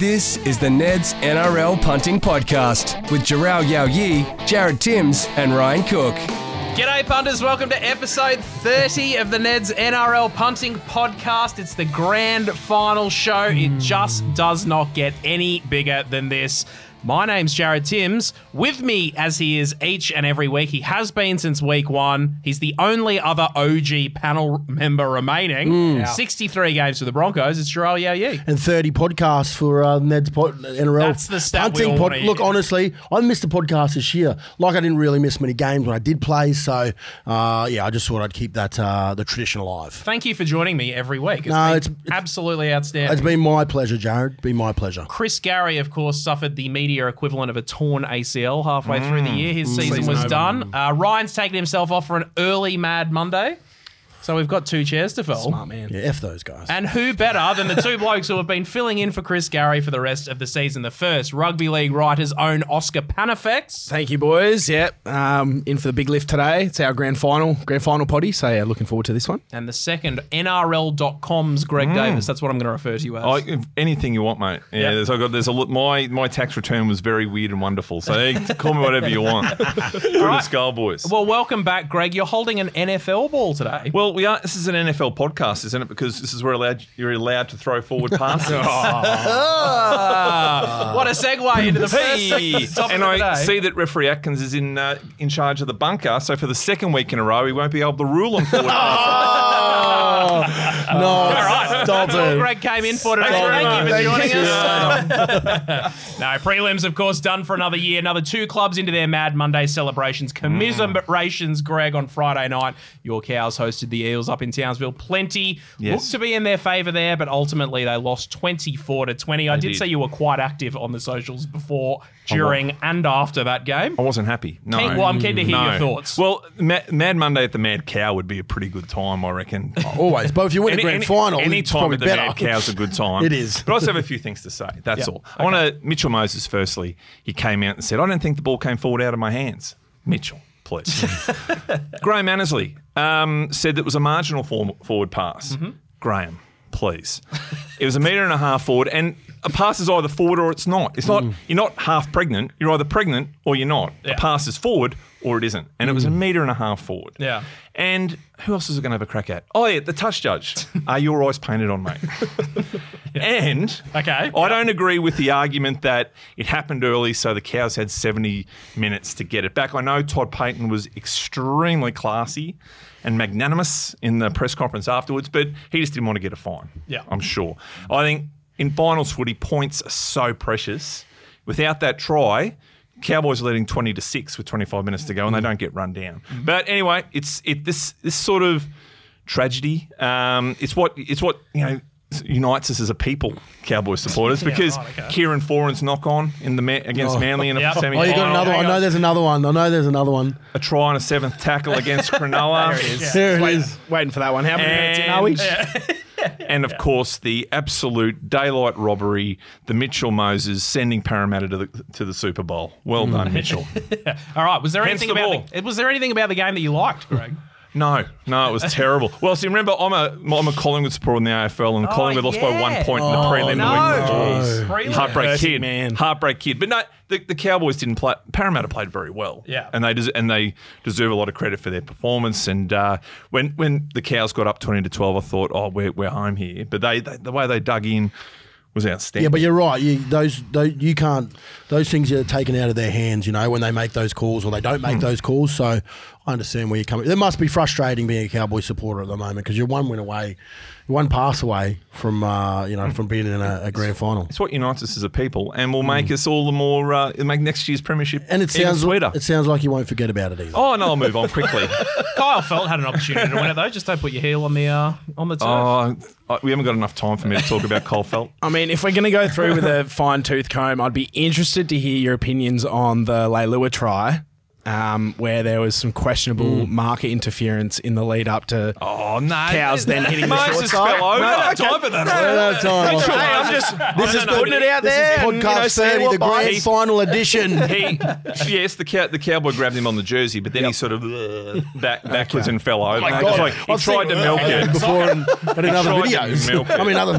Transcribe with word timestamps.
This 0.00 0.38
is 0.46 0.58
the 0.58 0.68
Neds 0.68 1.12
NRL 1.20 1.82
Punting 1.82 2.20
Podcast 2.20 3.12
with 3.12 3.20
Jharal 3.20 3.68
Yow 3.68 3.84
Yeh, 3.84 4.46
Jared 4.46 4.80
Timms, 4.80 5.26
and 5.36 5.54
Ryan 5.54 5.82
Cook. 5.82 6.14
G'day, 6.74 7.04
punters. 7.04 7.42
Welcome 7.42 7.68
to 7.68 7.84
episode 7.84 8.38
30 8.38 9.16
of 9.16 9.30
the 9.30 9.36
Neds 9.36 9.70
NRL 9.74 10.32
Punting 10.32 10.76
Podcast. 10.76 11.58
It's 11.58 11.74
the 11.74 11.84
grand 11.84 12.48
final 12.48 13.10
show. 13.10 13.48
It 13.48 13.68
hmm. 13.68 13.78
just 13.78 14.24
does 14.32 14.64
not 14.64 14.94
get 14.94 15.12
any 15.22 15.60
bigger 15.68 16.02
than 16.08 16.30
this. 16.30 16.64
My 17.02 17.24
name's 17.24 17.54
Jared 17.54 17.86
Timms. 17.86 18.34
With 18.52 18.82
me, 18.82 19.14
as 19.16 19.38
he 19.38 19.58
is 19.58 19.74
each 19.82 20.12
and 20.12 20.26
every 20.26 20.48
week, 20.48 20.68
he 20.68 20.82
has 20.82 21.10
been 21.10 21.38
since 21.38 21.62
week 21.62 21.88
one. 21.88 22.36
He's 22.44 22.58
the 22.58 22.74
only 22.78 23.18
other 23.18 23.48
OG 23.56 24.12
panel 24.14 24.62
member 24.68 25.08
remaining. 25.08 26.04
63 26.04 26.74
games 26.74 26.98
for 26.98 27.06
the 27.06 27.12
Broncos. 27.12 27.58
It's 27.58 27.74
Jharal 27.74 27.98
Yow 27.98 28.12
Yeh. 28.12 28.42
and 28.46 28.60
30 28.60 28.90
podcasts 28.90 29.54
for 29.56 29.82
uh, 29.82 29.98
Ned's 29.98 30.28
pod, 30.28 30.58
NRL. 30.58 30.98
That's 31.00 31.26
the 31.26 31.40
stat 31.40 31.74
we 31.74 31.86
all 31.86 31.96
pod- 31.96 32.18
Look, 32.20 32.38
honestly, 32.38 32.92
I 33.10 33.20
missed 33.20 33.44
a 33.44 33.48
podcast 33.48 33.94
this 33.94 34.12
year. 34.12 34.36
Like 34.58 34.76
I 34.76 34.80
didn't 34.80 34.98
really 34.98 35.18
miss 35.18 35.40
many 35.40 35.54
games 35.54 35.86
when 35.86 35.96
I 35.96 36.00
did 36.00 36.20
play, 36.20 36.52
so 36.52 36.90
uh, 37.26 37.66
yeah, 37.70 37.86
I 37.86 37.90
just 37.90 38.06
thought 38.08 38.20
I'd 38.20 38.34
keep 38.34 38.52
that 38.54 38.78
uh, 38.78 39.14
the 39.14 39.24
tradition 39.24 39.62
alive. 39.62 39.94
Thank 39.94 40.26
you 40.26 40.34
for 40.34 40.44
joining 40.44 40.76
me 40.76 40.92
every 40.92 41.18
week. 41.18 41.40
It's 41.40 41.48
No, 41.48 41.76
it's- 41.76 41.90
absolutely 42.10 42.74
outstanding. 42.74 43.10
It's 43.12 43.22
been 43.22 43.40
my 43.40 43.64
pleasure, 43.64 43.96
Jared. 43.96 44.42
Been 44.42 44.56
my 44.56 44.72
pleasure. 44.74 45.06
Chris 45.08 45.38
Gary, 45.40 45.78
of 45.78 45.90
course, 45.90 46.20
suffered 46.22 46.56
the 46.56 46.68
media 46.68 46.89
equivalent 47.08 47.50
of 47.50 47.56
a 47.56 47.62
torn 47.62 48.04
ACL 48.04 48.64
halfway 48.64 49.00
through 49.00 49.22
the 49.22 49.30
year. 49.30 49.52
His 49.52 49.74
season, 49.74 50.06
was 50.06 50.24
done. 50.24 50.74
Uh, 50.74 50.92
Ryan's 50.92 51.34
taken 51.34 51.56
himself 51.56 51.90
off 51.90 52.06
for 52.06 52.16
an 52.16 52.30
early 52.36 52.76
Mad 52.76 53.12
Monday. 53.12 53.56
So 54.30 54.36
we've 54.36 54.46
got 54.46 54.64
two 54.64 54.84
chairs 54.84 55.14
to 55.14 55.24
fill. 55.24 55.34
Smart 55.40 55.66
man. 55.66 55.88
Yeah, 55.90 56.02
F 56.02 56.20
those 56.20 56.44
guys. 56.44 56.68
And 56.70 56.88
who 56.88 57.12
better 57.14 57.52
than 57.60 57.66
the 57.66 57.82
two 57.82 57.98
blokes 57.98 58.28
who 58.28 58.36
have 58.36 58.46
been 58.46 58.64
filling 58.64 58.98
in 58.98 59.10
for 59.10 59.22
Chris 59.22 59.48
Gary 59.48 59.80
for 59.80 59.90
the 59.90 60.00
rest 60.00 60.28
of 60.28 60.38
the 60.38 60.46
season? 60.46 60.82
The 60.82 60.92
first, 60.92 61.32
rugby 61.32 61.68
league 61.68 61.90
writer's 61.90 62.32
own 62.34 62.62
Oscar 62.70 63.02
Pannifex. 63.02 63.88
Thank 63.88 64.08
you, 64.08 64.18
boys. 64.18 64.68
Yep, 64.68 65.08
um, 65.08 65.64
in 65.66 65.78
for 65.78 65.88
the 65.88 65.92
big 65.92 66.08
lift 66.08 66.30
today. 66.30 66.66
It's 66.66 66.78
our 66.78 66.92
grand 66.92 67.18
final, 67.18 67.56
grand 67.66 67.82
final 67.82 68.06
potty. 68.06 68.30
So 68.30 68.48
yeah, 68.54 68.62
looking 68.62 68.86
forward 68.86 69.06
to 69.06 69.12
this 69.12 69.28
one. 69.28 69.40
And 69.50 69.68
the 69.68 69.72
second, 69.72 70.20
NRL.com's 70.30 71.64
Greg 71.64 71.92
Davis. 71.92 72.24
That's 72.24 72.40
what 72.40 72.52
I'm 72.52 72.58
going 72.58 72.66
to 72.66 72.70
refer 72.72 72.98
to 72.98 73.04
you 73.04 73.16
as. 73.16 73.24
I, 73.24 73.38
if 73.38 73.64
anything 73.76 74.14
you 74.14 74.22
want, 74.22 74.38
mate. 74.38 74.60
Yeah, 74.72 74.80
Yep. 74.82 74.92
there's, 74.94 75.10
I 75.10 75.16
got, 75.16 75.32
there's 75.32 75.48
a 75.48 75.52
lot. 75.52 75.68
My 75.68 76.06
my 76.06 76.28
tax 76.28 76.56
return 76.56 76.86
was 76.86 77.00
very 77.00 77.26
weird 77.26 77.50
and 77.50 77.60
wonderful. 77.60 78.00
So 78.00 78.12
hey, 78.14 78.34
call 78.54 78.74
me 78.74 78.80
whatever 78.80 79.08
you 79.08 79.22
want. 79.22 79.58
Good 79.92 80.14
as 80.22 80.44
skull 80.44 80.70
boys. 80.70 81.04
well, 81.10 81.26
welcome 81.26 81.64
back, 81.64 81.88
Greg. 81.88 82.14
You're 82.14 82.26
holding 82.26 82.60
an 82.60 82.68
NFL 82.70 83.32
ball 83.32 83.54
today. 83.54 83.90
Well, 83.92 84.19
we 84.20 84.26
are. 84.26 84.38
This 84.42 84.54
is 84.54 84.68
an 84.68 84.74
NFL 84.74 85.16
podcast, 85.16 85.64
isn't 85.64 85.80
it? 85.80 85.88
Because 85.88 86.20
this 86.20 86.34
is 86.34 86.42
where 86.42 86.52
allowed, 86.52 86.84
you're 86.96 87.12
allowed 87.12 87.48
to 87.48 87.56
throw 87.56 87.80
forward 87.80 88.10
passes. 88.12 88.52
Ah, 88.52 90.12
what 90.96 91.06
a 91.06 91.10
segue 91.12 91.66
into 91.66 91.80
the 91.80 91.88
Hey, 91.88 92.52
first 92.52 92.76
topic 92.76 92.92
and 92.96 93.02
of 93.02 93.18
the 93.18 93.24
I 93.24 93.34
day. 93.34 93.40
see 93.46 93.60
that 93.60 93.74
referee 93.76 94.08
Atkins 94.10 94.42
is 94.42 94.52
in 94.52 94.76
uh, 94.76 94.98
in 95.18 95.30
charge 95.30 95.62
of 95.62 95.68
the 95.68 95.72
bunker. 95.74 96.20
So 96.20 96.36
for 96.36 96.46
the 96.46 96.54
second 96.54 96.92
week 96.92 97.14
in 97.14 97.18
a 97.18 97.22
row, 97.22 97.46
he 97.46 97.52
won't 97.52 97.72
be 97.72 97.80
able 97.80 97.96
to 97.96 98.04
rule 98.04 98.36
on 98.36 98.44
forward 98.44 98.68
passes. 98.72 100.54
no, 100.92 101.06
All 101.06 101.32
right. 101.32 101.82
stop 101.84 102.10
That's 102.10 102.34
it. 102.34 102.38
Greg 102.38 102.60
came 102.60 102.84
in 102.84 102.96
for 102.96 103.16
today. 103.16 103.30
Thanks 103.30 103.40
very 103.48 103.64
Thank 103.64 103.88
you 103.88 103.94
for 103.94 104.02
much. 104.18 104.30
joining 104.30 104.46
Thank 104.46 105.10
us. 105.86 106.20
no, 106.20 106.26
prelims, 106.50 106.84
of 106.84 106.94
course, 106.94 107.20
done 107.20 107.44
for 107.44 107.54
another 107.54 107.78
year. 107.78 107.98
Another 107.98 108.20
two 108.20 108.46
clubs 108.46 108.76
into 108.76 108.92
their 108.92 109.08
Mad 109.08 109.34
Monday 109.34 109.66
celebrations. 109.66 110.30
Commiserations, 110.34 111.62
Greg, 111.62 111.94
on 111.94 112.06
Friday 112.06 112.48
night. 112.48 112.74
Your 113.02 113.22
cows 113.22 113.56
hosted 113.56 113.88
the 113.88 113.99
Eels 114.06 114.28
up 114.28 114.42
in 114.42 114.50
Townsville. 114.50 114.92
Plenty 114.92 115.60
Yes. 115.78 116.00
looked 116.00 116.10
to 116.12 116.18
be 116.18 116.34
in 116.34 116.42
their 116.42 116.58
favour 116.58 116.92
there, 116.92 117.16
but 117.16 117.28
ultimately 117.28 117.84
they 117.84 117.96
lost 117.96 118.30
24 118.32 119.06
to 119.06 119.14
20. 119.14 119.48
I 119.48 119.56
did, 119.56 119.68
did. 119.68 119.76
say 119.76 119.86
you 119.86 119.98
were 119.98 120.08
quite 120.08 120.40
active 120.40 120.76
on 120.76 120.92
the 120.92 121.00
socials 121.00 121.46
before, 121.46 122.00
during, 122.26 122.76
and 122.82 123.06
after 123.06 123.44
that 123.44 123.64
game. 123.64 123.96
I 123.98 124.02
wasn't 124.02 124.26
happy. 124.28 124.60
No. 124.64 124.78
Keen- 124.78 124.96
well, 124.96 125.06
I'm 125.06 125.20
keen 125.20 125.36
to 125.36 125.44
hear 125.44 125.56
No. 125.56 125.70
your 125.70 125.78
thoughts. 125.78 126.16
Well, 126.18 126.44
Ma- 126.58 126.80
Mad 126.90 127.16
Monday 127.16 127.44
at 127.44 127.52
the 127.52 127.58
Mad 127.58 127.86
Cow 127.86 128.14
would 128.14 128.26
be 128.26 128.38
a 128.38 128.44
pretty 128.44 128.68
good 128.68 128.88
time, 128.88 129.24
I 129.24 129.30
reckon. 129.30 129.74
Always. 129.98 130.32
But 130.32 130.46
if 130.46 130.54
you 130.54 130.62
win 130.62 130.76
the 130.76 130.82
grand 130.82 131.04
final, 131.04 131.40
any 131.40 131.58
it's 131.60 131.70
time 131.70 131.80
probably 131.80 131.94
at 131.96 132.00
the 132.00 132.06
better. 132.06 132.22
Mad 132.22 132.36
Cow's 132.36 132.68
a 132.68 132.74
good 132.74 132.92
time. 132.94 133.24
It 133.24 133.32
is. 133.32 133.62
But 133.62 133.72
I 133.72 133.74
also 133.74 133.86
have 133.86 133.96
a 133.96 134.02
few 134.02 134.18
things 134.18 134.42
to 134.42 134.50
say. 134.50 134.68
That's 134.84 135.00
Yeah. 135.08 135.14
all. 135.14 135.24
I 135.36 135.44
want 135.44 135.56
to. 135.56 135.76
Mitchell 135.86 136.10
Moses. 136.10 136.46
Firstly, 136.46 136.96
he 137.22 137.32
came 137.32 137.62
out 137.62 137.76
and 137.76 137.84
said, 137.84 137.98
"I 138.00 138.06
don't 138.06 138.22
think 138.22 138.36
the 138.36 138.42
ball 138.42 138.58
came 138.58 138.76
forward 138.76 139.02
out 139.02 139.12
of 139.14 139.20
my 139.20 139.30
hands." 139.30 139.74
Mitchell, 140.06 140.40
please. 140.64 141.04
Graham 142.02 142.28
Annesley 142.28 142.76
um, 143.00 143.48
said 143.52 143.76
that 143.76 143.80
it 143.80 143.84
was 143.84 143.94
a 143.94 144.00
marginal 144.00 144.42
form, 144.42 144.72
forward 144.82 145.10
pass. 145.10 145.56
Mm-hmm. 145.56 145.70
Graham, 146.00 146.38
please. 146.70 147.20
it 147.78 147.84
was 147.84 147.96
a 147.96 148.00
metre 148.00 148.22
and 148.22 148.32
a 148.32 148.36
half 148.36 148.64
forward, 148.64 148.88
and 148.88 149.16
a 149.42 149.50
pass 149.50 149.80
is 149.80 149.88
either 149.88 150.08
forward 150.08 150.38
or 150.38 150.50
it's 150.50 150.66
not. 150.66 150.96
It's 150.98 151.06
not. 151.06 151.24
You're 151.48 151.56
not 151.56 151.74
half 151.78 152.12
pregnant. 152.12 152.52
You're 152.58 152.70
either 152.72 152.84
pregnant 152.84 153.30
or 153.44 153.56
you're 153.56 153.66
not. 153.68 153.92
Yeah. 154.04 154.12
A 154.12 154.16
pass 154.16 154.46
is 154.46 154.56
forward 154.56 154.96
or 155.22 155.38
it 155.38 155.44
isn't, 155.44 155.66
and 155.78 155.90
it 155.90 155.92
was 155.92 156.04
a 156.04 156.10
metre 156.10 156.42
and 156.42 156.50
a 156.50 156.54
half 156.54 156.80
forward. 156.80 157.14
Yeah. 157.18 157.44
And 157.74 158.16
who 158.40 158.52
else 158.54 158.68
is 158.70 158.78
it 158.78 158.82
going 158.82 158.90
to 158.90 158.94
have 158.94 159.02
a 159.02 159.06
crack 159.06 159.30
at? 159.30 159.44
Oh, 159.54 159.66
yeah, 159.66 159.80
the 159.80 159.92
touch 159.92 160.22
judge. 160.22 160.66
Are 160.86 160.98
your 160.98 161.22
eyes 161.24 161.38
painted 161.38 161.70
on, 161.70 161.82
mate? 161.82 161.98
And 163.14 163.80
Okay. 163.94 164.30
I 164.34 164.48
don't 164.48 164.68
agree 164.68 164.98
with 164.98 165.16
the 165.16 165.30
argument 165.30 165.82
that 165.82 166.12
it 166.36 166.46
happened 166.46 166.84
early, 166.84 167.12
so 167.12 167.34
the 167.34 167.40
cows 167.40 167.76
had 167.76 167.90
70 167.90 168.46
minutes 168.76 169.14
to 169.14 169.24
get 169.24 169.44
it 169.44 169.54
back. 169.54 169.74
I 169.74 169.80
know 169.80 170.02
Todd 170.02 170.30
Payten 170.30 170.68
was 170.68 170.86
extremely 170.96 171.92
classy 171.92 172.56
and 173.04 173.16
magnanimous 173.16 173.94
in 174.02 174.18
the 174.18 174.30
press 174.30 174.54
conference 174.54 174.88
afterwards, 174.88 175.28
but 175.28 175.48
he 175.70 175.80
just 175.80 175.94
didn't 175.94 176.06
want 176.06 176.16
to 176.16 176.20
get 176.20 176.32
a 176.32 176.36
fine. 176.36 176.68
Yeah. 176.86 177.02
I'm 177.08 177.20
sure. 177.20 177.56
I 177.90 178.02
think 178.04 178.26
in 178.58 178.70
finals 178.70 179.12
footy, 179.12 179.34
points 179.34 179.80
are 179.82 179.90
so 179.90 180.34
precious. 180.34 181.04
Without 181.46 181.80
that 181.80 181.98
try, 181.98 182.56
Cowboys 183.00 183.40
are 183.40 183.46
leading 183.46 183.64
20 183.64 183.94
to 183.94 184.00
6 184.02 184.36
with 184.36 184.46
25 184.46 184.84
minutes 184.84 185.04
to 185.04 185.14
go 185.14 185.26
and 185.26 185.34
they 185.34 185.40
don't 185.40 185.58
get 185.58 185.72
run 185.74 185.94
down. 185.94 186.20
But 186.44 186.68
anyway, 186.68 187.04
it's 187.12 187.40
it 187.46 187.64
this 187.64 187.92
this 188.02 188.14
sort 188.14 188.42
of 188.42 188.66
tragedy. 189.24 189.88
Um, 189.98 190.56
it's 190.60 190.76
what 190.76 190.92
it's 190.96 191.22
what, 191.22 191.40
you 191.54 191.64
know, 191.64 191.80
unites 192.24 192.70
us 192.70 192.80
as 192.80 192.90
a 192.90 192.94
people, 192.94 193.34
Cowboys 193.62 194.00
supporters, 194.00 194.42
because 194.44 194.76
right, 194.76 194.98
okay. 194.98 195.08
Kieran 195.10 195.40
Foran's 195.40 195.82
knock 195.82 196.06
on 196.06 196.32
in 196.40 196.56
the 196.56 196.62
Ma- 196.62 196.80
against 196.84 197.16
oh. 197.16 197.20
Manly 197.20 197.48
in 197.48 197.56
a 197.56 197.60
Yep. 197.60 197.74
semi 197.78 197.96
Oh, 197.96 198.02
you 198.02 198.14
got 198.14 198.30
another 198.30 198.52
one. 198.52 198.66
I 198.66 198.68
know 198.68 198.80
there's 198.80 198.94
another 198.94 199.20
one. 199.20 199.44
I 199.44 199.50
know 199.50 199.70
there's 199.70 199.86
another 199.86 200.10
one. 200.10 200.38
a 200.54 200.58
try 200.58 200.80
on 200.80 200.96
a 200.96 201.00
seventh 201.00 201.38
tackle 201.38 201.74
against 201.74 202.10
Cronulla. 202.12 202.70
There 202.70 202.78
it 202.78 203.00
is. 203.02 203.12
There 203.12 203.36
it 203.38 203.42
Waiting, 203.42 203.60
is. 203.60 203.78
waiting 203.88 204.10
for 204.10 204.20
that 204.20 204.32
one. 204.32 204.44
How 204.44 204.56
many 204.56 204.68
minutes 204.68 204.98
in 204.98 205.10
are 205.10 205.22
we? 205.22 205.36
and 206.46 206.64
of 206.70 206.76
course 206.78 207.18
the 207.18 207.48
absolute 207.52 208.28
daylight 208.28 208.76
robbery, 208.76 209.38
the 209.66 209.74
Mitchell 209.74 210.10
Moses 210.10 210.62
sending 210.64 211.02
Parramatta 211.02 211.48
to 211.48 211.56
the 211.56 211.84
to 211.94 212.04
the 212.04 212.14
Super 212.14 212.42
Bowl. 212.42 212.72
Well 212.84 213.06
mm. 213.06 213.12
done, 213.12 213.32
Mitchell. 213.32 213.66
All 214.36 214.44
right. 214.44 214.60
Was 214.62 214.72
there 214.72 214.84
Hence 214.84 215.02
anything 215.02 215.14
the 215.14 215.20
about 215.24 215.32
ball. 215.32 215.46
the, 215.52 215.62
was 215.62 215.76
there 215.76 215.88
anything 215.88 216.12
about 216.12 216.28
the 216.28 216.34
game 216.34 216.54
that 216.54 216.60
you 216.60 216.72
liked, 216.72 217.08
Greg? 217.08 217.34
No, 217.72 218.04
no, 218.26 218.48
it 218.48 218.52
was 218.52 218.72
terrible. 218.72 219.12
Well, 219.20 219.36
see, 219.36 219.46
remember, 219.46 219.74
I'm 219.78 219.92
a 219.92 220.36
I'm 220.36 220.48
a 220.48 220.52
Collingwood 220.52 220.92
supporter 220.92 221.18
in 221.18 221.24
the 221.24 221.30
AFL, 221.30 221.78
and 221.78 221.88
Collingwood 221.88 222.24
lost 222.24 222.40
by 222.40 222.60
one 222.60 222.82
point 222.84 223.04
in 223.04 223.10
the 223.10 223.16
prelim. 223.18 223.56
no. 223.58 224.06
the 224.06 224.62
week. 224.62 224.86
Prelim. 224.88 224.92
Heartbreak 224.92 225.28
Hurting, 225.28 225.50
kid, 225.50 225.60
man. 225.60 225.94
heartbreak 225.94 226.40
kid. 226.40 226.58
But 226.58 226.68
no, 226.68 226.82
the, 227.08 227.18
the 227.18 227.34
Cowboys 227.34 227.76
didn't 227.76 227.96
play. 227.96 228.14
Parramatta 228.32 228.68
played 228.68 228.90
very 228.90 229.10
well. 229.10 229.44
Yeah. 229.46 229.68
and 229.72 229.84
they 229.84 229.94
des- 229.94 230.12
and 230.14 230.30
they 230.30 230.54
deserve 230.84 231.10
a 231.12 231.14
lot 231.14 231.28
of 231.28 231.34
credit 231.34 231.60
for 231.60 231.70
their 231.70 231.82
performance. 231.82 232.48
And 232.48 232.72
uh, 232.72 232.98
when 233.30 233.50
when 233.50 233.88
the 233.94 234.02
Cows 234.02 234.32
got 234.32 234.46
up 234.46 234.58
twenty 234.58 234.82
to 234.82 234.88
twelve, 234.88 235.16
I 235.16 235.20
thought, 235.26 235.50
oh, 235.54 235.68
we're 235.68 235.92
we're 235.92 236.10
home 236.10 236.36
here. 236.36 236.64
But 236.64 236.80
they, 236.80 237.00
they 237.00 237.18
the 237.18 237.32
way 237.32 237.46
they 237.46 237.60
dug 237.60 237.86
in 237.86 238.10
was 238.74 238.86
outstanding. 238.86 239.24
Yeah, 239.24 239.30
but 239.30 239.40
you're 239.40 239.52
right. 239.52 239.80
You, 239.80 239.98
those, 239.98 240.42
those, 240.52 240.72
you 240.76 240.94
can't. 240.94 241.32
Those 241.68 241.88
things 241.90 242.12
are 242.12 242.22
taken 242.22 242.54
out 242.54 242.68
of 242.68 242.76
their 242.76 242.90
hands. 242.90 243.26
You 243.26 243.32
know 243.32 243.50
when 243.50 243.60
they 243.60 243.72
make 243.72 243.92
those 243.92 244.12
calls 244.12 244.44
or 244.44 244.52
they 244.52 244.60
don't 244.60 244.80
make 244.80 245.00
those 245.00 245.20
calls. 245.20 245.52
So 245.52 245.80
I 246.30 246.32
understand 246.32 246.70
where 246.70 246.78
you're 246.78 246.84
coming. 246.84 247.10
It 247.10 247.16
must 247.18 247.38
be 247.40 247.48
frustrating 247.48 248.06
being 248.06 248.24
a 248.24 248.28
Cowboy 248.28 248.60
supporter 248.60 249.02
at 249.02 249.08
the 249.08 249.16
moment 249.16 249.38
because 249.38 249.58
you're 249.58 249.66
one 249.66 249.88
win 249.88 249.98
away, 249.98 250.36
one 250.86 251.08
pass 251.08 251.42
away 251.42 251.78
from 251.90 252.22
uh, 252.22 252.66
you 252.66 252.76
know 252.76 252.90
from 252.90 253.08
being 253.08 253.26
in 253.26 253.40
a, 253.40 253.62
a 253.64 253.72
grand 253.72 253.96
final. 253.96 254.26
it's 254.26 254.38
what 254.38 254.52
unites 254.52 254.82
us 254.82 254.96
as 254.96 255.02
a 255.02 255.10
people, 255.10 255.52
and 255.52 255.72
will 255.72 255.82
make 255.82 256.10
us 256.10 256.26
all 256.28 256.46
the 256.46 256.52
more. 256.52 256.94
Uh, 256.94 257.12
make 257.18 257.40
next 257.40 257.68
year's 257.68 257.80
premiership 257.80 258.24
And 258.28 258.42
it 258.42 258.50
sounds 258.50 258.82
sweeter. 258.82 259.10
it 259.14 259.22
sounds 259.22 259.46
like 259.48 259.62
you 259.64 259.70
won't 259.70 259.88
forget 259.88 260.08
about 260.08 260.32
it 260.32 260.40
either. 260.40 260.52
Oh 260.54 260.76
no, 260.76 260.86
I'll 260.86 260.96
move 260.96 261.16
on 261.16 261.28
quickly. 261.28 261.66
Kyle 262.16 262.42
Feldt 262.42 262.68
had 262.68 262.78
an 262.80 262.86
opportunity 262.86 263.28
to 263.28 263.34
win 263.34 263.46
it 263.50 263.54
though. 263.54 263.68
Just 263.68 263.86
don't 263.86 264.00
put 264.00 264.12
your 264.12 264.22
heel 264.22 264.44
on 264.44 264.54
the 264.54 264.68
uh, 264.68 264.92
on 265.18 265.28
the 265.28 265.36
turf. 265.36 266.16
Oh, 266.28 266.38
we 266.44 266.50
haven't 266.52 266.64
got 266.64 266.76
enough 266.76 266.94
time 266.94 267.16
for 267.16 267.26
me 267.26 267.36
to 267.36 267.42
talk 267.42 267.64
about 267.64 267.84
Kyle 267.84 268.04
Colfelt. 268.04 268.30
I 268.40 268.50
mean, 268.50 268.70
if 268.70 268.84
we're 268.84 268.92
going 268.92 269.02
to 269.02 269.10
go 269.10 269.28
through 269.28 269.56
with 269.56 269.64
a 269.64 269.84
fine 269.84 270.22
tooth 270.22 270.48
comb, 270.48 270.80
I'd 270.80 270.92
be 270.92 271.10
interested 271.12 271.68
to 271.70 271.78
hear 271.78 271.96
your 271.96 272.14
opinions 272.14 272.64
on 272.64 273.04
the 273.04 273.28
Leilua 273.28 273.68
try 273.70 274.22
um, 274.66 275.14
where 275.16 275.42
there 275.42 275.60
was 275.60 275.74
some 275.74 275.90
questionable 275.92 276.66
market 276.66 277.08
interference 277.10 277.78
in 277.78 277.94
the 277.94 278.04
lead 278.04 278.28
up 278.28 278.46
to. 278.46 278.74
Oh 278.80 279.18
no! 279.20 279.34
Cows 279.50 279.86
then 279.86 280.04
hitting 280.04 280.28
the 280.28 280.46
short 280.52 280.66
side. 280.68 280.96
fell 280.98 281.04
over. 281.04 281.20
No, 281.20 281.30
No, 281.30 281.48
okay. 281.50 281.64
time 281.64 281.80
for 281.80 281.90
that. 281.90 282.08
I 282.08 282.22
don't 282.22 282.54
have 282.54 282.62
time. 282.62 283.18
Hey, 283.18 283.34
I'm 283.34 283.52
just 283.52 283.78
This 283.96 284.14
is 284.14 284.24
putting 284.26 284.54
it 284.54 284.62
out 284.64 284.82
this 284.82 284.94
there. 284.94 285.12
is 285.14 285.18
and, 285.22 285.36
you 285.36 285.42
know, 285.42 285.48
podcast 285.48 285.70
seeing 285.70 285.90
30, 285.90 286.04
what 286.04 286.12
the 286.12 286.18
grand 286.18 286.46
bites. 286.48 286.64
final 286.64 287.00
edition. 287.00 287.50
He, 287.70 287.98
yes, 288.46 288.74
the 288.74 288.84
cow, 288.84 289.06
the 289.06 289.18
cowboy 289.18 289.52
grabbed 289.52 289.76
him 289.76 289.86
on 289.86 289.96
the 289.96 290.02
jersey, 290.02 290.40
but 290.40 290.52
then 290.52 290.64
he 290.64 290.72
sort 290.72 290.92
of 290.92 291.02
uh, 291.04 291.60
back, 291.76 292.02
backwards 292.02 292.48
and 292.48 292.60
fell 292.60 292.82
over. 292.84 293.06
It's 293.06 293.20
God. 293.22 293.38
like 293.38 293.54
he 293.54 293.72
I've 293.72 293.82
tried 293.82 294.08
seen 294.08 294.08
to 294.08 294.14
milk 294.16 294.40
it. 294.42 294.72
before 294.72 295.10
and, 295.10 295.26
and 295.56 295.66
in 295.66 295.74
other 295.74 295.90
tried 295.90 296.10
to 296.10 296.16
videos. 296.34 296.60
it. 296.70 296.70
I 296.80 296.84
mean, 296.84 296.96
other 296.96 297.18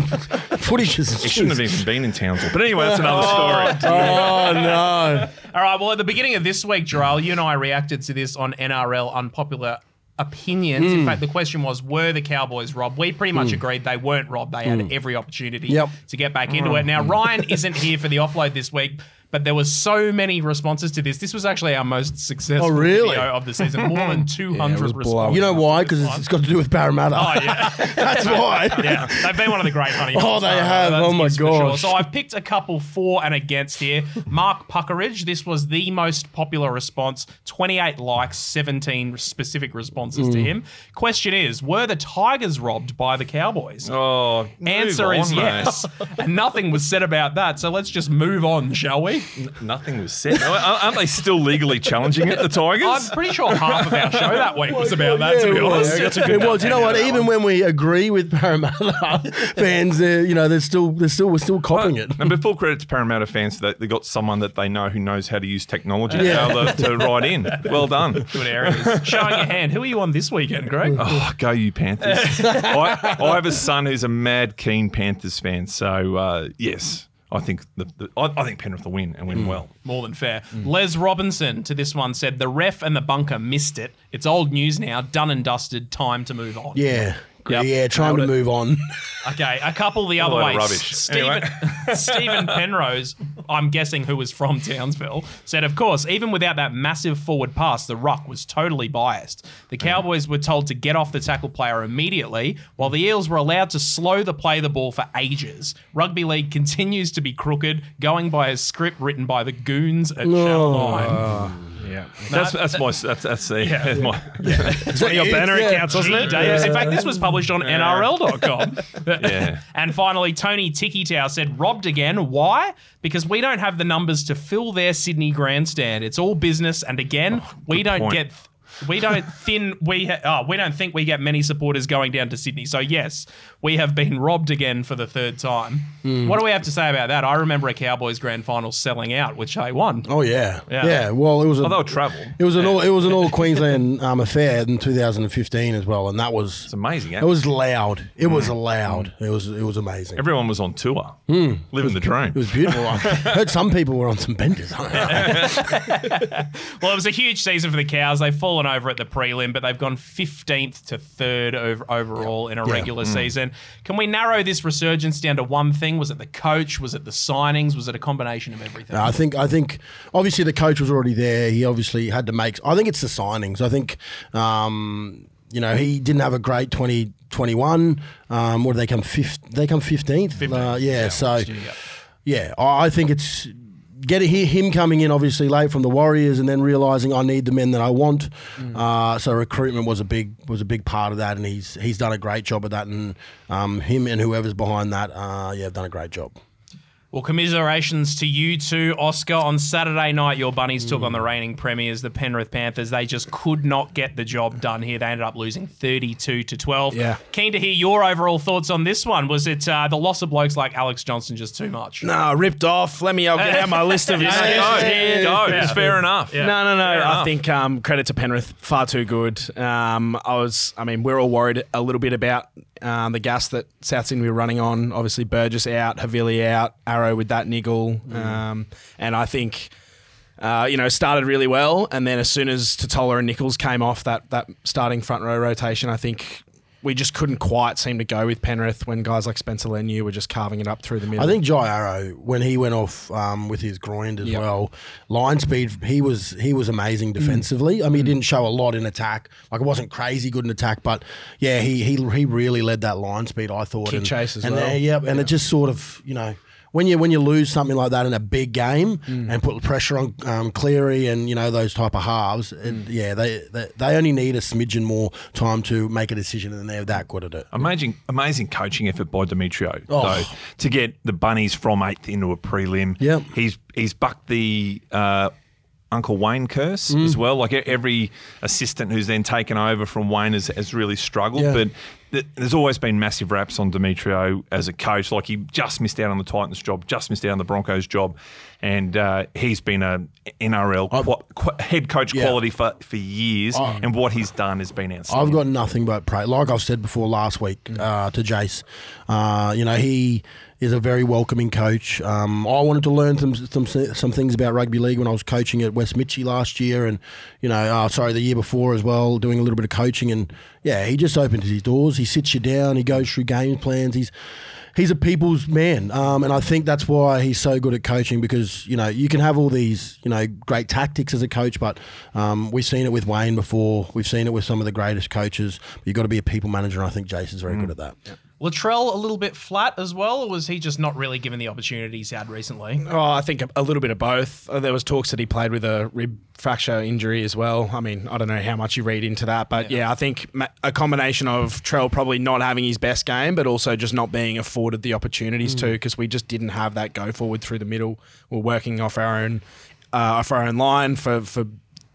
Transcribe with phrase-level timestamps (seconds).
[0.57, 1.21] footages.
[1.23, 2.49] He shouldn't have even been in Townsville.
[2.53, 3.23] But anyway, that's another
[3.79, 3.91] story.
[3.93, 5.29] Oh no!
[5.53, 5.79] All right.
[5.79, 8.53] Well, at the beginning of this week, Jharal, you and I reacted to this on
[8.53, 9.79] NRL unpopular
[10.19, 10.91] opinions.
[10.93, 10.99] Hmm.
[10.99, 12.97] In fact, the question was, were the Cowboys robbed?
[12.97, 14.53] We pretty much agreed they weren't robbed.
[14.53, 15.73] They had every opportunity Hmm.
[15.73, 15.89] Yep.
[16.09, 16.85] to get back into it.
[16.85, 18.99] Now, Ryan isn't here for the offload this week.
[19.31, 21.17] But there were so many responses to this.
[21.19, 23.15] This was actually our most successful Oh, really?
[23.15, 23.87] video of the season.
[23.87, 25.35] More than 200 was responses.
[25.35, 25.83] You know why?
[25.83, 27.15] Because it's, it's got to do with Parramatta.
[27.17, 27.69] Oh, yeah.
[27.95, 28.67] That's why.
[28.83, 30.15] yeah, they've been one of the great honey.
[30.19, 30.93] Oh, they uh, have.
[30.93, 31.77] Oh, my yes for sure.
[31.77, 34.03] So I've picked a couple for and against here.
[34.25, 37.25] Mark Puckeridge, this was the most popular response.
[37.45, 40.31] 28 likes, 17 specific responses Mm.
[40.33, 40.63] to him.
[40.93, 43.89] Question is, were the Tigers robbed by the Cowboys?
[43.89, 45.43] Oh, Answer is on, mate.
[45.43, 45.85] yes.
[46.19, 47.59] and nothing was said about that.
[47.59, 49.20] So let's just move on, shall we?
[49.61, 50.41] Nothing was said.
[50.41, 53.09] Aren't they still legally challenging it, the Tigers?
[53.09, 55.59] I'm pretty sure half of our show that week was about that, to be Yeah,
[55.59, 55.91] it was.
[55.99, 56.17] honest.
[56.17, 56.63] It was.
[56.63, 56.97] You know what?
[56.97, 61.37] Even when we agree with Parramatta fans, they're, you know, they're still, they're still, we're
[61.37, 62.11] still copying it.
[62.19, 65.27] And before credit to Parramatta fans, that they got someone that they know who knows
[65.29, 66.47] how to use technology Yeah.
[66.47, 67.47] to, be able to, to write in.
[67.65, 68.13] Well done.
[68.31, 69.07] Good areas.
[69.07, 69.71] Showing your hand.
[69.71, 70.95] Who are you on this weekend, Greg?
[70.99, 72.17] Oh, go you Panthers!
[72.43, 77.39] I, I have a son who's a mad keen Panthers fan, so uh, yes, I
[77.39, 79.47] think the, the I, I think Penrith will win and win mm.
[79.47, 79.69] well.
[79.83, 80.43] More than fair.
[80.53, 83.93] Les Robinson to this one said the ref and the bunker missed it.
[84.11, 85.01] It's old news now.
[85.01, 85.91] Done and dusted.
[85.91, 86.73] Time to move on.
[86.75, 87.17] Yeah.
[87.49, 87.65] Yep.
[87.65, 88.77] Yeah, trying to move on.
[89.27, 90.55] Okay, a couple the other load way.
[90.55, 90.95] rubbish.
[90.95, 91.43] Stephen,
[91.93, 93.15] Stephen Penrose,
[93.47, 97.85] I'm guessing who was from Townsville, said, of course, even without that massive forward pass,
[97.85, 99.45] the ruck was totally biased.
[99.69, 103.37] The Cowboys were told to get off the tackle player immediately, while the Eels were
[103.37, 105.75] allowed to slow the play the ball for ages.
[105.93, 110.25] Rugby league continues to be crooked, going by a script written by the goons at
[110.25, 111.07] Channel 9.
[111.11, 111.57] Ah.
[111.91, 112.05] Yeah.
[112.29, 113.93] That's that's my that's that's the Yeah.
[113.95, 115.69] my, Is that your banner yeah.
[115.69, 116.29] accounts, wasn't it?
[116.29, 116.63] Davis.
[116.63, 118.77] In fact, this was published on NRL.com.
[119.05, 119.61] Yeah.
[119.75, 122.29] And finally, Tony Tikitow said, robbed again.
[122.29, 122.73] Why?
[123.01, 126.03] Because we don't have the numbers to fill their Sydney grandstand.
[126.03, 126.83] It's all business.
[126.83, 128.13] And again, we don't point.
[128.13, 128.31] get.
[128.87, 129.77] We don't thin.
[129.81, 132.65] We ha- oh, we don't think we get many supporters going down to Sydney.
[132.65, 133.25] So yes,
[133.61, 135.81] we have been robbed again for the third time.
[136.01, 136.27] Hmm.
[136.27, 137.23] What do we have to say about that?
[137.23, 140.05] I remember a Cowboys grand final selling out, which they won.
[140.09, 140.61] Oh yeah.
[140.69, 140.85] Yeah.
[140.85, 142.19] yeah, Well, it was a oh, they'll travel.
[142.39, 146.09] it was an all it was an all Queensland um, affair in 2015 as well,
[146.09, 147.15] and that was It's amazing.
[147.15, 147.19] eh?
[147.19, 148.09] it was loud.
[148.15, 149.13] It was loud.
[149.19, 150.17] It was it was amazing.
[150.17, 152.29] Everyone was on tour, living the dream.
[152.29, 152.85] it was beautiful.
[152.87, 154.73] I heard some people were on some benders.
[156.81, 158.19] Well, it was a huge season for the Cows.
[158.19, 162.57] They've fallen over at the prelim, but they've gone 15th to third over, overall in
[162.57, 162.73] a Yeah.
[162.73, 163.51] regular season.
[163.83, 165.97] Can we narrow this resurgence down to one thing?
[165.97, 166.79] Was it the coach?
[166.79, 167.75] Was it the signings?
[167.75, 168.95] Was it a combination of everything?
[168.95, 169.79] I think I think
[170.13, 171.51] obviously the coach was already there.
[171.51, 172.59] He obviously had to make.
[172.65, 173.61] I think it's the signings.
[173.61, 173.97] I think
[174.33, 178.01] um, you know he didn't have a great 2021.
[178.29, 179.39] Um, what did they come fifth?
[179.51, 180.41] They come fifteenth.
[180.41, 181.55] Uh, yeah, So yeah.
[182.23, 183.47] yeah, I I think it's
[184.01, 187.45] getting he- him coming in obviously late from the Warriors and then realizing I need
[187.45, 188.29] the men that I want.
[188.75, 191.97] Uh, so recruitment was a big was a big part of that, and he's he's
[191.97, 193.15] done a great job of that, and
[193.49, 196.31] um, him and whoever's behind that, uh, yeah, have done a great job.
[197.11, 199.33] Well, commiserations to you too, Oscar.
[199.33, 202.89] On Saturday night, your Bunnies took on the reigning premiers, the Penrith Panthers.
[202.89, 204.97] They just could not get the job done here.
[204.97, 206.95] They ended up losing 32 to 12.
[206.95, 207.17] Yeah.
[207.33, 209.27] Keen to hear your overall thoughts on this one.
[209.27, 212.01] Was it uh, the loss of blokes like Alex Johnson just too much?
[212.01, 213.01] No, ripped off.
[213.01, 215.57] Let me I'll get out my list of Yeah, excuses yeah, Go, go.
[215.57, 216.33] It's fair enough.
[216.33, 216.45] Yeah.
[216.45, 216.81] No, no, no.
[216.81, 217.25] Fair I enough.
[217.25, 219.57] think um, credit to Penrith, far too good.
[219.57, 222.47] Um, I was, I mean, we're all worried a little bit about
[222.81, 224.91] um, the gas that South Sydney were running on.
[224.91, 229.69] Obviously, Burgess out, Havili out, Arrow with that niggle, um, and I think.
[230.39, 233.83] Uh, you know, started really well, and then as soon as Tatola and Nichols came
[233.83, 236.41] off that that starting front row rotation, I think
[236.83, 240.11] we just couldn't quite seem to go with Penrith when guys like Spencer Leniu were
[240.11, 241.23] just carving it up through the middle.
[241.23, 244.41] I think Jai Arrow when he went off um, with his groin as Yep.
[244.41, 244.71] well,
[245.09, 247.83] line speed he was he was amazing defensively.
[247.83, 249.29] I mean, he didn't show a lot in attack.
[249.51, 251.03] Like it wasn't crazy good in attack, but
[251.39, 253.51] yeah, he he, he really led that line speed.
[253.51, 254.65] I thought Kick and, chase as and well.
[254.67, 256.35] there- yep, and it just sort of you know.
[256.71, 259.97] When you when you lose something like that in a big game and put pressure
[259.97, 263.97] on um, Cleary and you know those type of halves, and yeah, they, they they
[263.97, 267.33] only need a smidgen more time to make a decision, and they're that good at
[267.33, 267.45] it.
[267.51, 270.03] Amazing, amazing coaching effort by Demetriou, Oh.
[270.03, 270.23] though,
[270.59, 272.95] to get the bunnies from eighth into a prelim.
[273.01, 273.23] Yep.
[273.35, 275.29] he's he's bucked the uh,
[275.91, 277.05] Uncle Wayne curse Mm.
[277.05, 277.35] as well.
[277.35, 281.43] Like every assistant who's then taken over from Wayne has, has really struggled.
[281.43, 281.53] Yeah.
[281.53, 281.69] But
[282.11, 285.11] th- there's always been massive raps on Demetriou as a coach.
[285.11, 287.87] Like he just missed out on the Titans job, just missed out on the Broncos
[287.87, 288.15] job,
[288.61, 289.99] and uh, he's been a
[290.39, 292.23] NRL qua- qua- head coach Yeah.
[292.23, 293.57] quality for, for years.
[293.57, 295.27] and what he's done has been outstanding.
[295.27, 296.27] I've got nothing but praise.
[296.27, 298.63] Like I've said before last week uh, to Jace,
[299.09, 300.23] uh, you know he
[300.61, 301.99] is a very welcoming coach.
[302.01, 305.23] Um, I wanted to learn some, some some things about rugby league when I was
[305.23, 306.99] coaching at West Mitchie last year, and
[307.41, 310.11] you know, uh, sorry, the year before as well, doing a little bit of coaching.
[310.11, 311.97] And yeah, he just opens his doors.
[311.97, 312.77] He sits you down.
[312.77, 313.95] He goes through game plans.
[313.95, 314.11] He's
[314.75, 318.21] he's a people's man, um, and I think that's why he's so good at coaching
[318.21, 321.59] because you know you can have all these you know great tactics as a coach,
[321.59, 321.79] but
[322.13, 323.89] um, we've seen it with Wayne before.
[323.95, 325.59] We've seen it with some of the greatest coaches.
[325.73, 327.77] But you've got to be a people manager, and I think Jason's very good at
[327.77, 327.95] that.
[328.41, 331.47] Latrell a little bit flat as well, or was he just not really given the
[331.47, 332.83] opportunities he had recently?
[332.89, 334.49] Oh, I think a, a little bit of both.
[334.49, 337.69] Uh, There was talks that he played with a rib fracture injury as well.
[337.71, 340.33] I mean, I don't know how much you read into that, but yeah, I think
[340.33, 344.11] ma- a combination of Trell probably not having his best game, but also just not
[344.11, 347.65] being afforded the opportunities to because we just didn't have that go forward through the
[347.65, 347.99] middle.
[348.31, 349.41] We're working off our own
[349.93, 351.45] uh, off our own line for for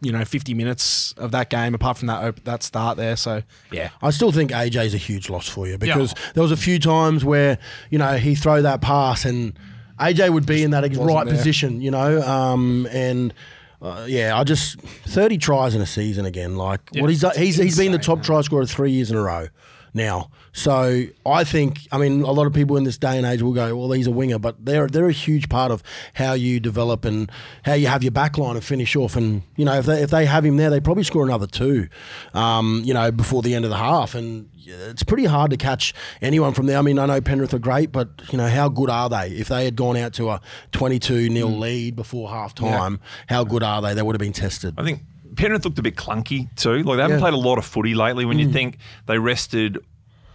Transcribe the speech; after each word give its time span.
you 0.01 0.13
know 0.13 0.25
50 0.25 0.55
minutes 0.55 1.13
of 1.17 1.31
that 1.33 1.51
game. 1.51 1.75
Apart 1.75 1.99
from 1.99 2.09
that 2.09 2.25
op- 2.25 2.45
that 2.45 2.63
start 2.63 2.97
there, 2.97 3.17
so 3.17 3.43
yeah. 3.73 3.91
I 4.03 4.11
still 4.11 4.33
think 4.33 4.51
AJ's 4.51 4.95
a 4.95 4.99
huge 4.99 5.31
loss 5.31 5.49
for 5.49 5.67
you 5.67 5.79
because 5.79 6.15
there 6.35 6.43
was 6.43 6.53
a 6.53 6.57
few 6.57 6.79
times 6.79 7.25
where 7.25 7.59
you 7.91 7.99
know 7.99 8.17
he 8.17 8.35
throw 8.35 8.63
that 8.63 8.81
pass 8.81 9.25
and 9.25 9.59
AJ 9.99 10.31
would 10.31 10.47
be 10.47 10.63
in 10.63 10.71
that 10.73 10.83
right 10.83 11.25
there. 11.27 11.35
position, 11.35 11.81
you 11.81 11.91
know, 11.91 12.23
um, 12.23 12.87
and. 12.91 13.33
Uh, 13.83 14.07
yeah, 14.09 14.35
I 14.35 14.43
just 14.43 14.81
thirty 14.81 15.37
tries 15.37 15.75
in 15.75 15.83
a 15.83 15.87
season 15.87 16.25
again. 16.25 16.57
Like 16.57 16.81
what 16.95 17.11
he's 17.11 17.21
he's 17.37 17.57
he's 17.57 17.77
been 17.77 17.93
the 17.93 17.99
top 17.99 18.23
try 18.23 18.41
scorer 18.41 18.65
three 18.65 18.91
years 18.91 19.11
in 19.11 19.19
a 19.19 19.23
row 19.23 19.49
now. 19.93 20.31
So 20.59 21.05
I 21.27 21.45
think 21.45 21.87
I 21.93 21.99
mean 21.99 22.23
a 22.23 22.31
lot 22.33 22.47
of 22.47 22.55
people 22.55 22.79
in 22.79 22.85
this 22.85 22.97
day 22.97 23.19
and 23.19 23.27
age 23.27 23.43
will 23.43 23.53
go, 23.53 23.77
well, 23.77 23.93
he's 23.93 24.07
a 24.07 24.11
winger, 24.11 24.39
but 24.39 24.65
they're 24.65 24.87
they're 24.87 25.07
a 25.09 25.13
huge 25.13 25.51
part 25.51 25.71
of 25.71 25.83
how 26.15 26.33
you 26.33 26.61
develop 26.61 27.05
and 27.05 27.31
how 27.67 27.75
you 27.75 27.89
have 27.89 28.03
your 28.03 28.11
back 28.11 28.39
line 28.39 28.57
and 28.57 28.65
finish 28.65 28.97
off. 28.97 29.17
And 29.17 29.43
you 29.57 29.67
know 29.67 29.75
if 29.75 29.85
they 29.85 30.03
if 30.03 30.09
they 30.09 30.25
have 30.25 30.47
him 30.47 30.57
there, 30.57 30.71
they 30.71 30.81
probably 30.81 31.05
score 31.05 31.23
another 31.25 31.47
two, 31.47 31.89
um, 32.33 32.81
you 32.87 32.95
know, 32.95 33.13
before 33.13 33.43
the 33.43 33.55
end 33.55 33.67
of 33.67 33.71
the 33.71 33.77
half. 33.77 34.15
And 34.15 34.49
it's 34.65 35.03
pretty 35.03 35.27
hard 35.27 35.51
to 35.51 35.59
catch 35.59 35.93
anyone 36.23 36.55
from 36.55 36.65
there. 36.65 36.79
I 36.79 36.83
mean, 36.83 36.99
I 36.99 37.05
know 37.05 37.21
Penrith 37.21 37.53
are 37.53 37.59
great, 37.59 37.93
but 37.93 38.09
you 38.33 38.39
know 38.39 38.49
how 38.49 38.71
good 38.71 38.89
are 38.89 39.11
they? 39.11 39.29
If 39.33 39.49
they 39.49 39.67
had 39.67 39.77
gone 39.77 39.99
out 39.99 40.15
to 40.15 40.31
a 40.31 40.41
twenty-two 40.73 41.29
0 41.31 41.49
lead 41.49 41.97
before 41.97 42.31
half 42.31 42.55
time, 42.55 42.99
how 43.29 43.45
good 43.45 43.63
are 43.63 43.83
they? 43.83 43.93
They 43.93 44.01
would 44.03 44.15
have 44.15 44.21
been 44.21 44.33
tested. 44.33 44.73
I 44.79 44.85
think 44.85 45.03
Penrith 45.37 45.67
looked 45.67 45.79
a 45.79 45.83
bit 45.83 45.97
clunky 45.97 46.49
too. 46.57 46.83
Like 46.83 46.97
they 46.97 47.03
haven't 47.03 47.19
Yeah. 47.19 47.21
played 47.21 47.35
a 47.35 47.37
lot 47.37 47.59
of 47.59 47.67
footy 47.67 47.95
lately. 47.95 48.25
When 48.25 48.39
you 48.39 48.51
think 48.51 48.79
they 49.05 49.19
rested 49.19 49.77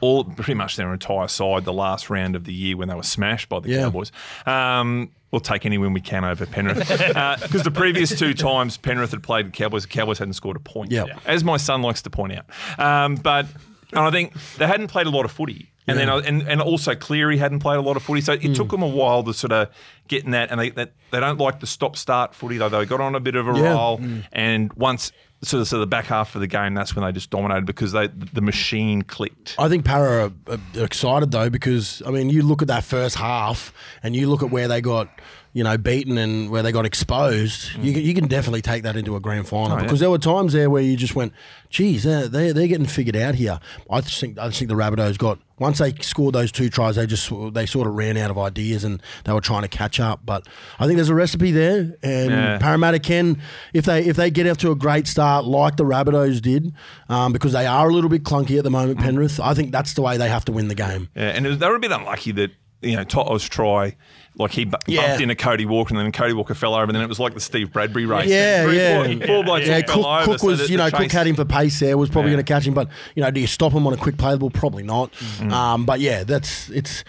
all 0.01 0.23
pretty 0.25 0.55
much 0.55 0.75
their 0.75 0.91
entire 0.93 1.27
side 1.27 1.63
the 1.65 1.73
last 1.73 2.09
round 2.09 2.35
of 2.35 2.43
the 2.43 2.53
year 2.53 2.75
when 2.75 2.87
they 2.89 2.95
were 2.95 3.03
smashed 3.03 3.47
by 3.49 3.59
the 3.59 3.69
Yeah. 3.69 3.81
Cowboys. 3.83 4.11
Um, 4.45 5.11
we'll 5.31 5.39
take 5.39 5.65
any 5.65 5.77
win 5.77 5.93
we 5.93 6.01
can 6.01 6.25
over 6.25 6.45
Penrith 6.45 6.79
because 6.89 7.63
the 7.63 7.71
previous 7.71 8.17
two 8.17 8.33
times 8.33 8.77
Penrith 8.77 9.11
had 9.11 9.23
played 9.23 9.47
the 9.47 9.51
Cowboys, 9.51 9.83
the 9.83 9.89
Cowboys 9.89 10.19
hadn't 10.19 10.33
scored 10.33 10.57
a 10.57 10.59
point. 10.59 10.91
Yeah. 10.91 11.05
Yeah. 11.05 11.19
as 11.25 11.43
my 11.43 11.57
son 11.57 11.81
likes 11.81 12.01
to 12.03 12.09
point 12.09 12.33
out. 12.33 12.45
Um, 12.77 13.15
but 13.15 13.45
and 13.91 13.99
I 14.01 14.11
think 14.11 14.33
they 14.57 14.67
hadn't 14.67 14.87
played 14.87 15.07
a 15.07 15.09
lot 15.11 15.25
of 15.25 15.31
footy. 15.31 15.67
And 15.87 15.97
then, 15.99 16.07
and, 16.09 16.47
and 16.47 16.61
also 16.61 16.95
Cleary 16.95 17.37
hadn't 17.37 17.59
played 17.59 17.75
a 17.77 17.81
lot 17.81 17.97
of 17.97 18.03
footy, 18.03 18.21
so 18.21 18.31
it 18.33 18.55
took 18.55 18.69
them 18.69 18.81
a 18.81 18.87
while 18.87 19.23
to 19.23 19.33
sort 19.33 19.51
of 19.51 19.67
get 20.07 20.23
in 20.23 20.31
that. 20.31 20.49
And 20.49 20.57
they 20.57 20.69
that, 20.69 20.93
they 21.11 21.19
don't 21.19 21.37
like 21.37 21.59
the 21.59 21.67
stop 21.67 21.97
start 21.97 22.33
footy 22.33 22.57
though. 22.57 22.69
They 22.69 22.85
got 22.85 23.01
on 23.01 23.13
a 23.13 23.19
bit 23.19 23.35
of 23.35 23.45
a 23.49 23.51
Yeah. 23.59 23.73
roll, 23.73 23.99
and 24.31 24.71
once 24.73 25.11
of 25.43 25.67
so 25.67 25.79
the 25.79 25.87
back 25.87 26.05
half 26.05 26.35
of 26.35 26.41
the 26.41 26.47
game, 26.47 26.73
that's 26.73 26.95
when 26.95 27.03
they 27.03 27.11
just 27.11 27.29
dominated 27.29 27.65
because 27.65 27.91
they 27.91 28.07
the 28.07 28.41
machine 28.41 29.01
clicked. 29.01 29.55
I 29.57 29.69
think 29.69 29.85
Para 29.85 30.31
are, 30.47 30.59
are 30.77 30.83
excited 30.83 31.31
though 31.31 31.49
because 31.49 32.01
I 32.05 32.11
mean 32.11 32.29
you 32.29 32.43
look 32.43 32.61
at 32.61 32.67
that 32.67 32.83
first 32.83 33.15
half 33.15 33.73
and 34.03 34.15
you 34.15 34.29
look 34.29 34.43
at 34.43 34.51
where 34.51 34.67
they 34.67 34.81
got 34.81 35.09
you 35.53 35.63
know 35.63 35.77
beaten 35.77 36.17
and 36.17 36.49
where 36.49 36.63
they 36.63 36.71
got 36.71 36.85
exposed. 36.85 37.73
You, 37.77 37.93
can- 37.93 38.03
you 38.03 38.13
can 38.13 38.27
definitely 38.27 38.61
take 38.61 38.83
that 38.83 38.95
into 38.95 39.15
a 39.15 39.19
grand 39.19 39.47
final 39.47 39.77
yeah. 39.77 39.83
because 39.83 39.99
there 39.99 40.09
were 40.09 40.17
times 40.17 40.53
there 40.53 40.69
where 40.69 40.81
you 40.81 40.95
just 40.95 41.15
went, 41.15 41.33
geez, 41.69 42.03
they're 42.03 42.27
they're, 42.27 42.53
they're 42.53 42.67
getting 42.67 42.85
figured 42.85 43.15
out 43.15 43.35
here. 43.35 43.59
I 43.89 44.01
just 44.01 44.19
think 44.19 44.37
I 44.39 44.47
just 44.47 44.59
think 44.59 44.69
the 44.69 44.75
Rabbitohs 44.75 45.17
got 45.17 45.39
once 45.59 45.77
they 45.77 45.93
scored 46.01 46.33
those 46.33 46.51
two 46.51 46.69
tries, 46.69 46.95
they 46.95 47.05
just 47.05 47.31
they 47.53 47.65
sort 47.65 47.85
of 47.87 47.93
ran 47.93 48.17
out 48.17 48.31
of 48.31 48.37
ideas 48.37 48.83
and 48.83 49.01
they 49.25 49.33
were 49.33 49.41
trying 49.41 49.61
to 49.61 49.67
catch 49.67 49.99
up. 49.99 50.21
But 50.25 50.47
I 50.79 50.85
think 50.87 50.95
there's 50.97 51.09
a 51.09 51.15
recipe 51.15 51.51
there, 51.51 51.95
and 52.01 52.31
Yeah. 52.31 52.57
Parramatta 52.57 52.99
can 52.99 53.41
if 53.73 53.85
they 53.85 54.03
if 54.05 54.15
they 54.15 54.31
get 54.31 54.47
off 54.47 54.57
to 54.59 54.71
a 54.71 54.75
great 54.75 55.05
start 55.07 55.45
like 55.45 55.75
the 55.77 55.83
Rabbitohs 55.85 56.41
did, 56.41 56.73
um, 57.09 57.33
because 57.33 57.51
they 57.53 57.67
are 57.67 57.89
a 57.89 57.93
little 57.93 58.09
bit 58.09 58.23
clunky 58.23 58.57
at 58.57 58.63
the 58.63 58.71
moment. 58.71 58.99
Penrith, 58.99 59.39
I 59.39 59.53
think 59.53 59.71
that's 59.71 59.93
the 59.93 60.01
way 60.01 60.17
they 60.17 60.29
have 60.29 60.45
to 60.45 60.51
win 60.51 60.67
the 60.69 60.75
game. 60.75 61.09
Yeah, 61.15 61.23
and 61.29 61.45
it 61.45 61.49
was, 61.49 61.57
they 61.59 61.67
were 61.67 61.75
a 61.75 61.79
bit 61.79 61.91
unlucky 61.91 62.31
that 62.31 62.51
you 62.81 62.95
know 62.95 63.03
Toto's 63.03 63.47
try. 63.47 63.95
Like 64.37 64.51
he 64.51 64.63
bu- 64.63 64.77
Yeah. 64.87 65.07
bumped 65.07 65.21
into 65.23 65.35
Cody 65.35 65.65
Walker, 65.65 65.93
and 65.93 65.99
then 65.99 66.11
Cody 66.13 66.31
Walker 66.33 66.53
fell 66.55 66.73
over, 66.73 66.85
and 66.85 66.95
then 66.95 67.01
it 67.03 67.09
was 67.09 67.19
like 67.19 67.33
the 67.33 67.41
Steve 67.41 67.73
Bradbury 67.73 68.05
race. 68.05 68.29
Yeah, 68.29 68.63
Three, 68.63 68.77
yeah. 68.77 69.03
Four, 69.03 69.27
four 69.27 69.43
blokes 69.43 69.67
Yeah, 69.67 69.75
all 69.75 69.81
fell 69.81 69.95
Cook, 69.95 70.05
over, 70.05 70.25
Cook 70.25 70.39
so 70.39 70.47
was, 70.47 70.59
the- 70.59 70.71
you 70.71 70.77
know, 70.77 70.89
chase- 70.89 70.99
Cook 71.01 71.11
had 71.11 71.27
him 71.27 71.35
for 71.35 71.43
pace 71.45 71.79
there, 71.81 71.97
was 71.97 72.09
probably 72.09 72.31
Yeah. 72.31 72.35
going 72.37 72.45
to 72.45 72.53
catch 72.53 72.65
him, 72.65 72.73
but, 72.73 72.87
you 73.13 73.21
know, 73.23 73.29
do 73.29 73.41
you 73.41 73.47
stop 73.47 73.73
him 73.73 73.85
on 73.85 73.91
a 73.93 73.97
quick 73.97 74.17
play 74.17 74.31
the 74.31 74.37
ball? 74.37 74.49
Probably 74.49 74.83
not. 74.83 75.11
Mm. 75.39 75.51
Um, 75.51 75.85
but 75.85 75.99
yeah, 75.99 76.23
that's, 76.23 76.69
it's 76.69 77.03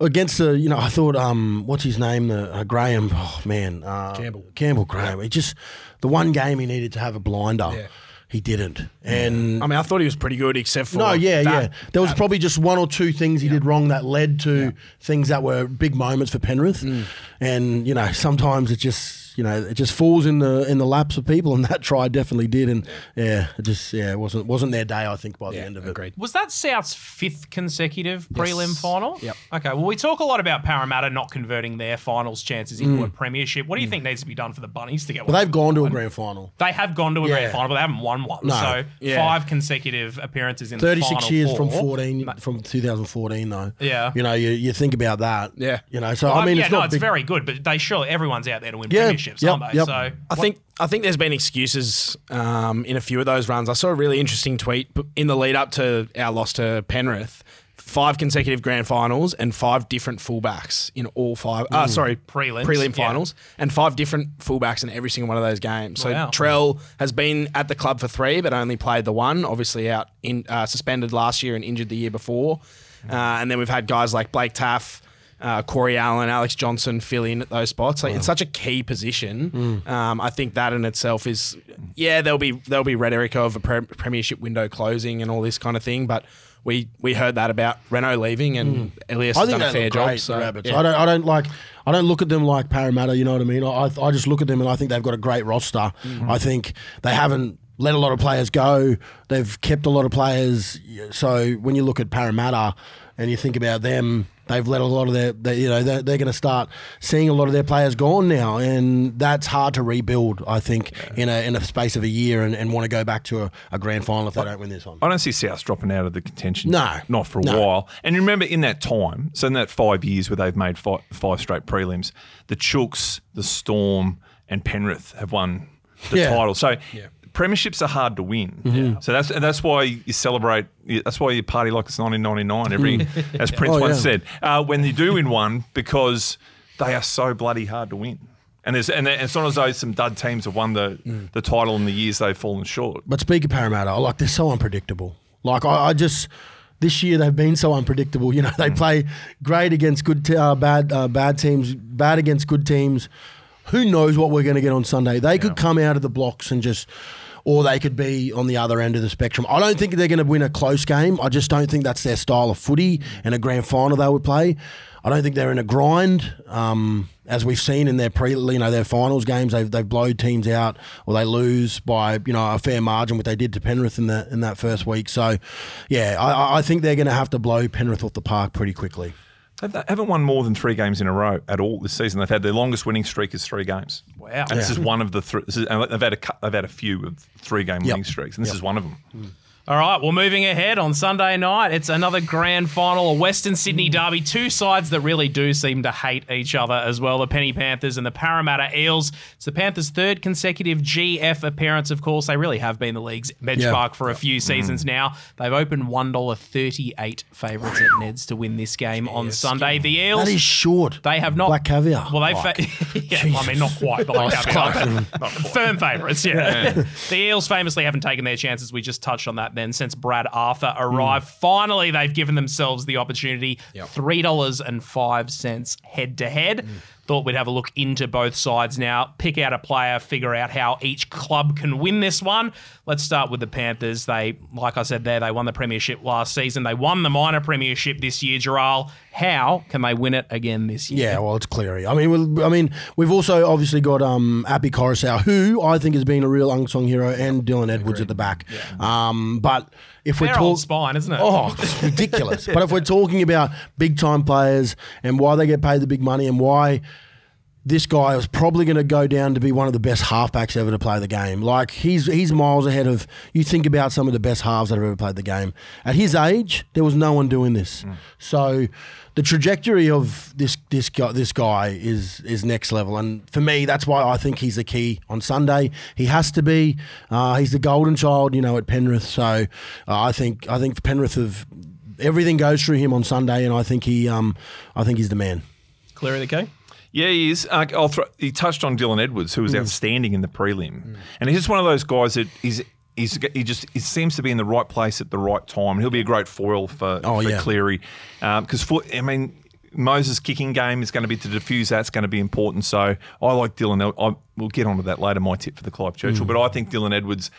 against 0.00 0.38
the, 0.38 0.58
you 0.58 0.70
know, 0.70 0.78
I 0.78 0.88
thought, 0.88 1.14
um, 1.14 1.64
what's 1.66 1.84
his 1.84 1.98
name? 1.98 2.28
The, 2.28 2.50
uh, 2.52 2.64
Graham, 2.64 3.10
oh 3.12 3.40
man. 3.44 3.84
Uh, 3.84 4.14
Campbell. 4.16 4.44
Campbell 4.54 4.84
Graham. 4.86 5.20
He 5.20 5.28
just, 5.28 5.54
the 6.00 6.08
one 6.08 6.32
game 6.32 6.58
he 6.58 6.64
needed 6.64 6.94
to 6.94 7.00
have 7.00 7.14
a 7.14 7.20
blinder, 7.20 7.86
he 8.32 8.40
didn't. 8.40 8.80
And 9.04 9.62
I 9.62 9.66
mean, 9.66 9.78
I 9.78 9.82
thought 9.82 10.00
he 10.00 10.06
was 10.06 10.16
pretty 10.16 10.36
good, 10.36 10.56
except 10.56 10.88
for 10.88 10.96
no, 10.96 11.12
yeah, 11.12 11.42
that- 11.42 11.62
yeah. 11.62 11.76
There 11.92 12.00
was 12.00 12.14
probably 12.14 12.38
just 12.38 12.56
one 12.56 12.78
or 12.78 12.86
two 12.86 13.12
things 13.12 13.42
he 13.42 13.48
did 13.48 13.66
wrong 13.66 13.88
that 13.88 14.06
led 14.06 14.40
to 14.40 14.72
things 15.00 15.28
that 15.28 15.42
were 15.42 15.66
big 15.66 15.94
moments 15.94 16.32
for 16.32 16.38
Penrith. 16.38 16.80
Mm. 16.80 17.04
And 17.40 17.86
you 17.86 17.92
know, 17.92 18.10
sometimes 18.12 18.70
it 18.70 18.78
just 18.78 19.21
you 19.36 19.44
know 19.44 19.60
it 19.62 19.74
just 19.74 19.92
falls 19.92 20.26
in 20.26 20.38
the 20.40 20.68
in 20.70 20.78
the 20.78 20.86
laps 20.86 21.16
of 21.16 21.26
people, 21.26 21.54
and 21.54 21.64
that 21.66 21.82
try 21.82 22.08
definitely 22.08 22.46
did. 22.48 22.68
And 22.68 22.86
yeah, 23.16 23.48
it 23.58 23.62
just 23.62 23.92
yeah, 23.92 24.12
it 24.12 24.18
wasn't 24.18 24.46
wasn't 24.46 24.72
their 24.72 24.84
day. 24.84 25.06
I 25.06 25.16
think 25.16 25.38
by 25.38 25.50
the 25.50 25.56
Yeah, 25.56 25.62
end 25.64 25.76
of 25.76 25.86
it. 25.86 25.90
agreed. 25.90 26.14
Was 26.16 26.32
that 26.32 26.50
South's 26.52 26.94
fifth 26.94 27.50
consecutive 27.50 28.28
prelim 28.30 28.76
final? 28.78 29.18
Yep. 29.22 29.36
Okay, 29.54 29.68
well, 29.70 29.84
we 29.84 29.96
talk 29.96 30.20
a 30.20 30.24
lot 30.24 30.40
about 30.40 30.62
Parramatta 30.64 31.10
not 31.10 31.30
converting 31.30 31.78
their 31.78 31.96
finals 31.96 32.42
chances 32.42 32.80
into 32.80 33.04
a 33.04 33.08
premiership. 33.08 33.66
What 33.66 33.76
do 33.76 33.82
you 33.82 33.88
think 33.88 34.04
needs 34.04 34.20
to 34.22 34.26
be 34.26 34.34
done 34.34 34.52
for 34.52 34.60
the 34.60 34.68
Bunnies 34.68 35.06
to 35.06 35.12
get 35.12 35.22
Mm. 35.22 35.26
But 35.26 35.32
they've 35.38 35.50
gone 35.50 35.74
to 35.76 35.86
a 35.86 35.90
grand 35.90 36.12
final. 36.12 36.52
They 36.58 36.72
have 36.72 36.94
gone 36.94 37.14
to 37.14 37.20
a 37.20 37.28
Yeah. 37.28 37.34
grand 37.34 37.52
final, 37.52 37.68
but 37.68 37.74
they 37.74 37.80
haven't 37.80 37.98
won 38.00 38.24
one. 38.24 38.40
No. 38.44 38.54
So 38.54 38.84
Yeah. 39.00 39.16
five 39.24 39.46
consecutive 39.46 40.18
appearances 40.22 40.72
in 40.72 40.78
the 40.78 40.86
Thirty 40.86 41.00
final 41.02 41.30
years 41.30 41.48
four. 41.50 41.56
from 41.56 41.70
fourteen 41.70 42.28
from 42.38 42.60
two 42.60 42.80
thousand 42.80 43.04
fourteen 43.06 43.48
though. 43.50 43.72
Yeah. 43.78 44.10
You 44.14 44.22
know, 44.22 44.32
you, 44.34 44.50
you 44.50 44.72
think 44.72 44.94
about 44.94 45.20
that. 45.20 45.52
Yeah. 45.56 45.80
You 45.90 46.00
know, 46.00 46.14
so 46.14 46.28
Well, 46.28 46.38
I 46.38 46.44
mean, 46.46 46.56
yeah, 46.56 46.64
it's 46.64 46.72
no, 46.72 46.78
not 46.78 46.86
it's 46.86 46.94
big, 46.94 47.00
very 47.00 47.22
good, 47.22 47.46
but 47.46 47.62
they 47.62 47.78
surely 47.78 48.08
everyone's 48.08 48.48
out 48.48 48.62
there 48.62 48.72
to 48.72 48.78
win 48.78 48.90
Yeah, 48.90 49.08
premierships, 49.22 49.42
yep, 49.42 49.50
aren't 49.60 49.72
they? 49.72 49.78
yep. 49.78 49.86
So 49.86 50.10
I 50.30 50.34
think 50.34 50.58
I 50.80 50.86
think 50.86 51.02
there's 51.02 51.16
been 51.16 51.32
excuses 51.32 52.16
um, 52.30 52.84
in 52.84 52.96
a 52.96 53.00
few 53.00 53.20
of 53.20 53.26
those 53.26 53.48
runs. 53.48 53.68
I 53.68 53.74
saw 53.74 53.88
a 53.88 53.94
really 53.94 54.20
interesting 54.20 54.58
tweet 54.58 54.90
in 55.16 55.26
the 55.26 55.36
lead 55.36 55.56
up 55.56 55.70
to 55.72 56.08
our 56.16 56.32
loss 56.32 56.52
to 56.54 56.84
Penrith. 56.88 57.44
Five 57.74 58.16
consecutive 58.16 58.62
grand 58.62 58.86
finals 58.86 59.34
and 59.34 59.54
five 59.54 59.88
different 59.88 60.20
fullbacks 60.20 60.90
in 60.94 61.06
all 61.06 61.36
five. 61.36 61.66
Uh, 61.70 61.86
sorry, 61.86 62.16
Prelims, 62.16 62.64
prelim 62.64 62.96
yeah. 62.96 63.08
finals 63.08 63.34
and 63.58 63.72
five 63.72 63.96
different 63.96 64.38
fullbacks 64.38 64.82
in 64.82 64.88
every 64.88 65.10
single 65.10 65.28
one 65.28 65.36
of 65.36 65.42
those 65.42 65.58
games. 65.58 66.00
So 66.00 66.10
Wow. 66.10 66.30
Trell 66.30 66.80
has 66.98 67.12
been 67.12 67.48
at 67.54 67.68
the 67.68 67.74
club 67.74 68.00
for 68.00 68.08
three, 68.08 68.40
but 68.40 68.54
only 68.54 68.76
played 68.76 69.04
the 69.04 69.12
one. 69.12 69.44
Obviously 69.44 69.90
out 69.90 70.08
in 70.22 70.46
uh, 70.48 70.64
suspended 70.64 71.12
last 71.12 71.42
year 71.42 71.54
and 71.54 71.64
injured 71.64 71.88
the 71.90 71.96
year 71.96 72.10
before. 72.10 72.60
Uh, 73.10 73.14
and 73.14 73.50
then 73.50 73.58
we've 73.58 73.68
had 73.68 73.86
guys 73.88 74.14
like 74.14 74.30
Blake 74.32 74.54
Taaffe 74.54 75.01
uh, 75.42 75.62
Corey 75.62 75.98
Allan, 75.98 76.28
Alex 76.28 76.54
Johnson 76.54 77.00
fill 77.00 77.24
in 77.24 77.42
at 77.42 77.50
those 77.50 77.68
spots. 77.68 78.02
Like, 78.02 78.14
It's 78.14 78.24
such 78.26 78.40
a 78.40 78.46
key 78.46 78.82
position. 78.82 79.82
Um, 79.86 80.20
I 80.20 80.30
think 80.30 80.54
that 80.54 80.72
in 80.72 80.84
itself 80.84 81.26
is, 81.26 81.56
yeah, 81.96 82.22
there'll 82.22 82.38
be 82.38 82.52
there'll 82.68 82.84
be 82.84 82.94
rhetoric 82.96 83.34
of 83.36 83.56
a 83.56 83.60
pre- 83.60 83.80
premiership 83.82 84.38
window 84.40 84.68
closing 84.68 85.20
and 85.20 85.30
all 85.30 85.42
this 85.42 85.58
kind 85.58 85.76
of 85.76 85.82
thing, 85.82 86.06
but 86.06 86.24
we 86.64 86.88
we 87.00 87.12
heard 87.14 87.34
that 87.34 87.50
about 87.50 87.78
Renault 87.90 88.16
leaving, 88.20 88.56
and 88.56 88.92
Ilias 89.08 89.36
Mm. 89.36 89.40
I 89.40 89.42
has 89.42 89.50
done 89.50 89.62
a 89.62 89.72
fair 89.72 89.90
job. 89.90 90.18
So 90.20 90.38
Rabbits. 90.38 90.70
yeah. 90.70 90.78
I 90.78 90.82
don't. 90.84 90.94
I 90.94 91.04
don't 91.06 91.24
like. 91.26 91.46
I 91.84 91.90
don't 91.90 92.04
look 92.06 92.22
at 92.22 92.28
them 92.28 92.44
like 92.44 92.68
Parramatta. 92.70 93.16
You 93.16 93.24
know 93.24 93.32
what 93.32 93.40
I 93.40 93.44
mean? 93.44 93.64
I, 93.64 93.90
I 94.00 94.10
just 94.12 94.28
look 94.28 94.40
at 94.42 94.46
them 94.46 94.60
and 94.60 94.70
I 94.70 94.76
think 94.76 94.90
they've 94.90 95.02
got 95.02 95.14
a 95.14 95.16
great 95.16 95.44
roster. 95.44 95.92
Mm-hmm. 96.04 96.30
I 96.30 96.38
think 96.38 96.74
they 97.02 97.12
haven't 97.12 97.58
let 97.78 97.96
a 97.96 97.98
lot 97.98 98.12
of 98.12 98.20
players 98.20 98.48
go. 98.48 98.94
They've 99.28 99.60
kept 99.60 99.86
a 99.86 99.90
lot 99.90 100.04
of 100.04 100.12
players. 100.12 100.78
So 101.10 101.54
when 101.54 101.74
you 101.74 101.82
look 101.82 101.98
at 101.98 102.10
Parramatta 102.10 102.76
and 103.18 103.28
you 103.28 103.36
think 103.36 103.56
about 103.56 103.82
them, 103.82 104.28
they've 104.46 104.66
let 104.66 104.80
a 104.80 104.84
lot 104.84 105.08
of 105.08 105.14
their. 105.14 105.32
They, 105.32 105.60
you 105.60 105.68
know, 105.68 105.82
they're, 105.82 106.02
they're 106.02 106.18
going 106.18 106.26
to 106.26 106.32
start 106.32 106.68
seeing 107.00 107.28
a 107.28 107.32
lot 107.32 107.46
of 107.46 107.52
their 107.52 107.62
players 107.62 107.94
gone 107.94 108.28
now, 108.28 108.58
and 108.58 109.18
that's 109.18 109.46
hard 109.46 109.74
to 109.74 109.82
rebuild. 109.82 110.42
I 110.46 110.60
think 110.60 110.92
in 111.16 111.28
a 111.28 111.46
in 111.46 111.56
a 111.56 111.60
space 111.62 111.96
of 111.96 112.02
a 112.02 112.08
year 112.08 112.42
and, 112.42 112.54
and 112.54 112.72
want 112.72 112.84
to 112.84 112.88
go 112.88 113.04
back 113.04 113.24
to 113.24 113.42
a, 113.44 113.50
a 113.70 113.78
grand 113.78 114.04
final 114.04 114.28
if 114.28 114.34
they 114.34 114.44
don't 114.44 114.60
win 114.60 114.70
this 114.70 114.86
one. 114.86 114.98
I 115.02 115.08
don't 115.08 115.18
see 115.18 115.32
South 115.32 115.62
dropping 115.64 115.90
out 115.92 116.06
of 116.06 116.12
the 116.12 116.20
contention. 116.20 116.70
No. 116.70 116.98
Not 117.08 117.26
for 117.26 117.40
a 117.40 117.42
No. 117.42 117.60
while. 117.60 117.88
And 118.04 118.14
you 118.14 118.20
remember 118.22 118.44
in 118.44 118.60
that 118.62 118.80
time, 118.80 119.30
so 119.34 119.46
in 119.46 119.52
that 119.54 119.70
five 119.70 120.04
years 120.04 120.28
where 120.30 120.36
they've 120.36 120.56
made 120.56 120.78
five, 120.78 121.00
five 121.12 121.40
straight 121.40 121.66
prelims, 121.66 122.12
the 122.48 122.56
Chooks, 122.56 123.20
the 123.34 123.42
Storm, 123.42 124.18
and 124.48 124.64
Penrith 124.64 125.12
have 125.18 125.32
won 125.32 125.68
the 126.10 126.18
Yeah. 126.18 126.30
title. 126.30 126.54
So 126.54 126.76
premierships 127.32 127.80
are 127.82 127.88
hard 127.88 128.16
to 128.16 128.22
win. 128.22 128.98
So 129.00 129.12
that's 129.12 129.30
and 129.30 129.42
that's 129.42 129.62
why 129.62 129.82
you 129.84 130.12
celebrate. 130.12 130.66
That's 131.04 131.18
why 131.20 131.30
you 131.32 131.42
party 131.42 131.70
like 131.70 131.86
it's 131.86 131.98
1999 131.98 132.72
every, 132.72 133.40
as 133.40 133.50
Prince 133.50 133.76
Oh, 133.76 133.80
once 133.80 133.96
yeah. 133.98 134.02
said, 134.02 134.22
uh, 134.42 134.62
when 134.64 134.84
you 134.84 134.92
do 134.92 135.14
win 135.14 135.28
one 135.30 135.64
because 135.74 136.38
they 136.78 136.94
are 136.94 137.02
so 137.02 137.34
bloody 137.34 137.64
hard 137.66 137.90
to 137.90 137.96
win. 137.96 138.18
And 138.64 138.76
there's 138.76 138.88
and 138.90 139.08
it's 139.08 139.34
not 139.34 139.46
as 139.46 139.56
though 139.56 139.72
some 139.72 139.92
dud 139.92 140.16
teams 140.16 140.44
have 140.44 140.54
won 140.54 140.74
the, 140.74 141.28
the 141.32 141.40
title 141.42 141.74
in 141.76 141.84
the 141.84 141.92
years 141.92 142.18
they've 142.18 142.36
fallen 142.36 142.64
short. 142.64 143.02
But 143.06 143.18
speak 143.20 143.44
of 143.44 143.50
Parramatta, 143.50 143.94
like 143.96 144.18
they're 144.18 144.28
so 144.28 144.50
unpredictable. 144.52 145.16
Like 145.42 145.64
I, 145.64 145.88
I 145.88 145.92
just 145.94 146.28
this 146.78 147.02
year 147.02 147.18
they've 147.18 147.34
been 147.34 147.56
so 147.56 147.72
unpredictable. 147.74 148.32
You 148.34 148.42
know, 148.42 148.50
they 148.58 148.70
play 148.70 149.04
great 149.42 149.72
against 149.72 150.04
good, 150.04 150.24
te- 150.24 150.36
uh, 150.36 150.54
bad, 150.54 150.92
uh, 150.92 151.08
bad 151.08 151.38
teams, 151.38 151.74
bad 151.74 152.18
against 152.20 152.46
good 152.46 152.64
teams. 152.66 153.08
Who 153.66 153.84
knows 153.84 154.16
what 154.18 154.30
we're 154.30 154.42
going 154.42 154.56
to 154.56 154.60
get 154.60 154.72
on 154.72 154.82
Sunday? 154.84 155.18
They 155.20 155.38
could 155.38 155.56
come 155.56 155.78
out 155.78 155.94
of 155.96 156.02
the 156.02 156.08
blocks 156.10 156.50
and 156.50 156.60
just. 156.62 156.88
Or 157.44 157.64
they 157.64 157.80
could 157.80 157.96
be 157.96 158.32
on 158.32 158.46
the 158.46 158.56
other 158.58 158.80
end 158.80 158.94
of 158.94 159.02
the 159.02 159.10
spectrum. 159.10 159.46
I 159.50 159.58
don't 159.58 159.76
think 159.78 159.94
they're 159.96 160.06
going 160.08 160.18
to 160.20 160.24
win 160.24 160.42
a 160.42 160.48
close 160.50 160.84
game. 160.84 161.18
I 161.20 161.28
just 161.28 161.50
don't 161.50 161.68
think 161.68 161.82
that's 161.82 162.04
their 162.04 162.14
style 162.16 162.50
of 162.50 162.58
footy 162.58 163.00
and 163.24 163.34
a 163.34 163.38
grand 163.38 163.66
final 163.66 163.96
they 163.96 164.08
would 164.08 164.22
play. 164.22 164.56
I 165.04 165.10
don't 165.10 165.24
think 165.24 165.34
they're 165.34 165.50
in 165.50 165.58
a 165.58 165.64
grind. 165.64 166.32
Um, 166.46 167.08
as 167.26 167.44
we've 167.44 167.58
seen 167.60 167.88
in 167.88 167.96
their 167.96 168.10
pre, 168.10 168.30
you 168.36 168.58
know, 168.60 168.70
their 168.70 168.84
finals 168.84 169.24
games, 169.24 169.52
they've 169.52 169.68
they've 169.68 169.88
blowed 169.88 170.18
teams 170.20 170.46
out 170.46 170.76
or 171.06 171.14
they 171.14 171.24
lose 171.24 171.80
by 171.80 172.20
you 172.24 172.32
know 172.32 172.54
a 172.54 172.58
fair 172.60 172.80
margin, 172.80 173.16
what 173.16 173.26
they 173.26 173.34
did 173.34 173.52
to 173.54 173.60
Penrith 173.60 173.98
in 173.98 174.06
the 174.06 174.28
in 174.30 174.40
that 174.42 174.56
first 174.58 174.86
week. 174.86 175.08
So, 175.08 175.38
yeah, 175.88 176.16
I- 176.20 176.32
I, 176.32 176.58
I 176.58 176.62
think 176.62 176.82
they're 176.82 176.94
going 176.96 177.06
to 177.06 177.12
have 177.12 177.30
to 177.30 177.40
blow 177.40 177.66
Penrith 177.66 178.04
off 178.04 178.12
the 178.12 178.22
park 178.22 178.52
pretty 178.52 178.72
quickly. 178.72 179.12
They 179.62 179.82
haven't 179.88 180.08
won 180.08 180.22
more 180.22 180.42
than 180.42 180.54
three 180.54 180.74
games 180.74 181.00
in 181.00 181.06
a 181.06 181.12
row 181.12 181.40
at 181.48 181.60
all 181.60 181.78
this 181.78 181.92
season. 181.92 182.18
They've 182.18 182.28
had 182.28 182.42
their 182.42 182.52
longest 182.52 182.84
winning 182.84 183.04
streak 183.04 183.32
is 183.32 183.46
three 183.46 183.64
games. 183.64 184.02
Wow. 184.18 184.44
And 184.50 184.58
this 184.58 184.70
is 184.70 184.78
one 184.78 185.00
of 185.00 185.12
the 185.12 185.22
three. 185.22 185.42
This 185.46 185.56
is, 185.56 185.66
they've 185.68 186.00
had 186.00 186.12
a 186.12 186.16
cou- 186.16 186.36
they've 186.42 186.52
had 186.52 186.64
a 186.64 186.68
few 186.68 187.06
of 187.06 187.18
three 187.38 187.62
game 187.64 187.82
winning 187.84 188.04
streaks, 188.04 188.36
and 188.36 188.44
this 188.44 188.52
is 188.52 188.62
one 188.62 188.76
of 188.76 188.82
them. 188.82 188.96
Hmm. 189.12 189.24
All 189.68 189.76
right, 189.76 190.02
well, 190.02 190.10
moving 190.10 190.44
ahead 190.44 190.80
on 190.80 190.92
Sunday 190.92 191.36
night, 191.36 191.72
it's 191.72 191.88
another 191.88 192.20
grand 192.20 192.68
final, 192.68 193.10
a 193.10 193.14
Western 193.14 193.54
Sydney 193.54 193.88
mm. 193.88 193.92
derby. 193.92 194.20
Two 194.20 194.50
sides 194.50 194.90
that 194.90 195.02
really 195.02 195.28
do 195.28 195.54
seem 195.54 195.84
to 195.84 195.92
hate 195.92 196.28
each 196.28 196.56
other 196.56 196.74
as 196.74 197.00
well 197.00 197.18
the 197.18 197.28
Penny 197.28 197.52
Panthers 197.52 197.96
and 197.96 198.04
the 198.04 198.10
Parramatta 198.10 198.76
Eels. 198.76 199.12
It's 199.36 199.44
the 199.44 199.52
Panthers' 199.52 199.90
third 199.90 200.20
consecutive 200.20 200.78
GF 200.78 201.44
appearance, 201.44 201.92
of 201.92 202.02
course. 202.02 202.26
They 202.26 202.36
really 202.36 202.58
have 202.58 202.80
been 202.80 202.96
the 202.96 203.00
league's 203.00 203.30
benchmark 203.40 203.60
Yeah. 203.60 203.88
for 203.90 204.10
a 204.10 204.16
few 204.16 204.38
mm. 204.38 204.42
seasons 204.42 204.84
now. 204.84 205.14
They've 205.36 205.52
opened 205.52 205.84
$1.38 205.84 207.22
favourites 207.32 207.80
at 207.80 207.90
Neds 208.00 208.26
to 208.26 208.34
win 208.34 208.56
this 208.56 208.74
game 208.74 209.08
on 209.08 209.30
Sunday. 209.30 209.78
The 209.78 209.96
Eels. 209.96 210.24
That 210.24 210.32
is 210.32 210.40
short. 210.40 210.98
They 211.04 211.20
have 211.20 211.36
not 211.36 211.46
Black 211.46 211.62
caviar. 211.62 212.08
Well, 212.12 212.22
they've 212.22 212.36
fa- 212.36 212.98
yeah, 212.98 213.38
I 213.38 213.46
mean 213.46 213.60
not 213.60 213.70
quite 213.78 214.08
black 214.08 214.32
caviar, 214.44 215.06
but 215.20 215.28
firm 215.52 215.78
favourites. 215.78 216.24
Yeah. 216.24 216.72
the 217.10 217.16
Eels 217.16 217.46
famously 217.46 217.84
haven't 217.84 218.00
taken 218.00 218.24
their 218.24 218.36
chances. 218.36 218.72
We 218.72 218.82
just 218.82 219.04
touched 219.04 219.28
on 219.28 219.36
that 219.36 219.51
then 219.54 219.72
since 219.72 219.94
Brad 219.94 220.26
Arthur 220.32 220.74
hmm. 220.76 220.82
arrived. 220.82 221.28
Finally, 221.28 221.90
they've 221.90 222.12
given 222.12 222.34
themselves 222.34 222.86
the 222.86 222.96
opportunity. 222.96 223.58
Three 223.86 224.22
dollars 224.22 224.60
and 224.60 224.82
five 224.82 225.30
cents 225.30 225.76
head 225.82 226.18
to 226.18 226.28
head. 226.28 226.60
Hmm. 226.60 226.72
Thought 227.04 227.24
we'd 227.24 227.34
have 227.34 227.48
a 227.48 227.50
look 227.50 227.72
into 227.74 228.06
both 228.06 228.36
sides 228.36 228.78
now, 228.78 229.14
pick 229.18 229.36
out 229.36 229.52
a 229.52 229.58
player, 229.58 229.98
figure 229.98 230.36
out 230.36 230.50
how 230.50 230.78
each 230.80 231.10
club 231.10 231.56
can 231.56 231.78
win 231.78 231.98
this 231.98 232.22
one. 232.22 232.52
Let's 232.86 233.02
start 233.02 233.28
with 233.28 233.40
the 233.40 233.48
Panthers. 233.48 234.06
They, 234.06 234.38
like 234.54 234.76
I 234.76 234.84
said 234.84 235.02
there, 235.02 235.18
they 235.18 235.32
won 235.32 235.46
the 235.46 235.52
premiership 235.52 236.04
last 236.04 236.32
season. 236.32 236.62
They 236.62 236.74
won 236.74 237.02
the 237.02 237.10
minor 237.10 237.40
premiership 237.40 238.00
this 238.00 238.22
year, 238.22 238.38
Jharal. 238.38 238.90
How 239.12 239.64
can 239.68 239.82
they 239.82 239.94
win 239.94 240.14
it 240.14 240.26
again 240.30 240.68
this 240.68 240.92
year? 240.92 241.10
Yeah, 241.10 241.18
well, 241.18 241.34
it's 241.34 241.44
Cleary. 241.46 241.86
I 241.86 241.94
mean, 241.94 242.38
I 242.40 242.48
mean, 242.48 242.70
we've 242.96 243.10
also 243.10 243.50
obviously 243.50 243.80
got 243.80 244.00
um, 244.00 244.46
Api 244.48 244.70
Koroisau, 244.70 245.22
who 245.22 245.60
I 245.60 245.78
think 245.78 245.96
has 245.96 246.04
been 246.04 246.22
a 246.22 246.28
real 246.28 246.52
unsung 246.52 246.86
hero, 246.86 247.10
and 247.10 247.44
Dylan 247.44 247.68
Edwards 247.68 248.00
at 248.00 248.06
the 248.06 248.14
back. 248.14 248.46
Um, 248.80 249.40
but 249.40 249.72
if 250.04 250.20
we're 250.20 250.28
talking, 250.28 250.56
spine, 250.56 250.96
isn't 250.96 251.12
it? 251.12 251.20
Oh, 251.22 251.54
it's 251.58 251.82
ridiculous. 251.82 252.46
but 252.46 252.62
if 252.62 252.72
we're 252.72 252.80
talking 252.80 253.22
about 253.22 253.50
big 253.78 253.98
time 253.98 254.24
players 254.24 254.76
and 255.02 255.18
why 255.18 255.36
they 255.36 255.46
get 255.46 255.62
paid 255.62 255.80
the 255.80 255.86
big 255.86 256.02
money 256.02 256.26
and 256.26 256.40
why 256.40 256.80
this 257.64 257.86
guy 257.86 258.16
is 258.16 258.26
probably 258.26 258.64
going 258.64 258.76
to 258.76 258.84
go 258.84 259.06
down 259.06 259.34
to 259.34 259.40
be 259.40 259.52
one 259.52 259.68
of 259.68 259.72
the 259.72 259.78
best 259.78 260.04
halfbacks 260.04 260.56
ever 260.56 260.70
to 260.70 260.78
play 260.78 260.98
the 260.98 261.06
game. 261.06 261.42
Like 261.42 261.70
he's 261.70 262.06
he's 262.06 262.32
miles 262.32 262.66
ahead 262.66 262.86
of 262.86 263.06
you 263.32 263.44
think 263.44 263.66
about 263.66 263.92
some 263.92 264.08
of 264.08 264.12
the 264.12 264.20
best 264.20 264.42
halves 264.42 264.70
that 264.70 264.76
have 264.76 264.84
ever 264.84 264.96
played 264.96 265.16
the 265.16 265.22
game. 265.22 265.54
At 265.84 265.94
his 265.94 266.14
age, 266.14 266.66
there 266.72 266.82
was 266.82 266.96
no 266.96 267.12
one 267.12 267.28
doing 267.28 267.52
this. 267.52 267.84
Mm. 267.84 267.96
So 268.18 268.66
the 269.14 269.22
trajectory 269.22 269.90
of 269.90 270.32
this 270.36 270.56
this 270.70 270.88
guy 270.88 271.12
this 271.12 271.32
guy 271.32 271.68
is 271.68 272.20
is 272.20 272.44
next 272.44 272.72
level, 272.72 272.96
and 272.96 273.28
for 273.30 273.40
me, 273.40 273.64
that's 273.64 273.86
why 273.86 274.02
I 274.02 274.16
think 274.16 274.38
he's 274.38 274.56
the 274.56 274.64
key 274.64 275.00
on 275.08 275.20
Sunday. 275.20 275.70
He 275.94 276.06
has 276.06 276.30
to 276.32 276.42
be. 276.42 276.78
Uh, 277.10 277.36
he's 277.36 277.52
the 277.52 277.58
golden 277.58 277.96
child, 277.96 278.34
you 278.34 278.40
know, 278.40 278.56
at 278.56 278.66
Penrith. 278.66 279.04
So 279.04 279.22
uh, 279.22 279.46
I 279.86 280.12
think 280.12 280.48
I 280.48 280.58
think 280.58 280.82
Penrith 280.82 281.14
have 281.14 281.46
everything 281.98 282.36
goes 282.36 282.62
through 282.62 282.78
him 282.78 282.92
on 282.92 283.04
Sunday, 283.04 283.44
and 283.44 283.54
I 283.54 283.62
think 283.62 283.84
he 283.84 284.08
um 284.08 284.34
I 284.74 284.84
think 284.84 284.98
he's 284.98 285.08
the 285.08 285.16
man. 285.16 285.42
Clear 285.94 286.14
of 286.14 286.20
the 286.20 286.26
key. 286.26 286.50
Yeah, 286.90 287.08
he 287.08 287.30
is. 287.30 287.48
Uh, 287.50 287.64
I'll 287.72 287.88
throw, 287.88 288.04
he 288.18 288.32
touched 288.32 288.64
on 288.64 288.76
Dylan 288.76 289.02
Edwards, 289.02 289.34
who 289.34 289.42
was 289.42 289.54
outstanding 289.54 290.12
in 290.12 290.20
the 290.20 290.28
prelim, 290.28 290.96
and 291.20 291.30
he's 291.30 291.38
just 291.38 291.48
one 291.48 291.58
of 291.58 291.64
those 291.64 291.84
guys 291.84 292.14
that 292.14 292.28
he's. 292.42 292.62
He's, 292.96 293.18
he 293.34 293.42
just 293.42 293.64
he 293.70 293.78
seems 293.78 294.16
to 294.16 294.22
be 294.22 294.30
in 294.30 294.36
the 294.36 294.44
right 294.44 294.68
place 294.68 295.00
at 295.00 295.10
the 295.10 295.18
right 295.18 295.46
time. 295.46 295.80
He'll 295.80 295.88
be 295.90 296.00
a 296.00 296.04
great 296.04 296.28
foil 296.28 296.68
for, 296.68 297.00
Oh, 297.02 297.22
for 297.22 297.28
yeah. 297.28 297.38
Cleary 297.38 297.80
because 298.20 298.70
I 298.94 299.00
mean 299.00 299.34
Moses' 299.74 300.20
kicking 300.20 300.52
game 300.52 300.82
is 300.82 300.90
going 300.90 301.02
to 301.02 301.08
be 301.08 301.16
to 301.16 301.28
diffuse 301.28 301.70
that's 301.70 301.88
going 301.88 302.02
to 302.02 302.08
be 302.08 302.20
important. 302.20 302.64
So 302.66 302.96
I 303.22 303.32
like 303.32 303.56
Dylan. 303.56 303.94
I, 303.98 304.14
we'll 304.36 304.48
get 304.50 304.66
onto 304.66 304.82
that 304.82 304.98
later. 304.98 305.20
My 305.20 305.36
tip 305.36 305.56
for 305.56 305.62
the 305.62 305.70
Clive 305.70 305.96
Churchill, 305.96 306.26
but 306.26 306.38
I 306.38 306.48
think 306.48 306.68
Dylan 306.70 306.94
Edwards, 306.94 307.30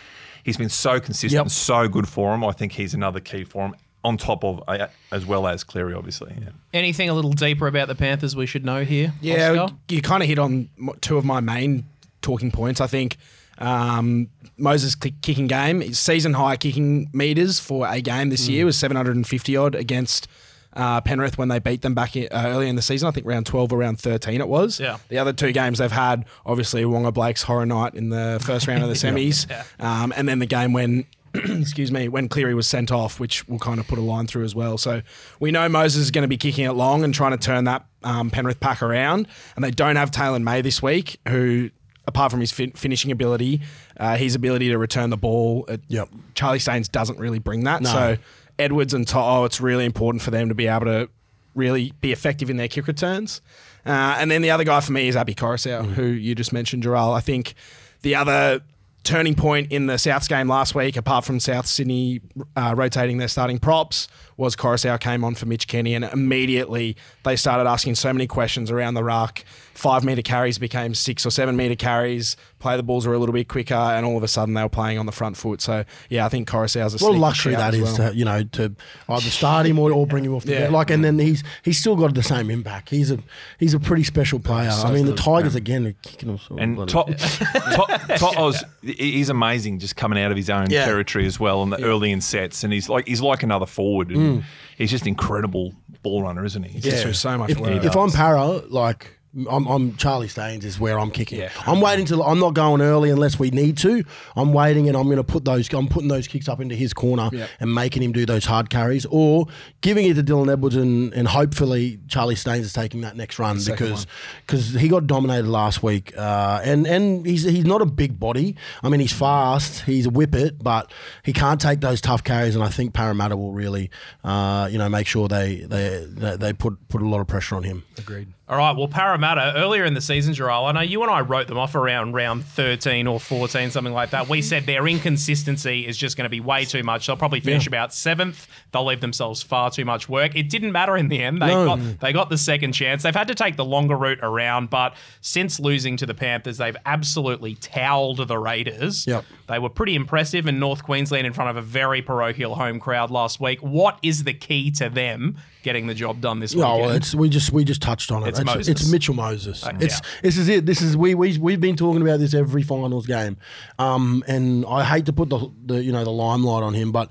he's 0.44 0.58
been 0.58 0.70
so 0.70 1.00
consistent, 1.00 1.34
Yep. 1.34 1.42
and 1.44 1.52
so 1.52 1.88
good 1.88 2.08
for 2.08 2.34
him. 2.34 2.44
I 2.44 2.52
think 2.52 2.72
he's 2.72 2.96
another 2.96 3.20
key 3.20 3.44
for 3.44 3.66
him 3.68 3.76
on 4.04 4.18
top 4.18 4.44
of 4.44 4.64
uh, 4.68 4.88
as 5.12 5.26
well 5.28 5.46
as 5.48 5.64
Cleary, 5.64 5.94
obviously. 5.94 6.34
Yeah. 6.42 6.50
Anything 6.74 7.10
a 7.10 7.14
little 7.14 7.32
deeper 7.32 7.68
about 7.68 7.88
the 7.88 7.96
Panthers 7.96 8.36
we 8.36 8.48
should 8.48 8.66
know 8.66 8.84
here? 8.84 9.14
Yeah, 9.22 9.52
Oscar? 9.52 9.76
you 9.90 10.02
kind 10.02 10.24
of 10.24 10.28
hit 10.30 10.40
on 10.40 10.70
two 11.02 11.18
of 11.18 11.26
my 11.26 11.40
main 11.40 11.86
talking 12.24 12.50
points. 12.52 12.82
I 12.82 12.88
think 12.88 13.18
um, 13.58 14.30
Moses' 14.58 14.96
kick- 14.96 15.22
kicking 15.22 15.48
game, 15.48 15.82
his 15.82 16.00
season 16.00 16.34
high 16.34 16.58
kicking 16.58 17.10
meters 17.14 17.60
for 17.60 17.88
a 17.88 18.02
game 18.02 18.30
this 18.30 18.48
year 18.48 18.66
was 18.66 18.78
750 18.78 19.58
odd 19.58 19.76
against 19.76 20.28
uh, 20.76 21.02
Penrith 21.02 21.38
when 21.38 21.50
they 21.50 21.60
beat 21.60 21.82
them 21.82 21.94
back 21.94 22.16
in, 22.16 22.28
uh, 22.32 22.44
early 22.48 22.68
in 22.68 22.76
the 22.76 22.82
season. 22.82 23.08
I 23.08 23.12
think 23.12 23.28
round 23.28 23.46
12 23.46 23.74
or 23.74 23.78
round 23.78 24.00
13 24.00 24.42
it 24.42 24.48
was. 24.48 24.80
Yeah. 24.80 24.98
The 25.10 25.18
other 25.18 25.34
two 25.34 25.52
games 25.52 25.80
they've 25.80 25.92
had, 25.92 26.26
obviously 26.46 26.84
Waqa 26.84 27.14
Blake's 27.14 27.44
horror 27.44 27.66
night 27.66 27.94
in 27.96 28.10
the 28.10 28.42
first 28.44 28.68
round 28.68 28.84
of 28.84 28.90
the 28.90 28.96
semis, 28.96 29.50
um, 29.80 30.14
and 30.16 30.28
then 30.28 30.40
the 30.40 30.46
game 30.46 30.74
when. 30.74 31.06
excuse 31.36 31.92
me, 31.92 32.08
when 32.08 32.30
Cleary 32.30 32.54
was 32.54 32.68
sent 32.68 32.92
off, 32.92 33.20
which 33.20 33.48
we'll 33.48 33.58
kind 33.58 33.80
of 33.80 33.88
put 33.88 33.98
a 33.98 34.04
line 34.04 34.28
through 34.28 34.44
as 34.44 34.54
well. 34.54 34.78
So 34.78 35.02
we 35.40 35.50
know 35.50 35.68
Moses 35.68 36.04
is 36.04 36.12
going 36.12 36.22
to 36.22 36.28
be 36.28 36.38
kicking 36.38 36.66
it 36.66 36.74
long 36.74 37.04
and 37.04 37.12
trying 37.12 37.32
to 37.32 37.40
turn 37.40 37.64
that 37.64 37.88
um, 38.04 38.30
Penrith 38.30 38.60
pack 38.60 38.84
around. 38.84 39.28
And 39.56 39.66
they 39.66 39.72
don't 39.72 39.96
have 39.96 40.12
Taylan 40.12 40.44
May 40.44 40.62
this 40.62 40.84
week, 40.84 41.18
who, 41.28 41.72
apart 42.08 42.32
from 42.32 42.40
his 42.40 42.52
fin- 42.52 42.72
finishing 42.74 43.12
ability, 43.12 43.62
uh, 43.98 44.16
his 44.18 44.36
ability 44.36 44.70
to 44.70 44.78
return 44.78 45.10
the 45.10 45.18
ball, 45.18 45.66
uh, 45.70 45.78
Yep. 45.88 46.10
Charlie 46.36 46.60
Staines 46.60 46.90
doesn't 46.90 47.18
really 47.20 47.40
bring 47.40 47.64
that. 47.64 47.82
No. 47.82 47.90
So 47.90 48.18
Edwards 48.60 48.94
and 48.94 49.08
To'o, 49.08 49.46
it's 49.46 49.62
really 49.62 49.86
important 49.86 50.22
for 50.22 50.32
them 50.32 50.50
to 50.50 50.56
be 50.56 50.68
able 50.68 50.86
to 50.86 51.10
really 51.56 51.94
be 52.02 52.12
effective 52.12 52.50
in 52.50 52.58
their 52.58 52.68
kick 52.68 52.88
returns. 52.88 53.42
Uh, 53.86 54.16
and 54.20 54.30
then 54.32 54.42
the 54.42 54.52
other 54.52 54.64
guy 54.64 54.80
for 54.80 54.92
me 54.92 55.08
is 55.08 55.16
Api 55.16 55.36
Koroisau, 55.36 55.86
Mm. 55.86 55.94
who 55.94 56.06
you 56.06 56.36
just 56.36 56.54
mentioned, 56.54 56.84
Jharal. 56.84 57.16
I 57.16 57.20
think 57.20 57.54
the 58.02 58.16
other 58.16 58.62
turning 59.04 59.36
point 59.36 59.70
in 59.72 59.88
the 59.88 59.96
Souths 59.96 60.30
game 60.30 60.48
last 60.48 60.74
week, 60.76 60.96
apart 60.96 61.26
from 61.26 61.38
South 61.40 61.68
Sydney 61.68 62.22
uh, 62.56 62.74
rotating 62.78 63.18
their 63.18 63.28
starting 63.28 63.60
props, 63.60 64.08
was 64.38 64.56
Koroisau 64.56 65.00
came 65.00 65.24
on 65.24 65.36
for 65.36 65.46
Mitch 65.46 65.68
Kenny, 65.68 65.94
and 65.96 66.06
immediately 66.06 66.96
they 67.24 67.36
started 67.36 67.68
asking 67.70 67.96
so 67.96 68.12
many 68.14 68.28
questions 68.28 68.72
around 68.72 68.94
the 68.96 69.04
ruck. 69.04 69.44
Five 69.74 70.04
meter 70.04 70.22
carries 70.22 70.58
became 70.60 70.94
six 70.94 71.26
or 71.26 71.32
seven 71.32 71.56
meter 71.56 71.76
carries. 71.76 72.36
Play 72.60 72.78
the 72.78 72.84
balls 72.84 73.06
were 73.08 73.14
a 73.14 73.20
little 73.20 73.34
bit 73.34 73.48
quicker, 73.48 73.74
and 73.74 74.06
all 74.06 74.16
of 74.18 74.24
a 74.24 74.28
sudden 74.28 74.54
they 74.54 74.62
were 74.62 74.70
playing 74.70 74.98
on 75.00 75.06
the 75.06 75.12
front 75.12 75.36
foot. 75.36 75.62
So 75.62 75.84
yeah, 76.10 76.26
I 76.26 76.30
think 76.30 76.48
Koroisau's 76.48 77.02
a 77.02 77.04
What 77.04 77.16
a 77.16 77.18
luxury 77.18 77.54
shout 77.54 77.72
that 77.74 77.80
as 77.80 77.90
is 77.94 78.00
well. 78.00 78.12
to 78.12 78.18
you 78.18 78.24
know 78.26 78.44
to 78.44 78.76
either 79.10 79.30
start 79.30 79.66
him 79.66 79.80
or, 79.80 79.92
or 79.92 80.06
bring 80.08 80.24
him 80.26 80.34
off 80.36 80.44
the 80.46 80.52
Yeah. 80.54 80.60
bench. 80.60 80.74
Like, 80.74 80.90
and 80.92 81.04
then 81.04 81.18
he's 81.20 81.44
he's 81.64 81.80
still 81.80 81.96
got 81.96 82.14
the 82.14 82.24
same 82.24 82.50
impact. 82.52 82.90
He's 82.92 83.12
a 83.12 83.18
he's 83.60 83.74
a 83.74 83.80
pretty 83.80 84.04
special 84.04 84.40
player. 84.40 84.70
I 84.72 84.92
mean, 84.92 85.06
the 85.08 85.16
Tigers 85.16 85.56
again 85.56 85.88
are 85.88 85.94
kicking 86.04 86.30
him. 86.30 86.38
So 86.40 86.58
And 86.58 86.76
bloody- 86.76 86.92
Top, 86.94 87.10
top, 87.18 87.90
top 88.18 88.38
Oz, 88.38 88.64
he's 88.82 89.30
amazing, 89.30 89.80
just 89.80 89.96
coming 89.96 90.22
out 90.22 90.32
of 90.32 90.38
his 90.38 90.50
own 90.50 90.70
Yeah. 90.70 90.86
territory 90.86 91.26
as 91.26 91.40
well, 91.40 91.64
and 91.64 91.72
the 91.74 91.84
early 91.84 92.12
in 92.12 92.22
sets, 92.22 92.64
and 92.64 92.72
he's 92.72 92.90
like 92.90 93.08
he's 93.08 93.22
like 93.22 93.44
another 93.44 93.66
forward. 93.66 94.12
And 94.24 94.44
He's 94.78 94.90
just 94.92 95.06
incredible 95.08 95.74
ball 96.02 96.24
runner, 96.24 96.44
isn't 96.46 96.64
he? 96.64 96.74
He's 96.74 96.86
Yeah. 96.86 96.92
just- 96.92 97.04
through 97.04 97.14
so 97.14 97.38
much 97.38 97.52
if, 97.52 97.60
work. 97.60 97.84
if 97.84 97.96
I'm 97.96 98.12
para, 98.12 98.46
like 98.70 99.20
I'm, 99.50 99.66
I'm 99.66 99.96
Charlie 99.96 100.28
Staines 100.28 100.64
is 100.64 100.80
where 100.80 101.00
I'm 101.00 101.10
kicking. 101.10 101.40
Yeah. 101.40 101.50
I'm 101.66 101.82
waiting 101.82 102.06
till 102.06 102.22
I'm 102.22 102.40
not 102.40 102.54
going 102.54 102.82
early 102.82 103.10
unless 103.10 103.40
we 103.40 103.50
need 103.50 103.78
to. 103.80 104.04
I'm 104.36 104.54
waiting 104.54 104.88
and 104.88 104.96
I'm 104.96 105.06
going 105.06 105.18
to 105.18 105.24
put 105.24 105.44
those. 105.44 105.72
I'm 105.74 105.88
putting 105.88 106.08
those 106.08 106.28
kicks 106.28 106.48
up 106.48 106.60
into 106.62 106.76
his 106.76 106.94
corner 106.94 107.30
Yep. 107.32 107.50
and 107.60 107.74
making 107.74 108.04
him 108.04 108.12
do 108.12 108.26
those 108.28 108.46
hard 108.46 108.70
carries, 108.70 109.06
or 109.10 109.48
giving 109.82 110.06
it 110.06 110.14
to 110.16 110.24
Dylan 110.24 110.52
Edwards 110.52 110.76
and, 110.76 111.12
and 111.14 111.28
hopefully 111.28 112.00
Charlie 112.08 112.36
Staines 112.36 112.66
is 112.68 112.74
taking 112.74 113.02
that 113.02 113.18
next 113.18 113.40
run 113.40 113.58
because 113.66 114.06
because 114.46 114.74
he 114.74 114.88
got 114.88 115.08
dominated 115.08 115.48
last 115.48 115.82
week. 115.82 116.14
Uh, 116.16 116.62
and 116.64 116.86
and 116.86 117.26
he's 117.26 117.44
he's 117.44 117.66
not 117.66 117.82
a 117.82 117.86
big 117.88 118.20
body. 118.20 118.56
I 118.84 118.90
mean 118.90 119.00
he's 119.00 119.14
fast. 119.14 119.82
He's 119.86 120.06
a 120.06 120.12
whippet, 120.12 120.64
but 120.64 120.92
he 121.24 121.34
can't 121.34 121.60
take 121.60 121.82
those 121.82 122.02
tough 122.02 122.24
carries. 122.24 122.54
And 122.56 122.64
I 122.64 122.70
think 122.70 122.94
Parramatta 122.94 123.36
will 123.36 123.54
really, 123.54 123.90
uh, 124.24 124.70
you 124.72 124.78
know, 124.78 124.90
make 124.90 125.08
sure 125.08 125.28
they 125.28 125.62
they 125.62 126.06
they, 126.08 126.38
they 126.38 126.54
put 126.54 126.88
put 126.88 127.02
a 127.02 127.08
lot 127.08 127.20
of 127.20 127.26
pressure 127.28 127.56
on 127.56 127.64
him. 127.64 127.84
Agreed. 127.98 128.28
All 128.50 128.58
right. 128.58 128.76
Well, 128.76 128.90
Parramatta 128.90 129.54
earlier 129.56 129.86
in 129.86 129.94
the 129.94 130.02
season, 130.02 130.34
Jharal, 130.34 130.68
I 130.68 130.74
know 130.74 130.82
you 130.82 131.02
and 131.02 131.10
I 131.10 131.22
wrote 131.22 131.48
them 131.48 131.58
off 131.58 131.76
around 131.76 132.12
round 132.12 132.44
13 132.44 133.08
or 133.08 133.18
14, 133.18 133.72
something 133.72 133.94
like 133.94 134.10
that. 134.10 134.28
We 134.28 134.40
mm-hmm. 134.40 134.46
said 134.46 134.66
their 134.66 134.86
inconsistency 134.86 135.88
is 135.88 135.98
just 135.98 136.18
going 136.18 136.26
to 136.26 136.30
be 136.30 136.42
way 136.42 136.66
too 136.66 136.84
much. 136.84 137.08
They'll 137.08 137.16
probably 137.16 137.40
finish 137.40 137.68
about 137.68 137.94
seventh. 137.94 138.50
They'll 138.74 138.86
leave 138.86 139.00
themselves 139.00 139.42
far 139.42 139.72
too 139.72 139.86
much 139.86 140.10
work. 140.10 140.36
It 140.36 140.50
didn't 140.50 140.74
matter 140.74 140.98
in 140.98 141.08
the 141.08 141.24
end. 141.24 141.42
They 141.42 141.48
No. 141.48 141.66
got 141.66 142.00
they 142.02 142.12
got 142.12 142.30
the 142.30 142.38
second 142.38 142.74
chance. 142.74 143.04
They've 143.04 143.16
had 143.16 143.30
to 143.30 143.36
take 143.36 143.56
the 143.56 143.64
longer 143.64 143.96
route 143.96 144.20
around, 144.22 144.70
but 144.70 144.94
since 145.22 145.58
losing 145.62 145.96
to 145.98 146.06
the 146.06 146.14
Panthers, 146.14 146.58
they've 146.58 146.78
absolutely 146.86 147.56
towelled 147.56 148.28
the 148.28 148.38
Raiders. 148.38 149.08
Yep. 149.08 149.24
They 149.48 149.60
were 149.60 149.70
pretty 149.70 149.96
impressive 149.96 150.48
in 150.48 150.60
North 150.60 150.84
Queensland 150.84 151.26
in 151.26 151.32
front 151.32 151.50
of 151.50 151.56
a 151.56 151.62
very 151.62 152.02
parochial 152.02 152.56
home 152.56 152.82
crowd 152.82 153.10
last 153.10 153.40
week. 153.40 153.62
What 153.62 154.00
is 154.02 154.26
the 154.26 154.34
key 154.34 154.70
to 154.72 154.90
them 154.90 155.38
getting 155.64 155.88
the 155.88 155.94
job 155.96 156.22
done 156.22 156.40
this 156.40 156.54
No, 156.54 156.76
weekend? 156.76 156.82
well, 156.88 156.96
it's 156.96 157.16
we 157.16 157.30
just 157.30 157.52
we 157.52 157.64
just 157.64 157.82
touched 157.82 158.12
on 158.12 158.24
it. 158.24 158.30
It's 158.30 158.40
It's, 158.40 158.46
Moses. 158.46 158.68
it's 158.68 158.92
Mitchell 158.92 159.16
Moses. 159.16 159.66
It's 159.80 159.96
yeah. 159.96 160.10
this 160.22 160.38
is 160.38 160.48
it. 160.50 160.66
This 160.66 160.82
is 160.82 160.96
we 160.96 161.16
we 161.16 161.38
we've 161.40 161.60
been 161.62 161.76
talking 161.76 162.02
about 162.02 162.20
this 162.20 162.34
every 162.34 162.62
finals 162.62 163.08
game, 163.08 163.38
um, 163.80 164.24
and 164.28 164.66
I 164.68 164.84
hate 164.84 165.06
to 165.08 165.14
put 165.14 165.30
the 165.30 165.50
the 165.66 165.84
you 165.84 165.92
know 165.92 166.04
the 166.04 166.12
limelight 166.12 166.64
on 166.64 166.74
him, 166.76 166.92
but. 166.92 167.10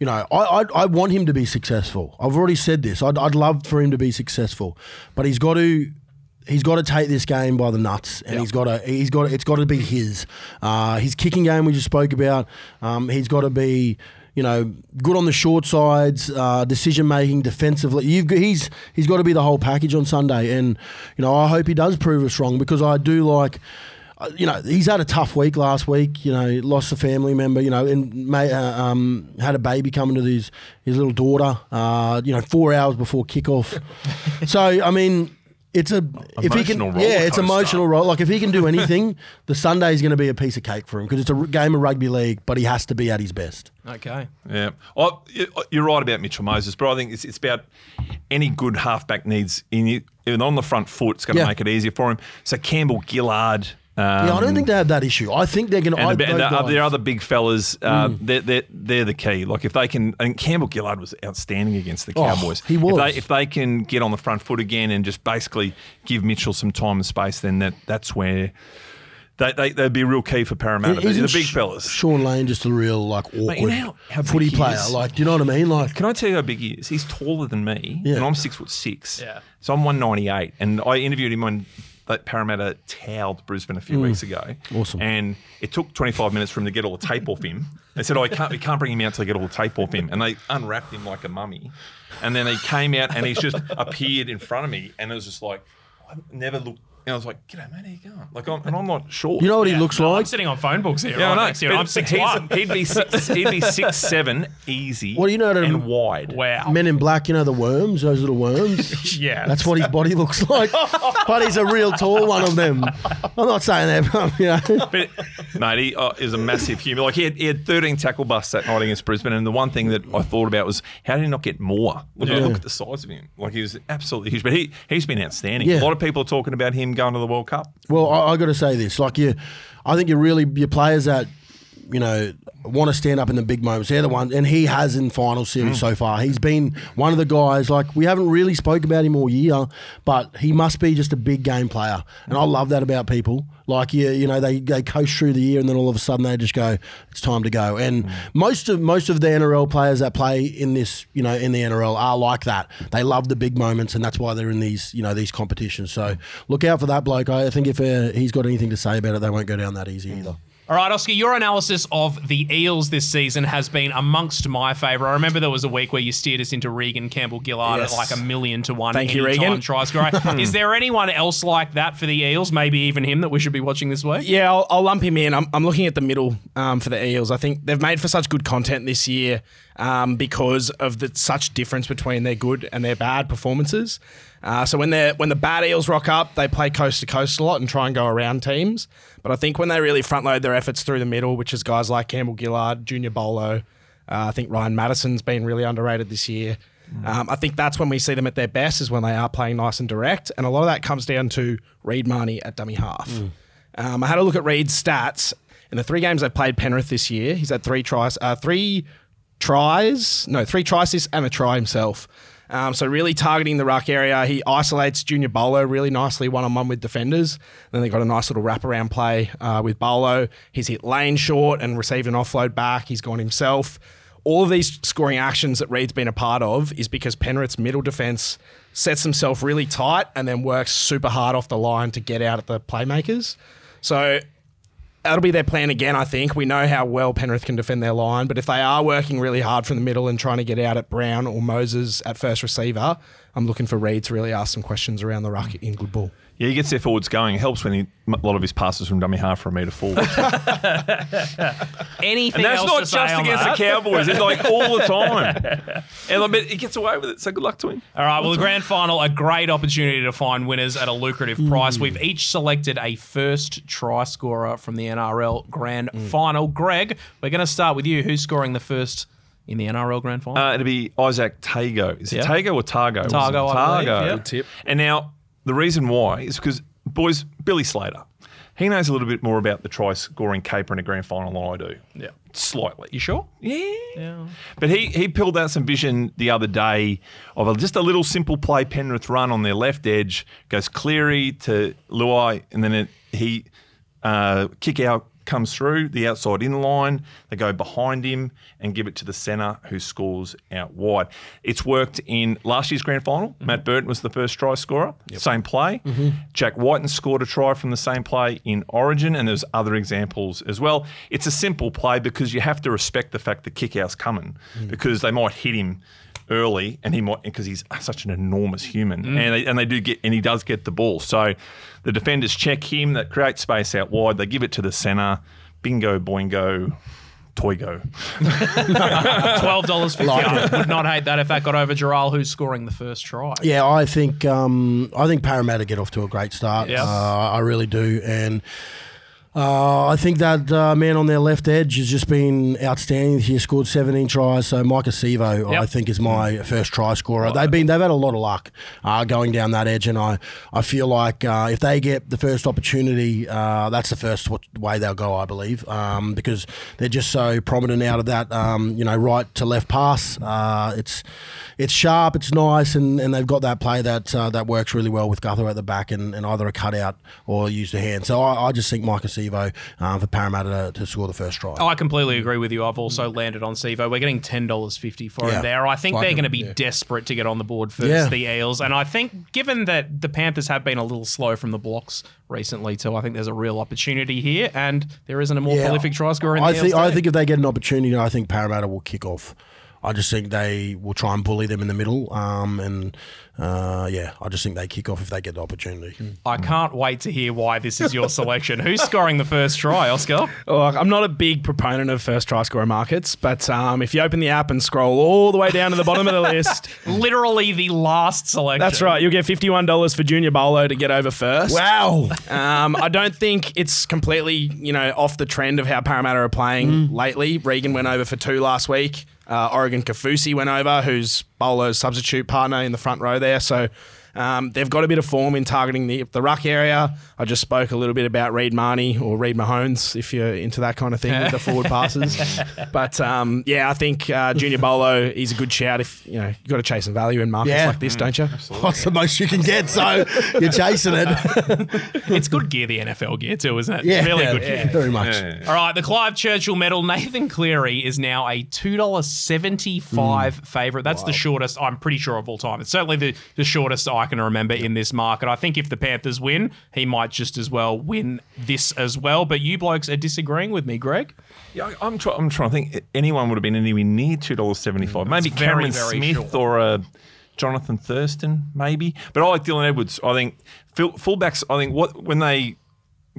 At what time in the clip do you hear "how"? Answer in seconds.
73.76-73.94, 74.10-74.22, 76.36-76.42, 97.86-97.90, 121.04-121.14, 236.66-236.84, 415.68-415.80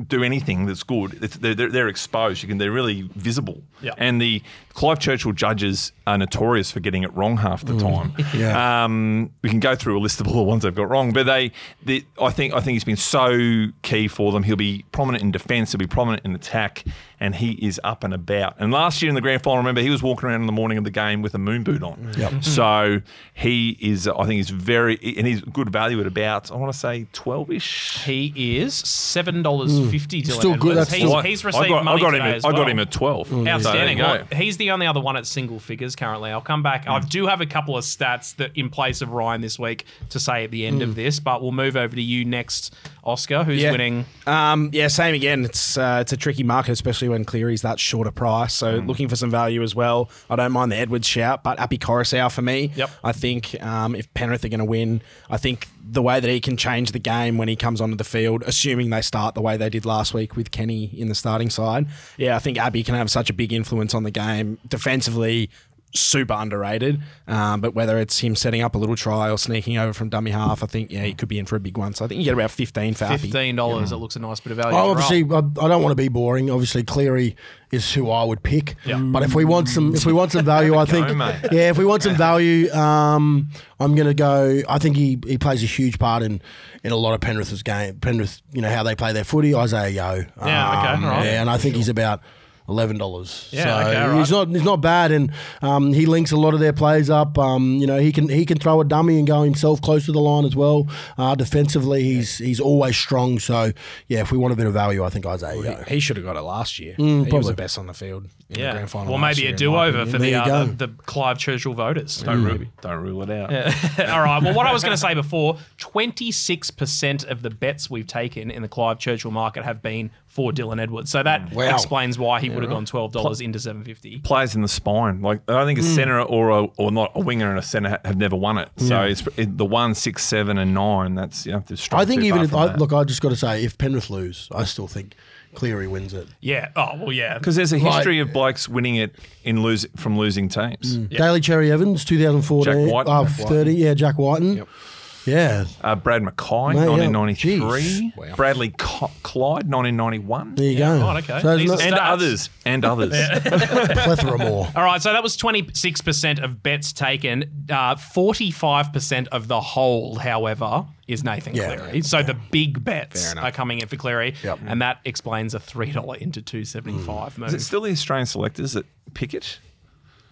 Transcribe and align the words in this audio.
do 0.08 0.24
anything 0.24 0.66
that's 0.66 0.84
good, 0.84 1.22
it's, 1.22 1.36
they're, 1.38 1.54
they're, 1.56 1.70
they're 1.70 1.88
exposed. 1.90 2.42
You 2.42 2.48
can 2.48 2.58
they're 2.58 2.72
really 2.72 3.10
visible. 3.16 3.64
Yeah. 3.82 3.92
And 3.98 4.22
the 4.22 4.42
Clive 4.80 5.00
Churchill 5.00 5.34
judges 5.34 5.92
are 6.08 6.18
notorious 6.18 6.72
for 6.72 6.80
getting 6.80 7.04
it 7.04 7.14
wrong 7.14 7.36
half 7.36 7.66
the 7.66 7.74
mm. 7.74 7.82
time. 7.82 8.14
Yeah. 8.34 8.84
Um, 8.86 9.32
we 9.42 9.50
can 9.50 9.60
go 9.60 9.76
through 9.76 9.98
a 9.98 10.00
list 10.00 10.22
of 10.22 10.28
all 10.28 10.36
the 10.36 10.44
ones 10.44 10.64
they've 10.64 10.74
got 10.74 10.88
wrong, 10.88 11.12
but 11.12 11.26
they, 11.26 11.52
the, 11.84 12.06
I 12.22 12.30
think, 12.30 12.54
I 12.54 12.62
think 12.62 12.76
he's 12.76 12.84
been 12.84 12.96
so 12.96 13.68
key 13.82 14.08
for 14.08 14.32
them. 14.32 14.44
He'll 14.44 14.56
be 14.56 14.86
prominent 14.92 15.24
in 15.24 15.32
defence. 15.32 15.72
He'll 15.72 15.80
be 15.80 15.88
prominent 15.88 16.24
in 16.26 16.36
attack, 16.36 16.86
and 17.20 17.36
he 17.36 17.54
is 17.54 17.82
up 17.84 18.04
and 18.04 18.14
about. 18.14 18.56
And 18.60 18.72
last 18.72 19.02
year 19.02 19.10
in 19.10 19.16
the 19.16 19.22
grand 19.22 19.42
final, 19.42 19.58
remember 19.58 19.82
he 19.82 19.90
was 19.90 20.04
walking 20.04 20.30
around 20.30 20.42
in 20.42 20.46
the 20.46 20.54
morning 20.54 20.78
of 20.78 20.84
the 20.84 20.92
game 20.92 21.24
with 21.24 21.34
a 21.34 21.40
moon 21.40 21.64
boot 21.64 21.82
on. 21.82 21.98
Mm. 21.98 22.18
Yep. 22.18 22.44
So 22.44 23.02
he 23.34 23.78
is, 23.82 24.08
I 24.08 24.26
think, 24.26 24.34
he's 24.34 24.52
very, 24.52 25.00
and 25.18 25.26
he's 25.26 25.42
good 25.42 25.72
value 25.72 26.00
at 26.00 26.08
about, 26.08 26.52
I 26.52 26.56
want 26.56 26.72
to 26.72 26.78
say 26.78 27.08
twelve 27.12 27.52
ish. 27.52 28.04
He 28.06 28.60
is 28.60 28.76
seven 28.76 29.42
dollars 29.42 29.74
mm. 29.74 29.90
fifty. 29.90 30.24
Still 30.24 30.56
good, 30.56 30.78
that's 30.78 30.94
He's, 30.94 31.02
still- 31.02 31.22
he's 31.22 31.44
I 31.44 31.48
received 31.48 31.70
got, 31.70 31.80
I 31.80 31.84
money 31.84 32.02
got 32.02 32.14
him. 32.14 32.22
At, 32.22 32.36
as 32.36 32.46
I 32.46 32.52
got 32.52 32.70
him 32.70 32.80
at 32.80 32.92
twelve. 32.92 33.34
Outstanding. 33.34 33.98
So 33.98 34.04
there 34.04 34.26
Well, 34.30 34.40
he's 34.40 34.58
the 34.58 34.69
only 34.72 34.88
other 34.88 35.00
one 35.00 35.16
at 35.18 35.26
single 35.28 35.60
figures 35.60 35.96
currently. 35.96 36.32
I'll 36.32 36.42
come 36.42 36.64
back. 36.64 36.88
I 36.88 37.00
do 37.00 37.28
have 37.28 37.42
a 37.42 37.46
couple 37.46 37.78
of 37.78 37.84
stats 37.84 38.36
that 38.38 38.52
in 38.56 38.70
place 38.70 39.02
of 39.02 39.12
Ryan 39.12 39.42
this 39.42 39.58
week 39.60 39.86
to 40.10 40.20
say 40.20 40.44
at 40.44 40.52
the 40.52 40.66
end 40.66 40.82
of 40.82 40.96
this, 40.96 41.20
but 41.20 41.42
we'll 41.42 41.52
move 41.52 41.76
over 41.76 41.96
to 41.96 42.02
you 42.02 42.26
next, 42.26 42.74
Oscar, 43.04 43.44
who's 43.44 43.62
Yeah. 43.62 43.72
winning. 43.72 44.06
Um, 44.28 44.70
yeah, 44.74 44.88
same 44.88 45.16
again. 45.16 45.46
It's 45.46 45.78
uh, 45.78 46.00
it's 46.02 46.14
a 46.14 46.18
tricky 46.18 46.44
market, 46.44 46.72
especially 46.72 47.10
when 47.10 47.26
Cleary's 47.26 47.62
that 47.64 47.80
short 47.80 48.08
a 48.08 48.12
price. 48.12 48.54
So 48.54 48.78
looking 48.78 49.08
for 49.08 49.16
some 49.16 49.32
value 49.32 49.62
as 49.64 49.76
well. 49.76 50.10
I 50.30 50.36
don't 50.36 50.52
mind 50.52 50.72
the 50.72 50.78
Edwards 50.78 51.08
shout, 51.08 51.44
but 51.44 51.60
Api 51.60 51.78
Koroisau 51.78 52.32
for 52.32 52.42
me. 52.42 52.72
Yep. 52.76 52.90
I 53.04 53.12
think 53.12 53.62
um, 53.64 53.96
if 53.96 54.14
Penrith 54.14 54.44
are 54.46 54.50
going 54.50 54.60
to 54.60 54.66
win, 54.66 55.02
I 55.30 55.38
think 55.38 55.68
the 55.92 56.02
way 56.02 56.20
that 56.20 56.30
he 56.30 56.40
can 56.40 56.56
change 56.56 56.92
the 56.92 57.00
game 57.00 57.38
when 57.38 57.48
he 57.48 57.56
comes 57.56 57.82
onto 57.82 57.96
the 57.96 58.04
field, 58.04 58.44
assuming 58.46 58.90
they 58.90 59.02
start 59.02 59.34
the 59.34 59.42
way 59.42 59.58
they 59.58 59.70
did 59.70 59.86
last 59.86 60.14
week 60.14 60.36
with 60.36 60.52
Kenny 60.52 60.86
in 60.86 61.08
the 61.08 61.16
starting 61.16 61.50
side, 61.50 61.88
yeah, 62.18 62.36
I 62.36 62.40
think 62.40 62.58
Api 62.58 62.84
can 62.84 62.96
have 62.96 63.10
such 63.10 63.30
a 63.30 63.34
big 63.34 63.52
influence 63.52 63.94
on 63.94 64.04
the 64.04 64.12
game 64.12 64.60
defensively. 64.68 65.50
Super 65.92 66.36
underrated, 66.38 67.02
um, 67.28 67.62
but 67.62 67.74
whether 67.74 67.98
it's 67.98 68.20
him 68.20 68.36
setting 68.36 68.62
up 68.62 68.76
a 68.76 68.78
little 68.78 68.96
try 68.96 69.32
or 69.32 69.40
sneaking 69.40 69.78
over 69.80 69.92
from 69.92 70.10
dummy 70.10 70.30
half, 70.30 70.62
I 70.64 70.68
think 70.68 70.92
yeah 70.92 71.04
he 71.04 71.16
could 71.16 71.28
be 71.30 71.40
in 71.40 71.48
for 71.48 71.56
a 71.56 71.60
big 71.60 71.80
one. 71.80 71.96
So 71.96 72.06
I 72.06 72.08
think 72.08 72.20
you 72.20 72.26
get 72.26 72.36
about 72.36 72.52
fifteen 72.52 72.94
for 72.94 73.06
Api. 73.06 73.18
Fifteen 73.18 73.56
dollars. 73.56 73.92
It 73.92 73.96
looks 73.96 74.16
a 74.16 74.20
nice 74.20 74.40
bit 74.40 74.52
of 74.52 74.58
value. 74.58 74.78
Oh, 74.78 74.92
obviously, 74.92 75.24
I, 75.24 75.38
I 75.40 75.68
don't 75.68 75.82
want 75.82 75.92
to 75.92 75.96
be 75.96 76.08
boring. 76.08 76.52
Obviously, 76.52 76.84
Cleary 76.84 77.36
is 77.72 77.92
who 77.94 78.12
I 78.12 78.24
would 78.24 78.44
pick. 78.44 78.76
But 78.86 79.24
if 79.24 79.34
we 79.34 79.46
want 79.46 79.68
some, 79.68 79.96
if 79.96 80.06
we 80.06 80.14
want 80.14 80.32
some 80.32 80.46
value, 80.56 80.76
I 80.76 80.86
think, 80.86 81.16
mate. 81.16 81.36
yeah, 81.52 81.70
if 81.72 81.78
we 81.80 81.86
want 81.86 82.04
some 82.04 82.16
value, 82.16 82.72
um, 82.72 83.50
I'm 83.80 83.96
going 83.96 84.08
to 84.08 84.14
go. 84.14 84.62
I 84.70 84.78
think 84.78 84.96
he, 84.96 85.20
he 85.26 85.38
plays 85.40 85.64
a 85.64 85.68
huge 85.68 85.98
part 85.98 86.22
in, 86.22 86.40
in 86.84 86.92
a 86.92 86.96
lot 86.96 87.14
of 87.16 87.22
Penrith's 87.22 87.64
game. 87.64 87.96
Penrith, 88.00 88.42
you 88.54 88.62
know 88.62 88.70
how 88.70 88.84
they 88.84 88.94
play 88.96 89.12
their 89.14 89.24
footy. 89.24 89.56
Isaah 89.56 89.90
Yeo. 89.90 90.02
Yeah, 90.02 90.80
okay, 90.80 90.94
Um, 90.94 91.04
all 91.06 91.10
right. 91.12 91.26
Yeah, 91.26 91.42
and 91.42 91.50
I 91.50 91.58
think 91.58 91.76
he's 91.76 91.90
about. 91.90 92.22
Eleven 92.70 92.98
dollars. 92.98 93.50
Yeah, 93.52 93.64
so 93.84 93.88
okay, 93.90 94.02
all 94.02 94.18
he's 94.20 94.32
not 94.32 94.48
he's 94.50 94.64
not 94.64 94.82
bad, 94.82 95.12
and 95.12 95.32
um, 95.62 95.92
he 95.94 96.06
links 96.06 96.32
a 96.32 96.38
lot 96.38 96.54
of 96.54 96.60
their 96.60 96.74
plays 96.74 97.10
up. 97.10 97.38
Um, 97.38 97.76
you 97.78 97.88
know, 97.88 97.98
he 98.00 98.12
can 98.12 98.30
he 98.30 98.46
can 98.46 98.58
throw 98.60 98.80
a 98.82 98.86
dummy 98.86 99.18
and 99.18 99.28
go 99.28 99.42
himself 99.44 99.82
close 99.82 100.06
to 100.06 100.12
the 100.12 100.20
line 100.20 100.46
as 100.46 100.56
well. 100.56 100.88
Uh, 101.18 101.36
defensively, 101.36 102.04
he's 102.04 102.38
he's 102.38 102.60
always 102.60 102.96
strong. 102.96 103.40
So 103.40 103.72
yeah, 104.08 104.22
if 104.22 104.32
we 104.32 104.38
want 104.38 104.54
a 104.54 104.56
bit 104.56 104.68
of 104.68 104.74
value, 104.74 105.04
I 105.04 105.10
think 105.10 105.26
Isaah. 105.26 105.56
Yeo. 105.56 105.84
He 105.88 106.00
should 106.00 106.18
have 106.18 106.26
got 106.26 106.36
it 106.36 106.42
last 106.42 106.80
year. 106.80 106.94
he 106.98 107.04
was 107.04 107.28
probably. 107.30 107.50
the 107.50 107.56
best 107.56 107.78
on 107.78 107.88
the 107.88 107.94
field 107.94 108.26
in 108.50 108.56
the 108.56 108.60
Yeah. 108.60 108.72
grand 108.74 108.90
final. 108.90 109.12
Well, 109.14 109.20
maybe 109.22 109.48
a 109.48 109.54
do-over 109.56 110.06
for 110.06 110.18
the, 110.18 110.36
uh, 110.36 110.66
the 110.66 110.88
the 110.88 110.94
Clive 111.04 111.38
Churchill 111.38 111.74
voters. 111.74 112.22
Don't 112.22 112.44
rule, 112.44 112.60
don't 112.82 113.02
rule 113.04 113.24
it 113.24 113.30
out. 113.32 113.52
All 114.10 114.22
right. 114.22 114.42
Well, 114.44 114.54
what 114.54 114.68
I 114.68 114.74
was 114.74 114.84
going 114.84 114.94
to 114.94 114.98
say 114.98 115.14
before, 115.14 115.58
26% 115.80 117.26
of 117.30 117.42
the 117.42 117.50
bets 117.50 117.90
we've 117.90 118.08
taken 118.08 118.52
in 118.52 118.62
the 118.62 118.68
Clive 118.68 119.00
Churchill 119.00 119.32
market 119.32 119.64
have 119.64 119.82
been 119.82 120.12
for 120.30 120.52
Dylan 120.52 120.80
Edwards. 120.80 121.12
So 121.12 121.24
that 121.24 121.48
mm. 121.48 121.54
Wow. 121.54 121.74
explains 121.74 122.18
why 122.18 122.40
he 122.40 122.50
would 122.50 122.62
have 122.62 122.72
gone 122.72 122.86
$12 122.86 123.42
into 123.42 123.60
750. 123.60 124.20
Players 124.20 124.56
in 124.56 124.62
the 124.62 124.68
spine, 124.68 125.22
like 125.22 125.42
I 125.48 125.54
don't 125.54 125.66
think 125.66 125.80
a 125.80 125.82
mm. 125.82 125.96
centre 125.96 126.22
or 126.22 126.50
a, 126.50 126.64
or 126.78 126.92
not 126.92 127.12
a 127.16 127.20
winger 127.20 127.50
and 127.50 127.58
a 127.58 127.64
centre 127.64 128.00
have 128.06 128.16
never 128.16 128.36
won 128.36 128.60
it. 128.60 128.70
So 128.78 129.02
it's 129.02 129.28
it, 129.36 129.58
the 129.58 129.66
one, 129.66 129.96
six, 129.96 130.24
seven, 130.24 130.58
and 130.58 130.74
nine. 130.74 131.16
That's 131.16 131.46
you 131.46 131.52
have 131.54 131.66
to 131.66 131.78
I 131.92 132.06
think 132.06 132.24
even 132.24 132.44
if 132.44 132.54
I, 132.54 132.68
that. 132.68 132.80
look, 132.80 132.94
I 132.94 133.04
just 133.04 133.22
got 133.22 133.30
to 133.30 133.36
say, 133.36 133.64
if 133.64 133.78
Penrith 133.78 134.10
lose, 134.10 134.48
I 134.54 134.64
still 134.66 134.88
think 134.88 135.16
Cleary 135.56 135.88
wins 135.88 136.14
it. 136.14 136.28
Yeah. 136.42 136.70
Oh, 136.76 136.92
well, 136.98 137.12
yeah. 137.12 137.38
because 137.38 137.56
there's 137.56 137.74
a 137.74 137.80
history 137.80 138.20
of 138.20 138.32
blokes 138.32 138.70
winning 138.70 138.98
it 138.98 139.16
in 139.44 139.64
lose 139.64 139.88
from 139.96 140.18
losing 140.18 140.48
teams. 140.48 140.98
Mm. 140.98 141.10
Daly 141.10 141.42
Cherry 141.42 141.72
Evans, 141.72 142.06
2014, 142.06 142.72
Jack 142.72 142.94
Wighton. 142.94 143.12
uh, 143.12 143.24
Jack 143.26 143.48
30, 143.48 143.74
yeah, 143.74 143.94
Jack 143.96 144.18
Wighton. 144.20 144.66
Yeah, 145.26 145.66
Uh, 145.82 145.96
Brad 145.96 146.24
Mackay, 146.24 146.74
Mate, 146.74 146.88
1993. 146.88 147.60
Jeez. 147.82 148.18
Wow. 148.18 148.36
Bradley 148.36 148.70
Co- 148.78 149.12
Clyde, 149.24 149.68
1991. 149.70 150.56
there 150.56 150.66
you 150.72 150.78
go. 150.78 151.00
right, 151.02 151.24
okay. 151.24 151.42
So 151.42 151.58
These 151.58 151.72
are 151.72 151.82
And 151.82 151.96
Stats. 151.96 152.00
others. 152.12 152.50
And 152.66 152.86
others. 152.86 153.10
plethora 153.44 154.38
more. 154.38 154.68
All 154.76 154.84
right, 154.84 155.02
so 155.02 155.12
that 155.14 155.22
was 155.24 155.38
26% 155.38 156.44
of 156.44 156.64
bets 156.64 156.94
taken. 156.94 157.66
Uh, 157.70 157.96
45% 157.96 159.28
of 159.28 159.48
the 159.48 159.60
whole, 159.60 160.16
however, 160.16 160.86
is 161.08 161.24
Nathan 161.24 161.56
Yeah. 161.56 161.76
Cleary. 161.76 162.02
So 162.02 162.24
the 162.24 162.36
big 162.52 162.84
bets 162.84 163.36
are 163.36 163.52
coming 163.52 163.80
in 163.80 163.88
for 163.88 163.96
Cleary, 163.98 164.36
Yep. 164.44 164.60
and 164.68 164.82
that 164.82 165.00
explains 165.06 165.54
a 165.54 165.60
$3 165.60 166.18
into 166.18 166.42
275 166.42 167.38
move. 167.38 167.50
Is 167.50 167.54
it 167.56 167.62
still 167.62 167.82
the 167.82 167.92
Australian 167.92 168.26
selectors 168.26 168.74
that 168.74 168.86
pick 169.14 169.34
it? 169.34 169.60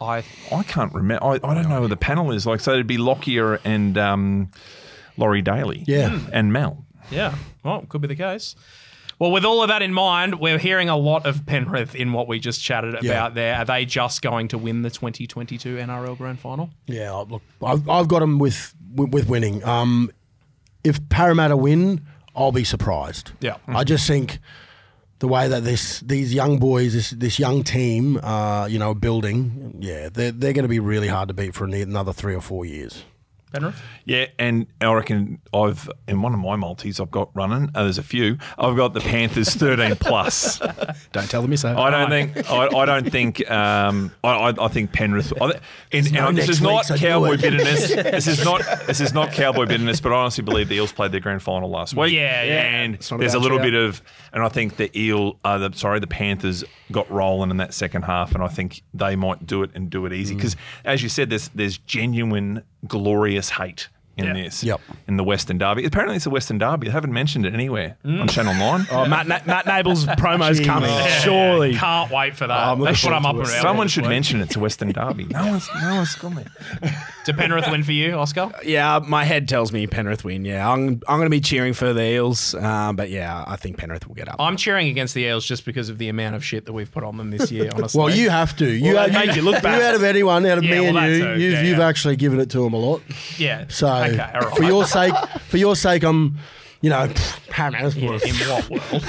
I 0.01 0.23
I 0.51 0.63
can't 0.63 0.93
remember. 0.93 1.23
I, 1.23 1.33
I 1.43 1.53
don't 1.53 1.69
know 1.69 1.81
who 1.81 1.88
the 1.88 1.97
panel 1.97 2.31
is. 2.31 2.45
Like, 2.45 2.60
so 2.60 2.73
it'd 2.73 2.88
be 2.88 2.97
Lockyer 2.97 3.60
and 3.63 3.97
um, 3.97 4.51
Laurie 5.17 5.41
Daly. 5.41 5.83
Yeah. 5.88 6.19
And 6.31 6.53
Mal. 6.53 6.86
Yeah, 7.10 7.36
well, 7.63 7.86
could 7.88 8.01
be 8.01 8.07
the 8.07 8.15
case. 8.15 8.55
Well, 9.19 9.31
with 9.31 9.45
all 9.45 9.63
of 9.63 9.69
that 9.69 9.81
in 9.81 9.93
mind, 9.93 10.39
we're 10.39 10.60
hearing 10.60 10.89
a 10.89 10.97
lot 10.97 11.25
of 11.25 11.45
Penrith 11.47 11.95
in 11.95 12.13
what 12.13 12.27
we 12.27 12.38
just 12.38 12.62
chatted 12.62 12.95
Yeah. 13.01 13.12
about 13.13 13.33
there. 13.33 13.55
Are 13.55 13.65
they 13.65 13.86
just 13.86 14.21
going 14.21 14.49
to 14.49 14.57
win 14.60 14.83
the 14.83 14.91
2022 14.91 15.77
NRL 15.77 16.17
Grand 16.17 16.39
Final? 16.39 16.69
Yeah, 16.86 17.13
I- 17.13 17.23
look, 17.23 17.41
I've, 17.63 17.89
I've 17.89 18.07
got 18.07 18.19
them 18.19 18.38
with, 18.38 18.75
with 18.93 19.10
with 19.12 19.27
winning. 19.29 19.63
Um, 19.63 20.12
if 20.83 20.99
Parramatta 21.10 21.57
win, 21.57 22.05
I'll 22.36 22.51
be 22.51 22.63
surprised. 22.63 23.31
Yeah. 23.41 23.55
I 23.67 23.83
just 23.83 24.05
think 24.05 24.38
the 25.19 25.27
way 25.27 25.47
that 25.47 25.63
this 25.63 25.99
these 26.01 26.34
young 26.34 26.58
boys, 26.60 26.93
this 26.93 27.12
this 27.12 27.39
young 27.39 27.63
team, 27.63 28.19
uh, 28.21 28.67
you 28.69 28.80
know, 28.80 28.93
building, 28.93 29.75
yeah, 29.80 30.10
they're 30.10 30.32
they're 30.32 30.53
going 30.53 30.63
to 30.63 30.69
be 30.69 30.80
really 30.80 31.08
hard 31.08 31.27
to 31.30 31.34
beat 31.34 31.53
for 31.53 31.65
another 31.65 32.13
three 32.13 32.36
or 32.36 32.41
four 32.41 32.65
years. 32.65 33.03
Penrith? 33.53 33.81
Yeah, 34.05 34.25
and 34.38 34.67
I 34.81 34.91
reckon 34.93 35.39
I've 35.53 35.89
in 36.07 36.21
one 36.21 36.33
of 36.33 36.39
my 36.39 36.55
multis 36.57 36.99
I've 36.99 37.12
got 37.12 37.29
running. 37.36 37.69
Uh, 37.73 37.83
there's 37.83 37.97
a 37.97 38.03
few. 38.03 38.38
I've 38.57 38.75
got 38.75 38.93
the 38.93 38.99
Panthers 38.99 39.53
13 39.55 39.95
plus. 39.95 40.60
Don't 41.12 41.29
tell 41.29 41.41
them 41.41 41.51
you 41.51 41.57
so. 41.57 41.77
I 41.77 41.89
don't 41.89 42.10
think. 42.10 42.49
I, 42.51 42.67
I 42.67 42.86
don't 42.86 43.10
think. 43.10 43.49
Um, 43.49 44.12
I, 44.23 44.29
I, 44.49 44.65
I 44.65 44.67
think 44.67 44.91
Penrith. 44.91 45.33
I, 45.41 45.51
thi- 45.53 45.60
and, 45.93 46.12
no 46.13 46.27
and 46.27 46.38
this 46.38 46.47
next 46.47 46.57
is 46.57 46.62
week, 46.62 46.69
not 46.71 46.86
so 46.86 46.97
cowboy 46.97 47.38
bitterness. 47.38 47.93
This 48.17 48.27
is 48.27 48.43
not. 48.43 48.62
This 48.86 48.99
is 48.99 49.13
not 49.13 49.31
cowboy 49.31 49.65
bitterness. 49.65 50.01
But 50.01 50.12
I 50.12 50.15
honestly 50.17 50.43
believe 50.43 50.67
the 50.69 50.75
Eels 50.75 50.91
played 50.91 51.12
their 51.12 51.19
grand 51.21 51.41
final 51.41 51.69
last 51.69 51.95
week. 51.95 52.13
Yeah, 52.13 52.43
yeah. 52.43 52.62
And 52.81 52.95
there's 52.95 53.33
a 53.33 53.39
little 53.39 53.57
shout. 53.57 53.65
bit 53.65 53.73
of, 53.73 54.01
and 54.33 54.43
I 54.43 54.49
think 54.49 54.75
the 54.77 54.95
Eel, 54.99 55.39
uh, 55.43 55.57
the, 55.57 55.71
sorry, 55.75 55.99
the 55.99 56.07
Panthers 56.07 56.63
got 56.91 57.10
rolling 57.10 57.49
in 57.51 57.57
that 57.57 57.73
second 57.73 58.03
half, 58.03 58.33
and 58.33 58.43
I 58.43 58.47
think 58.47 58.81
they 58.93 59.15
might 59.15 59.45
do 59.45 59.63
it 59.63 59.71
and 59.73 59.89
do 59.89 60.05
it 60.05 60.13
easy 60.13 60.33
Mm. 60.33 60.38
because, 60.38 60.55
as 60.86 61.01
you 61.03 61.10
said, 61.10 61.29
there's 61.29 61.49
there's 61.49 61.77
genuine 61.77 62.63
glorious 62.86 63.50
hate. 63.52 63.90
In 64.17 64.25
Yeah. 64.25 64.34
this, 64.34 64.63
Yep. 64.63 64.82
in 65.08 65.17
the 65.17 65.23
Western 65.23 65.58
Derby. 65.60 65.86
Apparently, 65.86 66.15
it's 66.15 66.25
a 66.25 66.30
Western 66.32 66.58
Derby. 66.58 66.88
They 66.88 66.91
haven't 66.93 67.13
mentioned 67.13 67.45
it 67.45 67.53
anywhere 67.53 67.97
Mm. 68.06 68.21
on 68.21 68.27
Channel 68.27 68.53
Nine. 68.56 68.88
Oh, 68.91 69.06
Matt, 69.06 69.27
Na- 69.27 69.39
Matt 69.45 69.65
Nable's 69.67 70.06
promo's 70.17 70.60
coming. 70.60 70.89
Surely. 71.21 71.75
Can't 71.75 72.10
wait 72.12 72.36
for 72.36 72.47
that. 72.47 72.67
Oh, 72.80 72.84
That's 72.84 73.03
what 73.03 73.13
I'm 73.13 73.25
up 73.25 73.36
forward 73.36 73.49
around. 73.49 73.62
Someone 73.62 73.88
should 73.88 74.03
week. 74.06 74.10
mention 74.12 74.41
it's 74.41 74.56
a 74.56 74.60
Western 74.60 74.91
Derby. 74.91 75.25
No 75.25 75.45
one's, 75.47 75.69
no 75.82 75.95
one's 75.95 76.15
gone 76.15 76.36
there. 76.36 76.91
Penrith 77.38 77.69
win 77.69 77.84
for 77.84 77.91
you, 77.91 78.13
Oscar? 78.13 78.51
Yeah, 78.63 78.99
my 79.06 79.25
head 79.25 79.47
tells 79.49 79.71
me 79.73 79.86
Penrith 79.86 80.23
win. 80.23 80.45
Yeah, 80.45 80.67
I'm, 80.71 81.01
I'm 81.10 81.17
going 81.19 81.23
to 81.25 81.30
be 81.30 81.41
cheering 81.41 81.73
for 81.73 81.91
the 81.93 82.01
Eels. 82.01 82.56
Um, 82.56 82.95
but 82.95 83.10
yeah, 83.10 83.43
I 83.45 83.58
think 83.58 83.77
Penrith 83.77 84.08
will 84.08 84.15
get 84.15 84.30
up. 84.30 84.38
I'm 84.39 84.56
cheering 84.56 84.88
against 84.88 85.13
the 85.13 85.23
Eels 85.23 85.45
just 85.45 85.65
because 85.65 85.89
of 85.89 85.97
the 85.97 86.08
amount 86.10 86.36
of 86.38 86.43
shit 86.45 86.65
that 86.65 86.73
we've 86.73 86.89
put 86.91 87.03
on 87.03 87.17
them 87.17 87.30
this 87.32 87.51
year, 87.51 87.69
honestly. 87.75 87.99
Well, 87.99 88.10
you 88.10 88.30
have 88.30 88.56
to. 88.58 88.65
You, 88.69 88.93
Well, 88.93 89.03
have, 89.10 89.13
they 89.13 89.27
make 89.27 89.36
you 89.36 89.41
look 89.41 89.62
bad. 89.62 89.77
You 89.82 89.86
out 89.88 89.95
of 89.95 90.03
anyone, 90.03 90.45
out 90.45 90.58
of 90.58 90.63
Yeah, 90.63 90.71
me 90.80 90.91
well, 90.91 90.97
and 91.03 91.12
you, 91.13 91.21
too. 91.21 91.39
you've, 91.41 91.63
you've 91.65 91.80
actually 91.82 92.15
given 92.15 92.39
it 92.39 92.49
to 92.51 92.60
them 92.60 92.73
a 92.73 92.77
lot. 92.77 93.01
Yeah. 93.38 93.65
So 93.67 93.88
okay, 94.13 94.32
all 94.34 94.41
right. 94.41 94.58
for 94.58 94.63
your 94.63 94.86
sake, 94.86 95.13
for 95.48 95.58
your 95.58 95.76
sake, 95.76 96.04
I'm, 96.04 96.38
you 96.82 96.91
know, 96.91 97.12
Parramatta's 97.50 97.98
in, 97.98 98.06
worth. 98.06 98.24
in 98.24 98.36
what 98.48 98.70
world? 98.70 99.04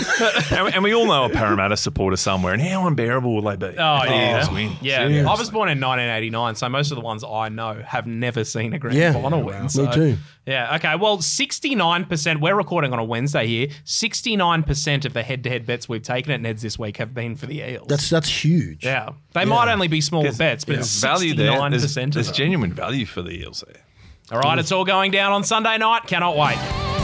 and, 0.67 0.75
and 0.77 0.83
we 0.83 0.95
all 0.95 1.05
know 1.07 1.25
a 1.27 1.29
Parramatta 1.29 1.77
supporter 1.77 2.17
somewhere, 2.17 2.55
and 2.55 2.63
how 2.63 2.87
unbearable 2.87 3.35
will 3.35 3.43
they 3.43 3.57
be? 3.57 3.77
Oh, 3.79 3.97
if 4.03 4.09
the 4.09 4.15
yeah. 4.15 4.39
Eels 4.39 4.51
win? 4.51 4.73
Yeah. 4.81 5.03
I 5.31 5.39
was 5.39 5.51
born 5.51 5.69
in 5.69 5.79
1989, 5.79 6.55
so 6.55 6.69
most 6.71 6.91
of 6.91 6.97
the 6.97 7.03
ones 7.03 7.23
I 7.23 7.51
know 7.51 7.83
have 7.87 8.07
never 8.07 8.43
seen 8.45 8.73
a 8.73 8.79
grand 8.79 8.97
Yeah. 8.97 9.13
final 9.13 9.41
Yeah, 9.41 9.45
win. 9.45 9.55
wow. 9.57 9.63
Me 9.65 9.69
so- 9.69 9.93
too. 9.93 10.17
Yeah, 10.47 10.77
okay. 10.77 10.97
Well, 10.97 11.19
69%, 11.19 12.41
we're 12.41 12.55
recording 12.55 12.95
on 12.95 12.99
a 12.99 13.05
Wednesday 13.05 13.47
here. 13.47 13.69
69% 13.85 15.05
of 15.05 15.13
the 15.13 15.23
head 15.23 15.45
to 15.45 15.51
head 15.51 15.67
bets 15.67 15.91
we've 15.91 16.03
taken 16.03 16.33
at 16.33 16.41
Neds 16.41 16.63
this 16.63 16.79
week 16.79 16.97
have 16.97 17.13
been 17.13 17.37
for 17.37 17.45
the 17.45 17.61
Eels. 17.61 17.87
That's 17.87 18.09
that's 18.09 18.29
huge. 18.45 18.83
yeah. 18.83 19.11
They 19.35 19.45
might 19.45 19.71
only 19.71 19.89
be 19.89 20.01
small 20.01 20.23
bets, 20.23 20.65
but 20.65 20.77
There's 20.77 20.87
it's 20.87 21.01
value 21.01 21.35
there. 21.35 21.53
69% 21.53 21.71
There's, 21.71 21.97
of 21.97 22.13
there's 22.15 22.27
them. 22.29 22.35
genuine 22.35 22.73
value 22.73 23.05
for 23.05 23.21
the 23.21 23.33
Eels 23.43 23.63
there. 23.67 23.83
All 24.31 24.41
right, 24.41 24.59
it's 24.59 24.73
all 24.73 24.85
going 24.85 25.11
down 25.11 25.33
on 25.33 25.43
Sunday 25.43 25.79
night. 25.79 26.03
Cannot 26.07 26.37
wait. 26.37 26.98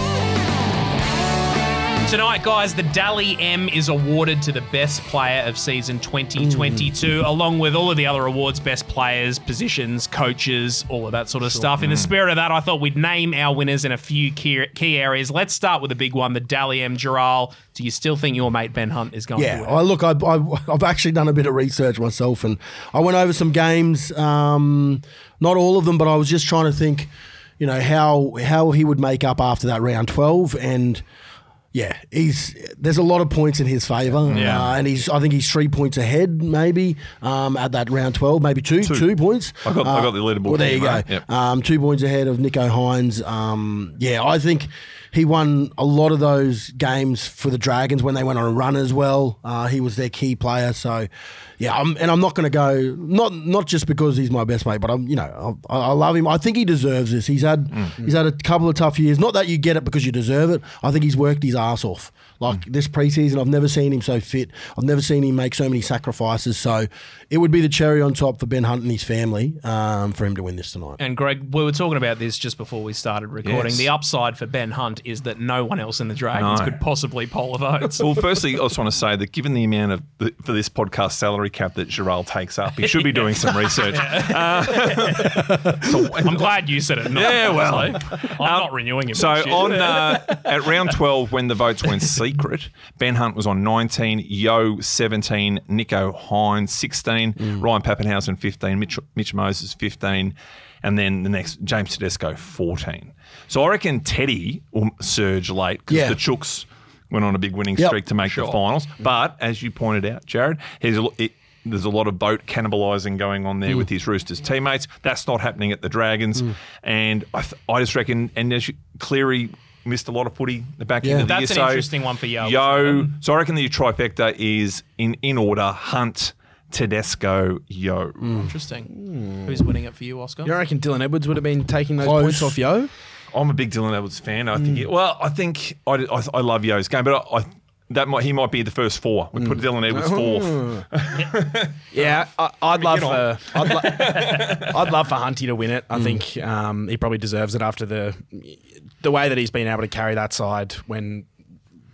Tonight, 2.14 2.44
guys, 2.44 2.72
the 2.76 2.84
Dally 2.84 3.36
M 3.40 3.68
is 3.68 3.88
awarded 3.88 4.40
to 4.42 4.52
the 4.52 4.60
best 4.70 5.00
player 5.02 5.42
of 5.48 5.58
season 5.58 5.98
2022, 5.98 7.24
along 7.26 7.58
with 7.58 7.74
all 7.74 7.90
of 7.90 7.96
the 7.96 8.06
other 8.06 8.24
awards 8.26 8.60
best 8.60 8.86
players, 8.86 9.40
positions, 9.40 10.06
coaches, 10.06 10.84
all 10.88 11.06
of 11.06 11.10
that 11.10 11.28
sort 11.28 11.42
of 11.42 11.50
stuff. 11.52 11.82
In 11.82 11.90
the 11.90 11.96
spirit 11.96 12.30
of 12.30 12.36
that, 12.36 12.52
I 12.52 12.60
thought 12.60 12.80
we'd 12.80 12.96
name 12.96 13.34
our 13.34 13.52
winners 13.52 13.84
in 13.84 13.90
a 13.90 13.96
few 13.96 14.30
key, 14.30 14.64
key 14.76 14.96
areas. 14.96 15.28
Let's 15.28 15.52
start 15.52 15.82
with 15.82 15.88
the 15.88 15.96
big 15.96 16.14
one, 16.14 16.34
the 16.34 16.40
Dally 16.40 16.82
M. 16.82 16.96
Jharal, 16.96 17.52
do 17.74 17.82
you 17.82 17.90
still 17.90 18.14
think 18.14 18.36
your 18.36 18.52
mate 18.52 18.72
Ben 18.72 18.90
Hunt 18.90 19.12
is 19.12 19.26
going 19.26 19.42
Yeah, 19.42 19.56
to 19.56 19.62
win? 19.62 19.70
I 19.70 19.80
look, 19.80 20.04
I, 20.04 20.12
I, 20.12 20.72
I've 20.72 20.84
actually 20.84 21.10
done 21.10 21.26
a 21.26 21.32
bit 21.32 21.46
of 21.46 21.54
research 21.56 21.98
myself, 21.98 22.44
and 22.44 22.58
I 22.92 23.00
went 23.00 23.16
over 23.16 23.32
some 23.32 23.50
games. 23.50 24.12
Um, 24.12 25.02
not 25.40 25.56
all 25.56 25.78
of 25.78 25.84
them, 25.84 25.98
but 25.98 26.06
I 26.06 26.14
was 26.14 26.30
just 26.30 26.46
trying 26.46 26.66
to 26.66 26.72
think, 26.72 27.08
you 27.58 27.66
know, 27.66 27.80
how 27.80 28.36
how 28.40 28.70
he 28.70 28.84
would 28.84 29.00
make 29.00 29.24
up 29.24 29.40
after 29.40 29.66
that 29.66 29.82
round 29.82 30.06
twelve, 30.06 30.54
and 30.60 31.02
yeah, 31.74 31.98
he's 32.12 32.54
there's 32.78 32.96
a 32.98 33.02
lot 33.02 33.20
of 33.20 33.28
points 33.28 33.58
in 33.60 33.66
his 33.66 33.84
favour, 33.84 34.32
Yeah. 34.34 34.62
uh, 34.62 34.74
and 34.76 34.86
he's 34.86 35.08
I 35.08 35.18
think 35.20 35.34
he's 35.34 35.50
three 35.50 35.66
points 35.68 35.98
ahead, 35.98 36.40
maybe 36.40 36.96
um, 37.20 37.56
at 37.56 37.72
that 37.72 37.90
round 37.90 38.14
twelve, 38.14 38.42
maybe 38.42 38.62
two 38.62 38.82
two, 38.84 39.16
points. 39.16 39.52
I 39.66 39.72
got- 39.74 39.86
I 39.86 40.00
got 40.00 40.12
the 40.12 40.20
leaderboard 40.20 40.44
Well, 40.44 40.56
there 40.56 40.68
you 40.70 40.76
you, 40.76 40.80
go. 40.82 41.02
Yep. 41.08 41.28
Um, 41.30 41.62
two 41.62 41.80
points 41.80 42.02
ahead 42.04 42.28
of 42.28 42.38
Nicho 42.38 42.70
Hynes. 42.70 43.20
Um, 43.26 43.96
yeah, 43.98 44.22
I 44.24 44.38
think 44.38 44.68
he 45.12 45.24
won 45.24 45.70
a 45.76 45.84
lot 45.84 46.12
of 46.12 46.20
those 46.20 46.70
games 46.70 47.26
for 47.26 47.50
the 47.50 47.58
Dragons 47.58 48.02
when 48.02 48.14
they 48.14 48.24
went 48.24 48.38
on 48.38 48.44
a 48.46 48.50
run 48.52 48.76
as 48.76 48.92
well. 48.92 49.38
Uh, 49.44 49.66
he 49.66 49.80
was 49.80 49.96
their 49.96 50.08
key 50.08 50.34
player. 50.36 50.72
So, 50.72 51.06
yeah, 51.64 51.74
I'm, 51.76 51.96
and 51.98 52.10
I'm 52.10 52.20
not 52.20 52.34
going 52.34 52.44
to 52.44 52.50
go 52.50 52.94
not 52.98 53.32
not 53.34 53.66
just 53.66 53.86
because 53.86 54.16
he's 54.16 54.30
my 54.30 54.44
best 54.44 54.66
mate, 54.66 54.80
but 54.80 54.90
I'm 54.90 55.08
you 55.08 55.16
know 55.16 55.58
I, 55.68 55.78
I 55.78 55.92
love 55.92 56.14
him. 56.16 56.26
I 56.28 56.38
think 56.38 56.56
he 56.56 56.64
deserves 56.64 57.10
this. 57.12 57.26
He's 57.26 57.42
had 57.42 57.70
he's 57.96 58.12
had 58.14 58.26
a 58.26 58.32
couple 58.32 58.68
of 58.68 58.74
tough 58.74 58.98
years. 58.98 59.18
Not 59.18 59.34
that 59.34 59.48
you 59.48 59.58
get 59.58 59.76
it 59.76 59.84
because 59.84 60.04
you 60.06 60.12
deserve 60.12 60.50
it. 60.50 60.60
I 60.82 60.90
think 60.90 61.04
he's 61.04 61.16
worked 61.16 61.42
his 61.42 61.54
ass 61.54 61.84
off. 61.84 62.12
Like 62.40 62.64
this 62.66 62.88
preseason, 62.88 63.40
I've 63.40 63.46
never 63.48 63.68
seen 63.68 63.92
him 63.92 64.02
so 64.02 64.20
fit. 64.20 64.50
I've 64.76 64.84
never 64.84 65.00
seen 65.00 65.22
him 65.24 65.36
make 65.36 65.54
so 65.54 65.68
many 65.68 65.80
sacrifices. 65.80 66.58
So 66.58 66.86
it 67.30 67.38
would 67.38 67.50
be 67.50 67.60
the 67.60 67.68
cherry 67.68 68.02
on 68.02 68.12
top 68.12 68.38
for 68.40 68.46
Ben 68.46 68.64
Hunt 68.64 68.82
and 68.82 68.90
his 68.90 69.04
family 69.04 69.54
um, 69.64 70.12
for 70.12 70.24
him 70.26 70.34
to 70.36 70.42
win 70.42 70.56
this 70.56 70.72
tonight. 70.72 70.96
And 70.98 71.16
Greg, 71.16 71.54
we 71.54 71.64
were 71.64 71.72
talking 71.72 71.96
about 71.96 72.18
this 72.18 72.36
just 72.36 72.58
before 72.58 72.82
we 72.82 72.92
started 72.92 73.28
recording. 73.28 73.70
Yes. 73.70 73.78
The 73.78 73.88
upside 73.88 74.36
for 74.36 74.46
Ben 74.46 74.72
Hunt 74.72 75.00
is 75.04 75.22
that 75.22 75.40
no 75.40 75.64
one 75.64 75.80
else 75.80 76.00
in 76.00 76.08
the 76.08 76.14
Dragons 76.14 76.58
No. 76.60 76.64
could 76.64 76.80
possibly 76.80 77.26
poll 77.26 77.52
the 77.56 77.58
votes. 77.78 78.02
Well, 78.02 78.14
firstly, 78.14 78.54
I 78.54 78.58
just 78.58 78.76
want 78.78 78.90
to 78.90 78.96
say 78.96 79.16
that 79.16 79.32
given 79.32 79.54
the 79.54 79.64
amount 79.64 79.92
of 79.92 80.02
the, 80.18 80.34
for 80.44 80.52
this 80.52 80.68
podcast 80.68 81.12
salary 81.12 81.50
cap 81.54 81.74
that 81.74 81.88
Jharal 81.88 82.26
takes 82.26 82.58
up, 82.58 82.74
he 82.74 82.86
should 82.88 83.04
be 83.04 83.12
doing 83.12 83.34
some 83.34 83.56
research. 83.56 83.94
Uh, 84.34 84.62
so, 85.82 86.12
I'm 86.14 86.34
glad 86.36 86.68
you 86.68 86.80
said 86.80 86.98
it. 86.98 87.10
Not 87.10 87.20
Yeah, 87.22 87.50
well. 87.50 87.74
I'm 87.76 88.38
not 88.38 88.72
renewing 88.72 89.08
him. 89.08 89.14
So 89.14 89.28
on 89.30 89.72
uh, 89.72 90.22
at 90.44 90.64
round 90.66 90.90
twelve, 90.92 91.32
when 91.32 91.48
the 91.48 91.54
votes 91.54 91.82
went 91.84 92.02
secret, 92.02 92.68
Ben 92.98 93.14
Hunt 93.14 93.36
was 93.36 93.46
on 93.46 93.62
nineteen, 93.62 94.18
Yeo 94.26 94.80
seventeen, 94.80 95.60
Nicho 95.68 96.14
Hynes 96.18 96.70
sixteen, 96.70 97.34
Ryan 97.60 97.82
Papenhuyzen 97.82 98.38
fifteen, 98.38 98.78
Mitch, 98.78 98.98
Mitch 99.14 99.34
Moses 99.34 99.74
fifteen, 99.74 100.34
and 100.82 100.98
then 100.98 101.22
the 101.22 101.30
next 101.30 101.62
James 101.64 101.90
Tedesco 101.96 102.34
fourteen. 102.34 103.12
So 103.48 103.62
I 103.62 103.68
reckon 103.68 104.00
Teddy 104.00 104.62
will 104.72 104.90
surge 105.00 105.50
late 105.50 105.78
because 105.80 105.96
Yeah. 105.96 106.08
the 106.08 106.14
Chooks 106.16 106.64
went 107.10 107.24
on 107.24 107.34
a 107.34 107.38
big 107.38 107.52
winning 107.54 107.76
Yep. 107.76 107.88
streak 107.88 108.06
to 108.06 108.14
make 108.14 108.34
the 108.34 108.46
finals. 108.46 108.86
But 108.98 109.36
as 109.40 109.62
you 109.62 109.70
pointed 109.70 110.10
out, 110.10 110.24
Jared, 110.26 110.58
he's 110.80 110.98
a, 110.98 111.06
it, 111.18 111.32
there's 111.64 111.84
a 111.84 111.90
lot 111.90 112.06
of 112.06 112.18
boat 112.18 112.46
cannibalising 112.46 113.18
going 113.18 113.46
on 113.46 113.60
there 113.60 113.76
with 113.76 113.88
hmm. 113.88 113.94
his 113.94 114.06
Roosters 114.06 114.40
teammates. 114.40 114.86
That's 115.02 115.26
not 115.26 115.40
happening 115.40 115.72
at 115.72 115.82
the 115.82 115.88
Dragons, 115.88 116.40
hmm. 116.40 116.52
and 116.82 117.24
I, 117.32 117.42
th- 117.42 117.60
I 117.68 117.80
just 117.80 117.94
reckon. 117.94 118.30
And 118.36 118.52
as 118.52 118.68
you, 118.68 118.74
Cleary 118.98 119.50
missed 119.84 120.08
a 120.08 120.12
lot 120.12 120.26
of 120.26 120.34
footy 120.34 120.64
the 120.78 120.84
back 120.84 121.04
Yeah. 121.04 121.12
end 121.12 121.22
of 121.22 121.28
the 121.28 121.34
That's 121.34 121.50
year. 121.50 121.62
an 121.62 121.68
so 121.68 121.72
interesting 121.72 122.02
one 122.02 122.16
for 122.16 122.26
Yeo, 122.26 122.46
Yeo, 122.46 123.08
so 123.20 123.32
I 123.32 123.36
reckon 123.36 123.54
the 123.54 123.68
trifecta 123.68 124.34
is 124.38 124.82
in 124.98 125.16
in 125.22 125.38
order: 125.38 125.72
Hunt, 125.72 126.34
Tedesco, 126.70 127.60
Yeo. 127.68 128.10
Hmm. 128.12 128.40
Interesting. 128.42 129.44
Who's 129.46 129.62
winning 129.62 129.84
it 129.84 129.94
for 129.94 130.04
you, 130.04 130.20
Oscar? 130.20 130.42
You 130.42 130.48
don't 130.48 130.58
reckon 130.58 130.80
Dylan 130.80 131.02
Edwards 131.02 131.26
would 131.28 131.36
have 131.36 131.44
been 131.44 131.64
taking 131.64 131.96
those 131.96 132.06
Close. 132.06 132.22
points 132.22 132.42
off 132.42 132.58
Yeo? 132.58 132.88
I'm 133.34 133.50
a 133.50 133.54
big 133.54 133.70
Dylan 133.70 133.94
Edwards 133.94 134.20
fan. 134.20 134.48
I 134.48 134.58
think. 134.58 134.78
He, 134.78 134.86
well, 134.86 135.18
I 135.20 135.28
think 135.28 135.78
I, 135.86 135.94
I, 135.94 136.22
I 136.34 136.40
love 136.40 136.64
Yeo's 136.64 136.88
game, 136.88 137.04
but 137.04 137.26
I. 137.32 137.38
I 137.38 137.44
that 137.90 138.08
might, 138.08 138.24
he 138.24 138.32
might 138.32 138.50
be 138.50 138.62
the 138.62 138.70
first 138.70 139.00
four. 139.00 139.28
We 139.32 139.44
put 139.46 139.58
Dylan 139.58 139.86
Edwards 139.86 140.08
fourth. 140.08 141.70
Yeah, 141.92 142.28
I, 142.38 142.50
I'd 142.62 142.82
love 142.82 143.00
for 143.00 143.38
I'd, 143.54 143.68
lo- 143.68 143.80
I'd 144.80 144.90
love 144.92 145.08
for 145.08 145.14
Hunty 145.16 145.46
to 145.46 145.54
win 145.54 145.70
it. 145.70 145.84
I 145.90 146.00
think 146.00 146.36
um, 146.38 146.88
he 146.88 146.96
probably 146.96 147.18
deserves 147.18 147.54
it 147.54 147.62
after 147.62 147.86
the 147.86 148.14
the 149.02 149.10
way 149.10 149.28
that 149.28 149.38
he's 149.38 149.50
been 149.50 149.68
able 149.68 149.82
to 149.82 149.88
carry 149.88 150.14
that 150.14 150.32
side 150.32 150.72
when 150.86 151.26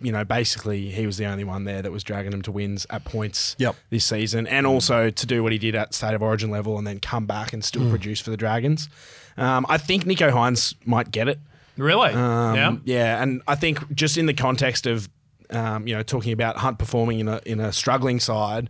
you 0.01 0.11
know 0.11 0.23
basically 0.25 0.89
he 0.89 1.05
was 1.05 1.17
the 1.17 1.25
only 1.25 1.43
one 1.43 1.65
there 1.65 1.81
that 1.81 1.91
was 1.91 2.03
dragging 2.03 2.31
him 2.33 2.41
to 2.43 2.51
wins 2.51 2.87
at 2.89 3.03
points 3.05 3.55
Yep. 3.59 3.75
this 3.89 4.05
season, 4.05 4.47
and 4.47 4.65
also 4.65 5.09
to 5.09 5.25
do 5.27 5.43
what 5.43 5.51
he 5.51 5.57
did 5.57 5.75
at 5.75 5.93
State 5.93 6.13
of 6.15 6.23
Origin 6.23 6.49
level 6.49 6.77
and 6.77 6.87
then 6.87 6.99
come 6.99 7.25
back 7.25 7.53
and 7.53 7.63
still 7.63 7.87
produce 7.89 8.19
for 8.19 8.31
the 8.31 8.37
Dragons. 8.37 8.89
Um, 9.37 9.65
I 9.69 9.77
think 9.77 10.05
Nicho 10.05 10.31
Hynes 10.31 10.73
might 10.85 11.11
get 11.11 11.27
it. 11.27 11.39
Really? 11.77 12.09
Um, 12.11 12.55
yeah. 12.55 12.75
yeah, 12.85 13.21
and 13.23 13.41
I 13.47 13.55
think 13.55 13.93
just 13.93 14.17
in 14.17 14.25
the 14.25 14.33
context 14.33 14.87
of 14.87 15.07
um, 15.51 15.87
you 15.87 15.95
know 15.95 16.03
talking 16.03 16.33
about 16.33 16.57
Hunt 16.57 16.79
performing 16.79 17.19
in 17.19 17.27
a 17.27 17.41
in 17.45 17.59
a 17.59 17.71
struggling 17.71 18.19
side, 18.19 18.69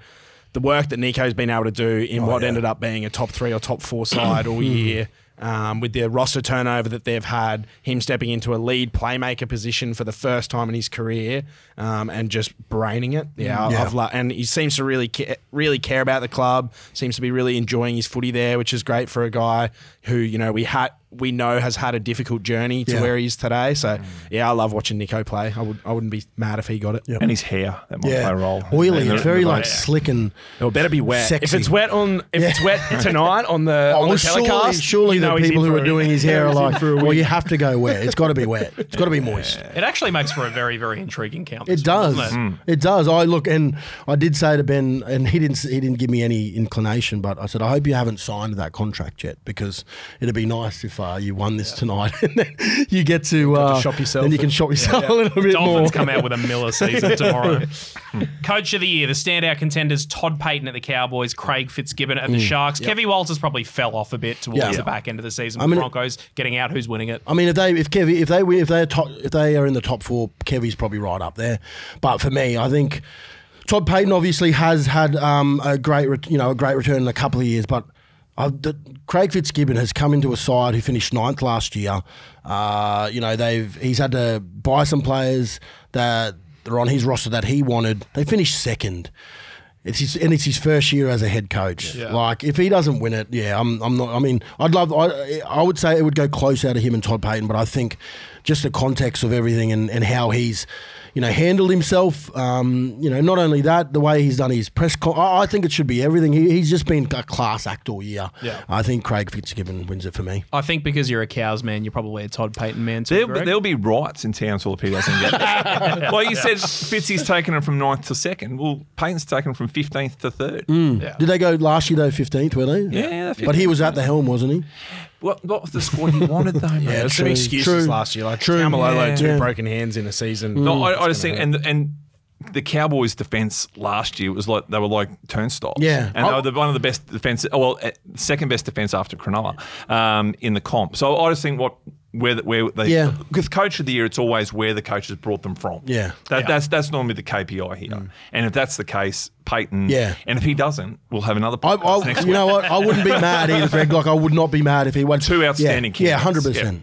the 0.54 0.60
work 0.60 0.90
that 0.90 0.98
Nicho's 0.98 1.34
been 1.34 1.50
able 1.50 1.66
to 1.66 1.72
do 1.72 2.00
in 2.00 2.26
what 2.26 2.42
yeah. 2.42 2.50
ended 2.50 2.66
up 2.66 2.80
being 2.80 3.06
a 3.06 3.10
top 3.10 3.30
three 3.30 3.54
or 3.54 3.60
top 3.60 3.82
four 3.82 4.06
side 4.06 4.48
all 4.48 4.62
year. 4.62 5.10
Um, 5.40 5.80
with 5.80 5.94
the 5.94 6.08
roster 6.08 6.40
turnover 6.40 6.88
that 6.90 7.04
they've 7.04 7.26
had, 7.26 7.66
him 7.82 8.00
stepping 8.00 8.30
into 8.30 8.54
a 8.54 8.58
lead 8.58 8.94
playmaker 8.94 9.50
position 9.50 9.96
for 9.96 10.04
the 10.04 10.12
first 10.12 10.52
time 10.52 10.70
in 10.70 10.76
his 10.76 10.88
career, 10.88 11.42
um, 11.80 12.12
and 12.12 12.30
just 12.30 12.56
braining 12.70 13.14
it. 13.14 13.28
Yeah, 13.38 13.72
Yeah. 13.72 13.82
I've 13.82 13.94
lo- 13.96 14.10
and 14.14 14.32
he 14.32 14.44
seems 14.44 14.76
to 14.76 14.84
really 14.84 15.08
ca- 15.08 15.38
really 15.52 15.80
care 15.80 16.02
about 16.02 16.20
the 16.20 16.28
club. 16.28 16.72
Seems 16.94 17.16
to 17.16 17.22
be 17.22 17.32
really 17.32 17.58
enjoying 17.58 17.96
his 17.96 18.06
footy 18.06 18.30
there, 18.30 18.60
which 18.60 18.72
is 18.72 18.84
great 18.84 19.10
for 19.10 19.24
a 19.24 19.32
guy 19.32 19.72
who 20.04 20.16
you 20.16 20.38
know 20.38 20.52
we 20.52 20.64
had 20.64 20.90
we 21.14 21.34
know 21.34 21.60
has 21.60 21.76
had 21.76 21.94
a 21.94 22.00
difficult 22.00 22.42
journey 22.42 22.86
to 22.86 22.94
Yeah. 22.94 23.02
where 23.02 23.18
he 23.18 23.26
is 23.26 23.36
today. 23.36 23.74
So 23.74 23.98
mm. 23.98 24.04
yeah, 24.30 24.48
I 24.48 24.54
love 24.54 24.72
watching 24.72 24.98
Nicho 24.98 25.26
play. 25.26 25.54
I 25.54 25.62
would 25.62 25.78
I 25.86 25.92
wouldn't 25.92 26.12
be 26.12 26.24
mad 26.38 26.58
if 26.58 26.68
he 26.68 26.80
got 26.80 26.96
it. 26.96 27.04
and 27.10 27.30
his 27.30 27.42
hair 27.42 27.82
that 27.90 28.02
might 28.02 28.10
Yeah, 28.12 28.22
play 28.24 28.32
a 28.32 28.36
role. 28.38 28.64
oily. 28.72 29.08
It's 29.10 29.22
very 29.22 29.44
like 29.44 29.66
votes. 29.66 29.84
slick 29.84 30.08
and 30.08 30.32
It 30.62 30.74
better 30.74 30.88
be 30.88 31.02
wet. 31.02 31.28
Sexy. 31.28 31.44
If 31.44 31.54
it's 31.54 31.70
wet 31.70 31.90
on 31.90 32.22
if 32.32 32.42
it's 32.42 32.64
wet 32.64 33.02
tonight 33.02 33.44
on 33.46 33.66
the 33.66 33.92
Oh, 33.94 34.04
on 34.04 34.08
well, 34.08 34.12
the 34.14 34.18
surely, 34.20 34.48
telecast, 34.48 34.82
surely 34.82 35.16
you 35.18 35.22
know 35.22 35.38
the 35.38 35.44
people 35.50 35.66
who 35.66 35.76
are 35.76 35.84
doing 35.84 36.10
his 36.10 36.24
hair 36.24 36.46
are 36.48 36.72
he's 36.72 36.82
like, 36.82 37.04
well, 37.04 37.14
you 37.14 37.26
have 37.26 37.44
to 37.50 37.58
go 37.58 37.78
wet. 37.78 38.04
It's 38.06 38.16
got 38.16 38.30
to 38.30 38.34
be 38.34 38.46
wet. 38.46 38.72
It's 38.78 38.96
got 38.96 39.06
to 39.06 39.12
be 39.12 39.20
moist. 39.20 39.60
It 39.60 39.84
actually 39.84 40.12
makes 40.12 40.32
for 40.32 40.46
a 40.48 40.50
very, 40.50 40.78
very 40.78 41.02
intriguing 41.02 41.44
count. 41.44 41.68
It 41.68 41.84
does. 41.84 42.16
doesn't 42.16 42.60
It? 42.68 42.80
does. 42.80 43.10
I 43.10 43.24
look 43.26 43.48
and 43.48 43.76
I 44.08 44.16
did 44.16 44.38
say 44.38 44.56
to 44.56 44.64
Ben, 44.64 45.04
and 45.06 45.28
he 45.28 45.40
didn't. 45.40 45.58
He 45.60 45.80
didn't 45.82 45.98
give 46.00 46.10
me 46.10 46.24
any 46.24 46.56
inclination, 46.56 47.20
but 47.20 47.38
I 47.38 47.48
said, 47.48 47.62
I 47.62 47.70
hope 47.70 47.86
you 47.86 47.96
haven't 47.96 48.22
signed 48.22 48.54
that 48.56 48.72
contract 48.72 49.26
yet, 49.26 49.38
because 49.44 49.84
it'd 50.20 50.34
be 50.36 50.46
nice 50.46 50.84
if 50.84 51.00
uh, 51.00 51.18
you 51.20 51.36
won 51.36 51.58
this 51.58 51.72
tonight, 51.72 52.14
and 52.24 52.36
then 52.36 52.56
you 52.90 53.04
get 53.04 53.24
to, 53.26 53.56
uh, 53.56 53.80
shop 53.80 54.00
yourself 54.00 54.24
Then 54.24 54.32
you 54.32 54.38
can 54.38 54.50
shop 54.50 54.70
yourself 54.70 55.04
a 55.10 55.14
little 55.14 55.42
bit 55.42 55.54
more. 55.54 55.66
Dolphins 55.80 55.92
come 55.92 56.10
out 56.10 56.24
with 56.24 56.34
a 56.34 56.38
Miller 56.38 56.72
season 56.72 57.18
tomorrow. 57.18 57.62
Coach 58.44 58.74
of 58.74 58.82
the 58.82 58.88
year, 58.88 59.08
the 59.08 59.14
standout 59.14 59.58
contenders: 59.58 60.06
Todd 60.06 60.40
Payten 60.40 60.68
at 60.68 60.74
the 60.74 60.82
Cowboys, 60.82 61.34
Craig 61.34 61.72
Fitzgibbon 61.72 62.18
at 62.18 62.30
the 62.30 62.40
Sharks. 62.40 62.80
Kevy 62.80 63.06
Walters 63.06 63.40
probably 63.40 63.64
fell 63.64 63.96
off 63.96 64.14
a 64.14 64.18
bit 64.18 64.42
towards 64.42 64.62
Mm. 64.62 64.72
Yeah. 64.72 64.78
the 64.78 64.84
back 64.84 65.08
end 65.08 65.20
of 65.20 65.24
the 65.24 65.32
season. 65.32 65.62
I 65.62 65.66
with 65.66 65.72
mean- 65.72 65.80
Broncos 65.80 66.18
getting 66.36 66.58
out. 66.58 66.72
Who's 66.72 66.88
winning 66.88 67.10
it? 67.10 67.22
I 67.26 67.34
mean, 67.34 67.48
if 67.48 67.56
they 67.56 67.72
if 67.74 67.90
Kevy 67.90 68.22
if 68.22 68.28
they 68.30 68.42
if 68.42 68.68
they 68.68 68.82
are 68.82 68.86
top, 68.86 69.08
if 69.24 69.32
they 69.32 69.56
are 69.58 69.66
in 69.66 69.74
the 69.74 69.82
top 69.82 70.04
four, 70.04 70.30
Kevy's 70.46 70.76
probably 70.76 71.00
right 71.00 71.22
up 71.22 71.36
there. 71.36 71.60
But 72.02 72.20
for 72.20 72.30
me, 72.30 72.58
I 72.58 72.70
think 72.70 73.02
Todd 73.68 73.86
Payten 73.88 74.14
obviously 74.16 74.52
has 74.52 74.86
had 74.88 75.16
um, 75.16 75.62
a 75.64 75.78
great 75.78 76.08
ret- 76.10 76.30
you 76.30 76.38
know 76.38 76.52
a 76.52 76.56
great 76.56 76.76
return 76.76 76.98
in 77.02 77.08
a 77.08 77.14
couple 77.14 77.40
of 77.42 77.48
years, 77.48 77.66
but. 77.66 77.86
Uh, 78.38 78.50
the, 78.50 78.76
Craig 79.08 79.32
Fitzgibbon 79.32 79.76
has 79.76 79.92
come 79.92 80.14
into 80.14 80.32
a 80.34 80.38
side 80.38 80.74
who 80.74 80.82
finished 80.82 81.14
ninth 81.14 81.42
last 81.42 81.76
year. 81.76 82.02
Uh, 82.46 83.10
you 83.12 83.22
know 83.22 83.36
they've 83.36 83.76
he's 83.76 83.98
had 83.98 84.12
to 84.14 84.40
buy 84.40 84.84
some 84.84 85.02
players 85.02 85.60
that 85.92 86.36
are 86.68 86.80
on 86.80 86.88
his 86.88 87.04
roster 87.04 87.30
that 87.30 87.46
he 87.46 87.62
wanted. 87.62 88.06
They 88.14 88.24
finished 88.24 88.60
second. 88.60 89.12
It's 89.84 89.98
his, 89.98 90.16
and 90.16 90.32
it's 90.32 90.44
his 90.44 90.58
first 90.58 90.92
year 90.92 91.10
as 91.10 91.24
a 91.24 91.28
head 91.28 91.50
coach. 91.50 91.96
Like 92.14 92.44
if 92.44 92.56
he 92.56 92.70
doesn't 92.70 93.00
win 93.00 93.14
it, 93.14 93.28
yeah, 93.32 93.60
I'm, 93.60 93.82
I'm 93.82 93.98
not. 93.98 94.10
I 94.16 94.20
mean, 94.20 94.42
I'd 94.60 94.76
love. 94.76 94.94
I, 94.94 95.40
I 95.40 95.64
would 95.64 95.80
say 95.80 95.98
it 95.98 96.04
would 96.04 96.16
go 96.16 96.28
close 96.30 96.64
out 96.64 96.78
of 96.78 96.84
him 96.84 96.94
and 96.94 97.04
Todd 97.04 97.22
Payten, 97.24 97.48
but 97.48 97.56
I 97.58 97.66
think 97.66 97.98
just 98.44 98.62
the 98.62 98.70
context 98.70 99.24
of 99.24 99.34
everything 99.34 99.72
and, 99.72 99.90
and 99.90 100.04
how 100.04 100.30
he's, 100.30 100.68
you 101.14 101.22
know, 101.22 101.30
handled 101.32 101.72
himself. 101.72 102.36
Um, 102.36 102.96
you 103.00 103.10
know, 103.10 103.22
not 103.22 103.38
only 103.38 103.62
that, 103.62 103.94
the 103.94 104.00
way 104.00 104.22
he's 104.24 104.38
done 104.38 104.52
his 104.52 104.70
press. 104.70 104.96
Con- 104.96 105.18
I, 105.18 105.42
I 105.42 105.46
think 105.46 105.66
it 105.66 105.72
should 105.72 105.88
be 105.88 106.02
everything. 106.04 106.34
He, 106.34 106.50
he's 106.50 106.70
just 106.70 106.86
been 106.86 107.08
a 107.14 107.24
class 107.24 107.68
act 107.68 107.90
all 107.90 108.02
year. 108.02 108.30
Yeah. 108.42 108.64
I 108.70 108.84
think 108.84 109.04
Craig 109.04 109.30
Fitzgibbon 109.32 109.88
wins 109.88 110.06
it 110.06 110.14
for 110.14 110.24
me. 110.24 110.46
I 110.54 110.62
think 110.62 110.84
because 110.84 111.10
you're 111.10 111.22
a 111.22 111.28
cows 111.28 111.64
man, 111.64 111.84
you're 111.84 111.92
probably 111.92 112.24
a 112.24 112.30
Todd 112.30 112.54
Payten 112.54 112.78
man 112.78 113.04
too. 113.04 113.26
There'll, 113.28 113.46
there'll 113.46 113.62
be 113.62 113.76
riots 113.76 114.26
in 114.26 114.32
Townsville 114.34 114.74
if 114.76 114.82
he 114.82 114.90
doesn't 114.90 115.20
get 115.20 115.34
it. 115.34 116.12
well, 116.12 116.24
you 116.24 116.36
said 116.36 116.58
Fitzy's 116.58 117.24
taken 117.24 117.54
it 117.54 117.64
from 117.64 117.78
ninth 117.78 118.08
to 118.08 118.16
second. 118.16 118.58
Well, 118.58 118.86
Payten's 118.98 119.26
taken 119.26 119.52
it 119.52 119.58
from 119.58 119.70
15th 119.70 120.18
to 120.20 120.32
third. 120.32 120.66
Yeah. 120.68 121.16
Did 121.18 121.28
they 121.28 121.38
go 121.38 121.52
last 121.56 121.90
year 121.90 121.98
though? 121.98 122.12
Fifteenth 122.12 122.56
were 122.56 122.66
they? 122.66 122.82
Yeah, 122.82 123.34
But 123.44 123.56
he 123.56 123.68
was 123.68 123.82
at 123.82 123.96
the 123.96 124.04
helm, 124.04 124.26
wasn't 124.26 124.52
he? 124.54 124.64
What, 125.22 125.44
what 125.46 125.62
was 125.62 125.72
the 125.72 125.82
squad 125.82 126.14
he 126.14 126.26
wanted 126.26 126.56
though? 126.56 126.68
mate? 126.74 126.84
Yeah, 126.84 126.92
there's 126.92 127.14
some 127.16 127.26
true, 127.26 127.32
excuses 127.32 127.64
true, 127.64 127.84
last 127.86 128.16
year. 128.16 128.26
Like 128.26 128.40
true. 128.42 128.58
Taumalolo, 128.62 129.08
Yeah. 129.10 129.16
two 129.16 129.26
Yeah. 129.28 129.38
broken 129.38 129.66
hands 129.66 129.96
in 129.98 130.06
a 130.08 130.12
season. 130.12 130.56
No, 130.64 130.84
I, 130.84 131.04
I 131.04 131.08
just 131.08 131.22
think, 131.22 131.40
and 131.40 131.56
and 131.66 131.96
the 132.54 132.62
Cowboys' 132.64 133.14
defense 133.14 133.68
last 133.78 134.20
year 134.20 134.34
was 134.34 134.48
like 134.48 134.68
they 134.68 134.80
were 134.80 134.88
like 134.88 135.10
turnstiles. 135.28 135.76
Yeah. 135.80 136.12
and 136.16 136.26
they 136.28 136.32
were 136.34 136.42
the, 136.42 136.52
one 136.52 136.68
of 136.68 136.74
the 136.74 136.80
best 136.80 137.06
defense. 137.08 137.46
oh, 137.52 137.60
Well, 137.60 137.80
eh, 137.82 137.92
second 138.16 138.50
best 138.50 138.66
defense 138.66 138.94
after 138.96 139.16
Cronulla 139.16 139.60
um, 139.90 140.34
in 140.42 140.54
the 140.56 140.62
comp. 140.62 140.96
So 140.96 141.18
I 141.18 141.30
just 141.30 141.42
think 141.42 141.60
what. 141.60 141.76
Where, 142.14 142.36
the- 142.36 142.44
where 142.44 142.70
they, 142.72 142.88
Yeah. 142.88 143.14
with 143.32 143.50
coach 143.52 143.80
of 143.80 143.86
the 143.86 143.94
year, 143.94 144.04
it's 144.06 144.20
always 144.20 144.52
where 144.52 144.74
the 144.74 144.82
coach 144.82 145.08
has 145.08 145.16
brought 145.18 145.44
them 145.44 145.56
from. 145.56 145.82
Yeah. 145.86 146.12
that, 146.30 146.46
that's 146.48 146.68
that's 146.68 146.92
normally 146.92 147.14
the 147.14 147.24
KPI 147.24 147.78
here. 147.78 147.90
Mm. 147.90 148.10
And 148.34 148.46
if 148.46 148.52
that's 148.52 148.76
the 148.76 148.84
case, 148.84 149.32
Payten. 149.46 149.90
Yeah. 149.90 150.16
and 150.28 150.38
if 150.38 150.44
he 150.44 150.54
doesn't, 150.54 151.00
we'll 151.10 151.22
have 151.22 151.38
another. 151.38 151.58
I, 151.64 151.78
podcast 151.78 152.04
I, 152.04 152.08
next 152.08 152.22
you 152.22 152.28
week. 152.28 152.34
know 152.34 152.48
what? 152.48 152.66
I 152.66 152.78
wouldn't 152.80 153.06
be 153.06 153.12
mad 153.12 153.50
either, 153.50 153.70
Greg. 153.70 153.94
Like 153.94 154.08
I 154.08 154.14
would 154.14 154.34
not 154.34 154.52
be 154.52 154.62
mad 154.62 154.88
if 154.88 154.96
he 154.96 155.06
went 155.06 155.24
Two 155.24 155.46
outstanding 155.46 155.94
Yeah, 155.98 156.10
yeah, 156.10 156.18
hundred 156.18 156.44
percent. 156.44 156.82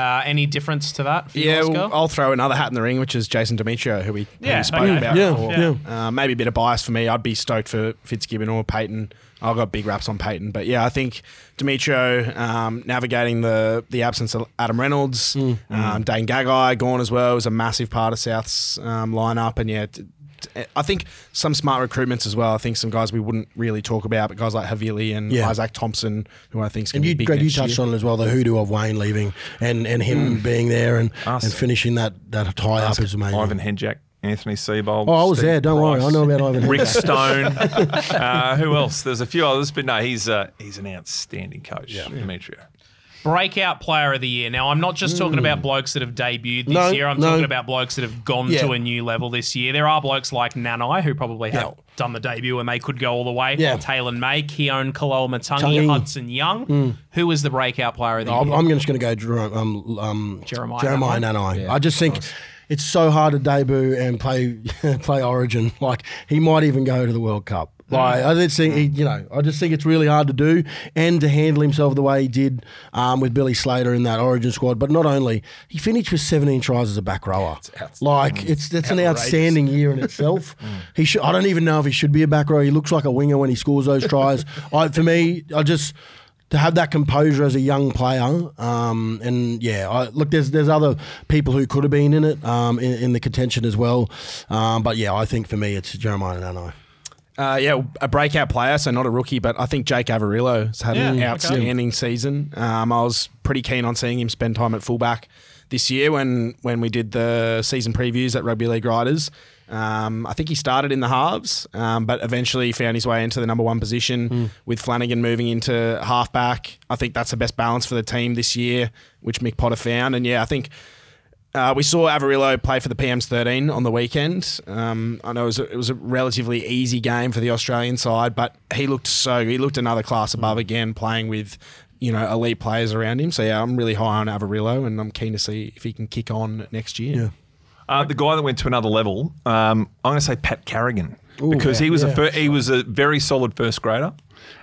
Uh, 0.00 0.22
any 0.24 0.46
difference 0.46 0.92
to 0.92 1.02
that? 1.02 1.30
For 1.30 1.38
you, 1.38 1.50
Yeah, 1.50 1.64
well, 1.64 1.90
I'll 1.92 2.08
throw 2.08 2.32
another 2.32 2.54
hat 2.54 2.68
in 2.68 2.74
the 2.74 2.82
ring, 2.82 2.98
which 3.00 3.14
is 3.14 3.28
Jason 3.28 3.56
Demetriou, 3.58 4.02
who 4.02 4.12
we, 4.12 4.26
who 4.42 4.48
we 4.56 4.62
spoke 4.62 4.80
okay. 4.82 4.96
about 4.98 5.16
Yeah, 5.16 5.30
before. 5.30 5.52
yeah. 5.52 6.06
Uh, 6.06 6.10
maybe 6.10 6.32
a 6.32 6.36
bit 6.36 6.46
of 6.48 6.54
bias 6.54 6.82
for 6.82 6.92
me. 6.92 7.06
I'd 7.08 7.22
be 7.22 7.34
stoked 7.34 7.68
for 7.68 7.92
Fitzgibbon 8.04 8.48
or 8.48 8.64
Payten. 8.64 9.12
I've 9.42 9.56
got 9.56 9.72
big 9.72 9.86
raps 9.86 10.08
on 10.08 10.18
Payten, 10.18 10.52
but 10.52 10.66
yeah, 10.66 10.84
I 10.84 10.90
think 10.90 11.22
Demetriou 11.58 12.36
um, 12.36 12.82
navigating 12.86 13.40
the 13.40 13.84
the 13.90 14.02
absence 14.02 14.34
of 14.34 14.46
Adam 14.58 14.78
Reynolds, 14.80 15.32
Hmm. 15.34 15.54
um, 15.70 16.02
Dane 16.02 16.26
Gagai 16.26 16.76
gone 16.78 17.00
as 17.00 17.10
well 17.10 17.34
was 17.36 17.46
a 17.46 17.50
massive 17.50 17.88
part 17.90 18.12
of 18.12 18.18
South's 18.18 18.78
um, 18.78 19.12
lineup, 19.12 19.58
and 19.58 19.70
yeah. 19.70 19.86
T- 20.40 20.48
t- 20.54 20.64
I 20.76 20.82
think 20.82 21.04
some 21.32 21.54
smart 21.54 21.88
recruitments 21.88 22.26
as 22.26 22.34
well. 22.36 22.52
I 22.54 22.58
think 22.58 22.76
some 22.76 22.90
guys 22.90 23.12
we 23.12 23.20
wouldn't 23.20 23.48
really 23.56 23.82
talk 23.82 24.04
about, 24.04 24.28
but 24.28 24.36
guys 24.36 24.54
like 24.54 24.68
Havili 24.68 25.16
and 25.16 25.32
Yeah. 25.32 25.48
Isaac 25.48 25.72
Thompson, 25.72 26.26
who 26.50 26.60
I 26.60 26.68
think 26.68 26.84
is 26.86 26.92
going 26.92 27.00
And 27.00 27.04
to 27.04 27.08
you, 27.10 27.14
be 27.14 27.18
big 27.18 27.26
Greg, 27.26 27.42
you 27.42 27.50
touched 27.50 27.78
year. 27.78 27.86
on 27.86 27.92
it 27.92 27.96
as 27.96 28.04
well, 28.04 28.16
the 28.16 28.28
hoodoo 28.28 28.58
of 28.58 28.70
Wayne 28.70 28.98
leaving 28.98 29.32
and, 29.60 29.86
and 29.86 30.02
him 30.02 30.40
being 30.40 30.68
there 30.68 30.98
and, 30.98 31.10
Us. 31.26 31.44
and 31.44 31.52
finishing 31.52 31.94
that, 31.96 32.14
that 32.30 32.54
tie 32.56 32.82
up 32.82 32.98
is 33.00 33.14
amazing. 33.14 33.38
Ivan 33.38 33.58
Henjak, 33.58 33.96
Anthony 34.22 34.54
Seibold. 34.54 35.06
Oh, 35.08 35.12
I 35.12 35.24
was 35.24 35.38
Steve 35.38 35.46
there. 35.50 35.60
Don't 35.60 35.80
worry. 35.80 36.02
I 36.02 36.10
know 36.10 36.24
about 36.24 36.42
Ivan 36.42 36.68
Rick 36.68 36.86
Stone. 36.86 37.46
uh, 37.46 38.56
who 38.56 38.74
else? 38.76 39.02
There's 39.02 39.20
a 39.20 39.26
few 39.26 39.46
others, 39.46 39.70
but 39.70 39.84
no, 39.84 40.00
he's 40.00 40.28
uh, 40.28 40.50
he's 40.58 40.78
an 40.78 40.86
outstanding 40.86 41.62
coach, 41.62 41.92
yeah. 41.94 42.04
Demetriou. 42.04 42.58
Breakout 43.22 43.80
player 43.80 44.14
of 44.14 44.20
the 44.20 44.28
year. 44.28 44.48
Now, 44.50 44.70
I'm 44.70 44.80
not 44.80 44.94
just 44.96 45.18
talking 45.18 45.38
about 45.38 45.60
blokes 45.60 45.92
that 45.92 46.00
have 46.02 46.14
debuted 46.14 46.66
this. 46.66 46.74
No, 46.74 46.90
year. 46.90 47.06
I'm 47.06 47.20
no. 47.20 47.28
talking 47.30 47.44
about 47.44 47.66
blokes 47.66 47.96
that 47.96 48.02
have 48.02 48.24
gone 48.24 48.50
Yeah. 48.50 48.60
to 48.62 48.72
a 48.72 48.78
new 48.78 49.04
level 49.04 49.28
this 49.28 49.54
year. 49.54 49.72
There 49.72 49.86
are 49.86 50.00
blokes 50.00 50.32
like 50.32 50.54
Nanai 50.54 51.02
who 51.02 51.14
probably 51.14 51.50
have 51.50 51.62
Yeah. 51.62 51.70
done 51.96 52.12
the 52.14 52.20
debut 52.20 52.58
and 52.58 52.68
they 52.68 52.78
could 52.78 52.98
go 52.98 53.12
all 53.12 53.24
the 53.24 53.32
way. 53.32 53.56
Yeah. 53.58 53.76
Taylan 53.76 54.18
May, 54.18 54.42
Keaon 54.42 54.92
Koloamatangi, 54.92 55.86
Hudson 55.88 56.28
Young. 56.30 56.96
Who 57.12 57.26
was 57.26 57.42
the 57.42 57.50
breakout 57.50 57.94
player 57.94 58.20
of 58.20 58.26
the 58.26 58.32
I'm, 58.32 58.48
year? 58.48 58.56
I'm 58.56 58.68
just 58.70 58.86
going 58.86 58.98
to 58.98 59.04
go 59.04 59.14
Jer- 59.14 59.38
um, 59.54 59.98
um, 59.98 60.42
Jeremiah 60.46 60.80
Jeremiah 60.80 61.20
Nanai. 61.20 61.66
Nanai. 61.66 61.68
I 61.68 61.78
just 61.78 61.98
think 61.98 62.18
it's 62.70 62.84
so 62.84 63.10
hard 63.10 63.32
to 63.32 63.38
debut 63.38 63.96
and 63.98 64.18
play 64.18 64.54
play 65.02 65.22
Origin. 65.22 65.72
Like 65.80 66.04
he 66.28 66.40
might 66.40 66.64
even 66.64 66.84
go 66.84 67.04
to 67.04 67.12
the 67.12 67.20
World 67.20 67.44
Cup. 67.44 67.79
Like 67.90 68.24
I 68.24 68.34
just 68.34 68.56
think 68.56 68.74
he, 68.74 68.84
you 68.84 69.04
know, 69.04 69.26
I 69.32 69.42
just 69.42 69.58
think 69.58 69.72
it's 69.72 69.84
really 69.84 70.06
hard 70.06 70.26
to 70.28 70.32
do 70.32 70.62
and 70.94 71.20
to 71.20 71.28
handle 71.28 71.62
himself 71.62 71.94
the 71.94 72.02
way 72.02 72.22
he 72.22 72.28
did 72.28 72.64
um, 72.92 73.20
with 73.20 73.34
Billy 73.34 73.54
Slater 73.54 73.92
in 73.94 74.04
that 74.04 74.20
Origin 74.20 74.52
squad. 74.52 74.78
But 74.78 74.90
not 74.90 75.06
only 75.06 75.42
he 75.68 75.78
finished 75.78 76.12
with 76.12 76.20
17 76.20 76.60
tries 76.60 76.90
as 76.90 76.96
a 76.96 77.02
back 77.02 77.26
rower. 77.26 77.58
Like 78.00 78.48
it's 78.48 78.68
that's 78.68 78.90
an 78.90 78.98
outstanding 79.00 79.66
year 79.66 79.92
in 79.92 79.98
itself. 80.02 80.56
he 80.96 81.04
should. 81.04 81.22
I 81.22 81.32
don't 81.32 81.46
even 81.46 81.64
know 81.64 81.80
if 81.80 81.86
he 81.86 81.92
should 81.92 82.12
be 82.12 82.22
a 82.22 82.28
back 82.28 82.50
rower. 82.50 82.62
He 82.62 82.70
looks 82.70 82.92
like 82.92 83.04
a 83.04 83.10
winger 83.10 83.38
when 83.38 83.50
he 83.50 83.56
scores 83.56 83.86
those 83.86 84.06
tries. 84.06 84.44
I, 84.72 84.88
for 84.88 85.02
me, 85.02 85.44
I 85.54 85.62
just 85.62 85.94
to 86.50 86.58
have 86.58 86.74
that 86.74 86.90
composure 86.90 87.44
as 87.44 87.54
a 87.54 87.60
young 87.60 87.92
player, 87.92 88.50
um, 88.58 89.20
and 89.22 89.62
yeah, 89.62 89.88
I, 89.88 90.08
look, 90.08 90.30
there's 90.30 90.50
there's 90.50 90.68
other 90.68 90.96
people 91.28 91.52
who 91.52 91.66
could 91.66 91.84
have 91.84 91.90
been 91.90 92.12
in 92.12 92.24
it, 92.24 92.44
um, 92.44 92.78
in, 92.78 92.92
in 93.02 93.12
the 93.12 93.20
contention 93.20 93.64
as 93.64 93.76
well, 93.76 94.10
um, 94.50 94.82
but 94.82 94.96
yeah, 94.96 95.14
I 95.14 95.24
think 95.24 95.46
for 95.46 95.56
me 95.56 95.76
it's 95.76 95.92
Jeremiah 95.92 96.40
Nano. 96.40 96.72
Uh, 97.40 97.56
yeah, 97.56 97.82
a 98.02 98.08
breakout 98.08 98.50
player, 98.50 98.76
so 98.76 98.90
not 98.90 99.06
a 99.06 99.10
rookie, 99.10 99.38
but 99.38 99.58
I 99.58 99.64
think 99.64 99.86
Jake 99.86 100.08
Averillo 100.08 100.66
has 100.66 100.82
had 100.82 100.96
an 100.98 101.14
Yeah, 101.16 101.22
okay. 101.22 101.26
outstanding 101.26 101.90
season. 101.92 102.52
Um, 102.56 102.92
I 102.92 103.02
was 103.02 103.28
pretty 103.42 103.62
keen 103.62 103.84
on 103.86 103.94
seeing 103.96 104.20
him 104.20 104.28
spend 104.28 104.56
time 104.56 104.74
at 104.74 104.82
fullback 104.82 105.26
this 105.70 105.90
year 105.90 106.12
when 106.12 106.54
when 106.62 106.80
we 106.80 106.88
did 106.90 107.12
the 107.12 107.62
season 107.62 107.92
previews 107.94 108.36
at 108.36 108.44
Rugby 108.44 108.66
League 108.66 108.84
Riders. 108.84 109.30
Um, 109.70 110.26
I 110.26 110.32
think 110.34 110.48
he 110.48 110.54
started 110.56 110.90
in 110.92 110.98
the 111.00 111.08
halves, 111.08 111.66
um, 111.74 112.04
but 112.04 112.22
eventually 112.24 112.72
found 112.72 112.96
his 112.96 113.06
way 113.06 113.22
into 113.22 113.40
the 113.40 113.46
number 113.46 113.62
one 113.62 113.78
position 113.80 114.50
with 114.66 114.80
Flanagan 114.80 115.22
moving 115.22 115.46
into 115.48 115.98
halfback. 116.02 116.78
I 116.90 116.96
think 116.96 117.14
that's 117.14 117.30
the 117.30 117.36
best 117.36 117.56
balance 117.56 117.86
for 117.86 117.94
the 117.94 118.02
team 118.02 118.34
this 118.34 118.56
year, 118.56 118.90
which 119.20 119.38
Mick 119.40 119.56
Potter 119.56 119.76
found. 119.76 120.16
And 120.16 120.26
yeah, 120.26 120.42
I 120.42 120.44
think 120.44 120.70
uh, 121.54 121.74
we 121.76 121.82
saw 121.82 122.08
Averillo 122.08 122.62
play 122.62 122.78
for 122.78 122.88
the 122.88 122.94
PMs 122.94 123.26
13 123.26 123.70
on 123.70 123.82
the 123.82 123.90
weekend. 123.90 124.60
Um, 124.66 125.20
I 125.24 125.32
know 125.32 125.42
it 125.42 125.46
was, 125.46 125.58
a, 125.58 125.70
it 125.70 125.76
was 125.76 125.90
a 125.90 125.94
relatively 125.94 126.64
easy 126.66 127.00
game 127.00 127.32
for 127.32 127.40
the 127.40 127.50
Australian 127.50 127.96
side, 127.96 128.34
but 128.34 128.54
he 128.72 128.86
looked 128.86 129.08
so 129.08 129.44
he 129.44 129.58
looked 129.58 129.76
another 129.76 130.02
class 130.02 130.32
above 130.32 130.58
again, 130.58 130.94
playing 130.94 131.28
with 131.28 131.58
you 131.98 132.12
know 132.12 132.30
elite 132.30 132.60
players 132.60 132.94
around 132.94 133.20
him. 133.20 133.32
So 133.32 133.42
yeah, 133.42 133.60
I'm 133.60 133.76
really 133.76 133.94
high 133.94 134.20
on 134.20 134.26
Averillo, 134.26 134.86
and 134.86 135.00
I'm 135.00 135.10
keen 135.10 135.32
to 135.32 135.38
see 135.38 135.72
if 135.74 135.82
he 135.82 135.92
can 135.92 136.06
kick 136.06 136.30
on 136.30 136.68
next 136.70 136.98
year. 136.98 137.16
Yeah. 137.16 137.28
Uh, 137.88 138.04
the 138.04 138.14
guy 138.14 138.36
that 138.36 138.42
went 138.42 138.56
to 138.58 138.68
another 138.68 138.88
level, 138.88 139.32
um, 139.44 139.90
I'm 140.04 140.10
going 140.12 140.18
to 140.18 140.24
say 140.24 140.36
Pat 140.36 140.64
Carrigan 140.64 141.16
because 141.38 141.80
he 141.80 141.90
was 141.90 142.04
a 142.04 142.08
yeah. 142.08 142.14
fir- 142.14 142.30
he 142.30 142.48
was 142.48 142.68
a 142.68 142.84
very 142.84 143.18
solid 143.18 143.56
first 143.56 143.82
grader, 143.82 144.12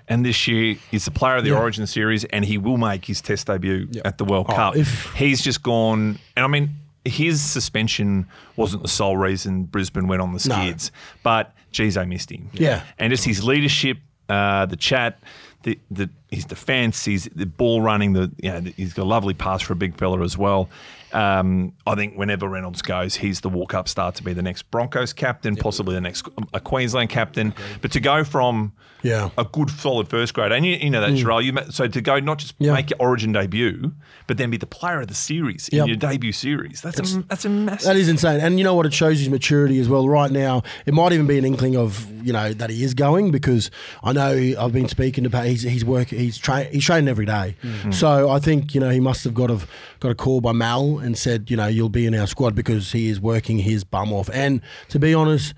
and 0.08 0.26
this 0.26 0.48
year 0.48 0.76
he's 0.92 1.06
the 1.06 1.12
player 1.12 1.36
of 1.38 1.44
the 1.44 1.52
Yeah. 1.52 1.60
Origin 1.60 1.86
series, 1.88 2.24
and 2.26 2.46
he 2.46 2.58
will 2.58 2.78
make 2.78 3.06
his 3.06 3.22
Test 3.22 3.48
debut 3.48 3.90
at 4.06 4.18
the 4.18 4.26
World 4.26 4.48
Cup. 4.48 4.74
Oh, 4.76 4.80
if- 4.80 5.14
he's 5.16 5.42
just 5.42 5.64
gone, 5.64 6.20
and 6.36 6.44
I 6.46 6.48
mean. 6.48 6.70
His 7.06 7.42
suspension 7.42 8.28
wasn't 8.58 8.82
the 8.84 8.90
sole 8.90 9.16
reason 9.16 9.64
Brisbane 9.64 10.10
went 10.10 10.22
on 10.22 10.34
the 10.34 10.46
No. 10.50 10.56
skids, 10.56 10.92
but 11.24 11.56
geez, 11.72 11.94
they 11.96 12.04
missed 12.06 12.30
him. 12.30 12.50
Yeah. 12.52 12.82
and 13.00 13.12
just 13.12 13.24
his 13.24 13.42
leadership, 13.46 14.00
uh, 14.28 14.66
the 14.66 14.76
chat, 14.76 15.18
the, 15.64 15.80
the 15.90 16.10
his 16.30 16.44
defence, 16.44 17.06
his 17.06 17.30
the 17.34 17.46
ball 17.46 17.82
running, 17.82 18.12
the 18.12 18.30
you 18.44 18.52
know, 18.52 18.60
he's 18.76 18.92
got 18.94 19.04
a 19.04 19.06
lovely 19.06 19.34
pass 19.34 19.62
for 19.62 19.72
a 19.72 19.76
big 19.78 19.96
fella 19.96 20.22
as 20.22 20.38
well. 20.38 20.68
Um, 21.14 21.74
I 21.86 21.96
think 21.96 22.16
whenever 22.18 22.48
Reynolds 22.48 22.82
goes, 22.82 23.16
he's 23.16 23.42
the 23.42 23.50
walk 23.50 23.74
up 23.74 23.88
star 23.88 24.12
to 24.12 24.24
be 24.24 24.34
the 24.34 24.42
next 24.42 24.64
Broncos 24.72 25.14
captain, 25.14 25.56
possibly 25.56 25.96
the 25.96 26.02
next 26.02 26.28
um, 26.38 26.48
a 26.54 26.60
Queensland 26.60 27.10
captain. 27.10 27.54
But 27.82 27.92
to 27.94 28.00
go 28.00 28.24
from 28.24 28.74
Yeah. 29.04 29.30
a 29.38 29.46
good 29.46 29.70
solid 29.70 30.10
first 30.10 30.34
grade, 30.34 30.52
and 30.52 30.66
you, 30.66 30.74
you 30.74 30.90
know 30.90 31.00
that 31.02 31.12
mm. 31.12 31.24
Jharal, 31.24 31.44
you 31.44 31.72
so 31.72 31.88
to 31.88 32.02
go 32.02 32.20
not 32.20 32.40
just 32.40 32.56
Yeah. 32.60 32.74
make 32.74 32.90
your 32.90 32.98
Origin 33.00 33.32
debut, 33.32 33.94
but 34.28 34.38
then 34.38 34.50
be 34.50 34.58
the 34.58 34.66
player 34.68 35.02
of 35.02 35.08
the 35.08 35.14
series 35.14 35.70
in 35.70 35.88
your 35.88 35.96
debut 35.96 36.34
series. 36.34 36.82
That's 36.82 37.00
a, 37.00 37.22
that's 37.24 37.46
a 37.46 37.50
massive. 37.50 37.88
That 37.88 37.96
is 37.96 38.10
insane, 38.10 38.42
and 38.42 38.58
you 38.58 38.64
know 38.66 38.76
what? 38.76 38.86
It 38.86 38.94
shows 38.94 39.20
his 39.20 39.30
maturity 39.30 39.80
as 39.80 39.88
well. 39.88 40.10
Right 40.10 40.32
now, 40.32 40.64
it 40.86 40.94
might 40.94 41.14
even 41.14 41.28
be 41.28 41.38
an 41.38 41.46
inkling 41.46 41.78
of 41.78 42.06
you 42.26 42.34
know 42.34 42.52
that 42.54 42.70
he 42.70 42.84
is 42.84 42.94
going 42.94 43.32
because 43.32 43.72
I 44.04 44.12
know 44.12 44.32
I've 44.60 44.74
been 44.74 44.90
speaking 44.90 45.24
to 45.24 45.30
Pat. 45.30 45.46
He's 45.46 45.62
he's 45.62 45.86
work 45.86 46.10
he's 46.10 46.38
train 46.38 46.68
he's 46.72 46.84
training 46.84 47.08
every 47.08 47.26
day. 47.26 47.56
Mm. 47.64 47.94
So 47.94 48.30
I 48.30 48.40
think 48.40 48.76
you 48.76 48.82
know 48.82 48.90
he 48.90 49.00
must 49.00 49.24
have 49.24 49.34
got 49.34 49.50
a 49.50 49.60
got 50.02 50.10
a 50.10 50.16
call 50.16 50.42
by 50.42 50.52
Mal 50.52 50.97
and 51.00 51.18
said 51.18 51.50
you 51.52 51.58
know 51.58 51.68
you'll 51.68 51.90
be 51.90 52.06
in 52.06 52.14
our 52.16 52.28
squad 52.28 52.56
because 52.56 52.92
he 52.92 53.08
is 53.10 53.20
working 53.20 53.60
his 53.60 53.84
bum 53.84 54.12
off. 54.14 54.30
And 54.34 54.62
to 54.90 55.00
be 55.00 55.14
honest. 55.14 55.54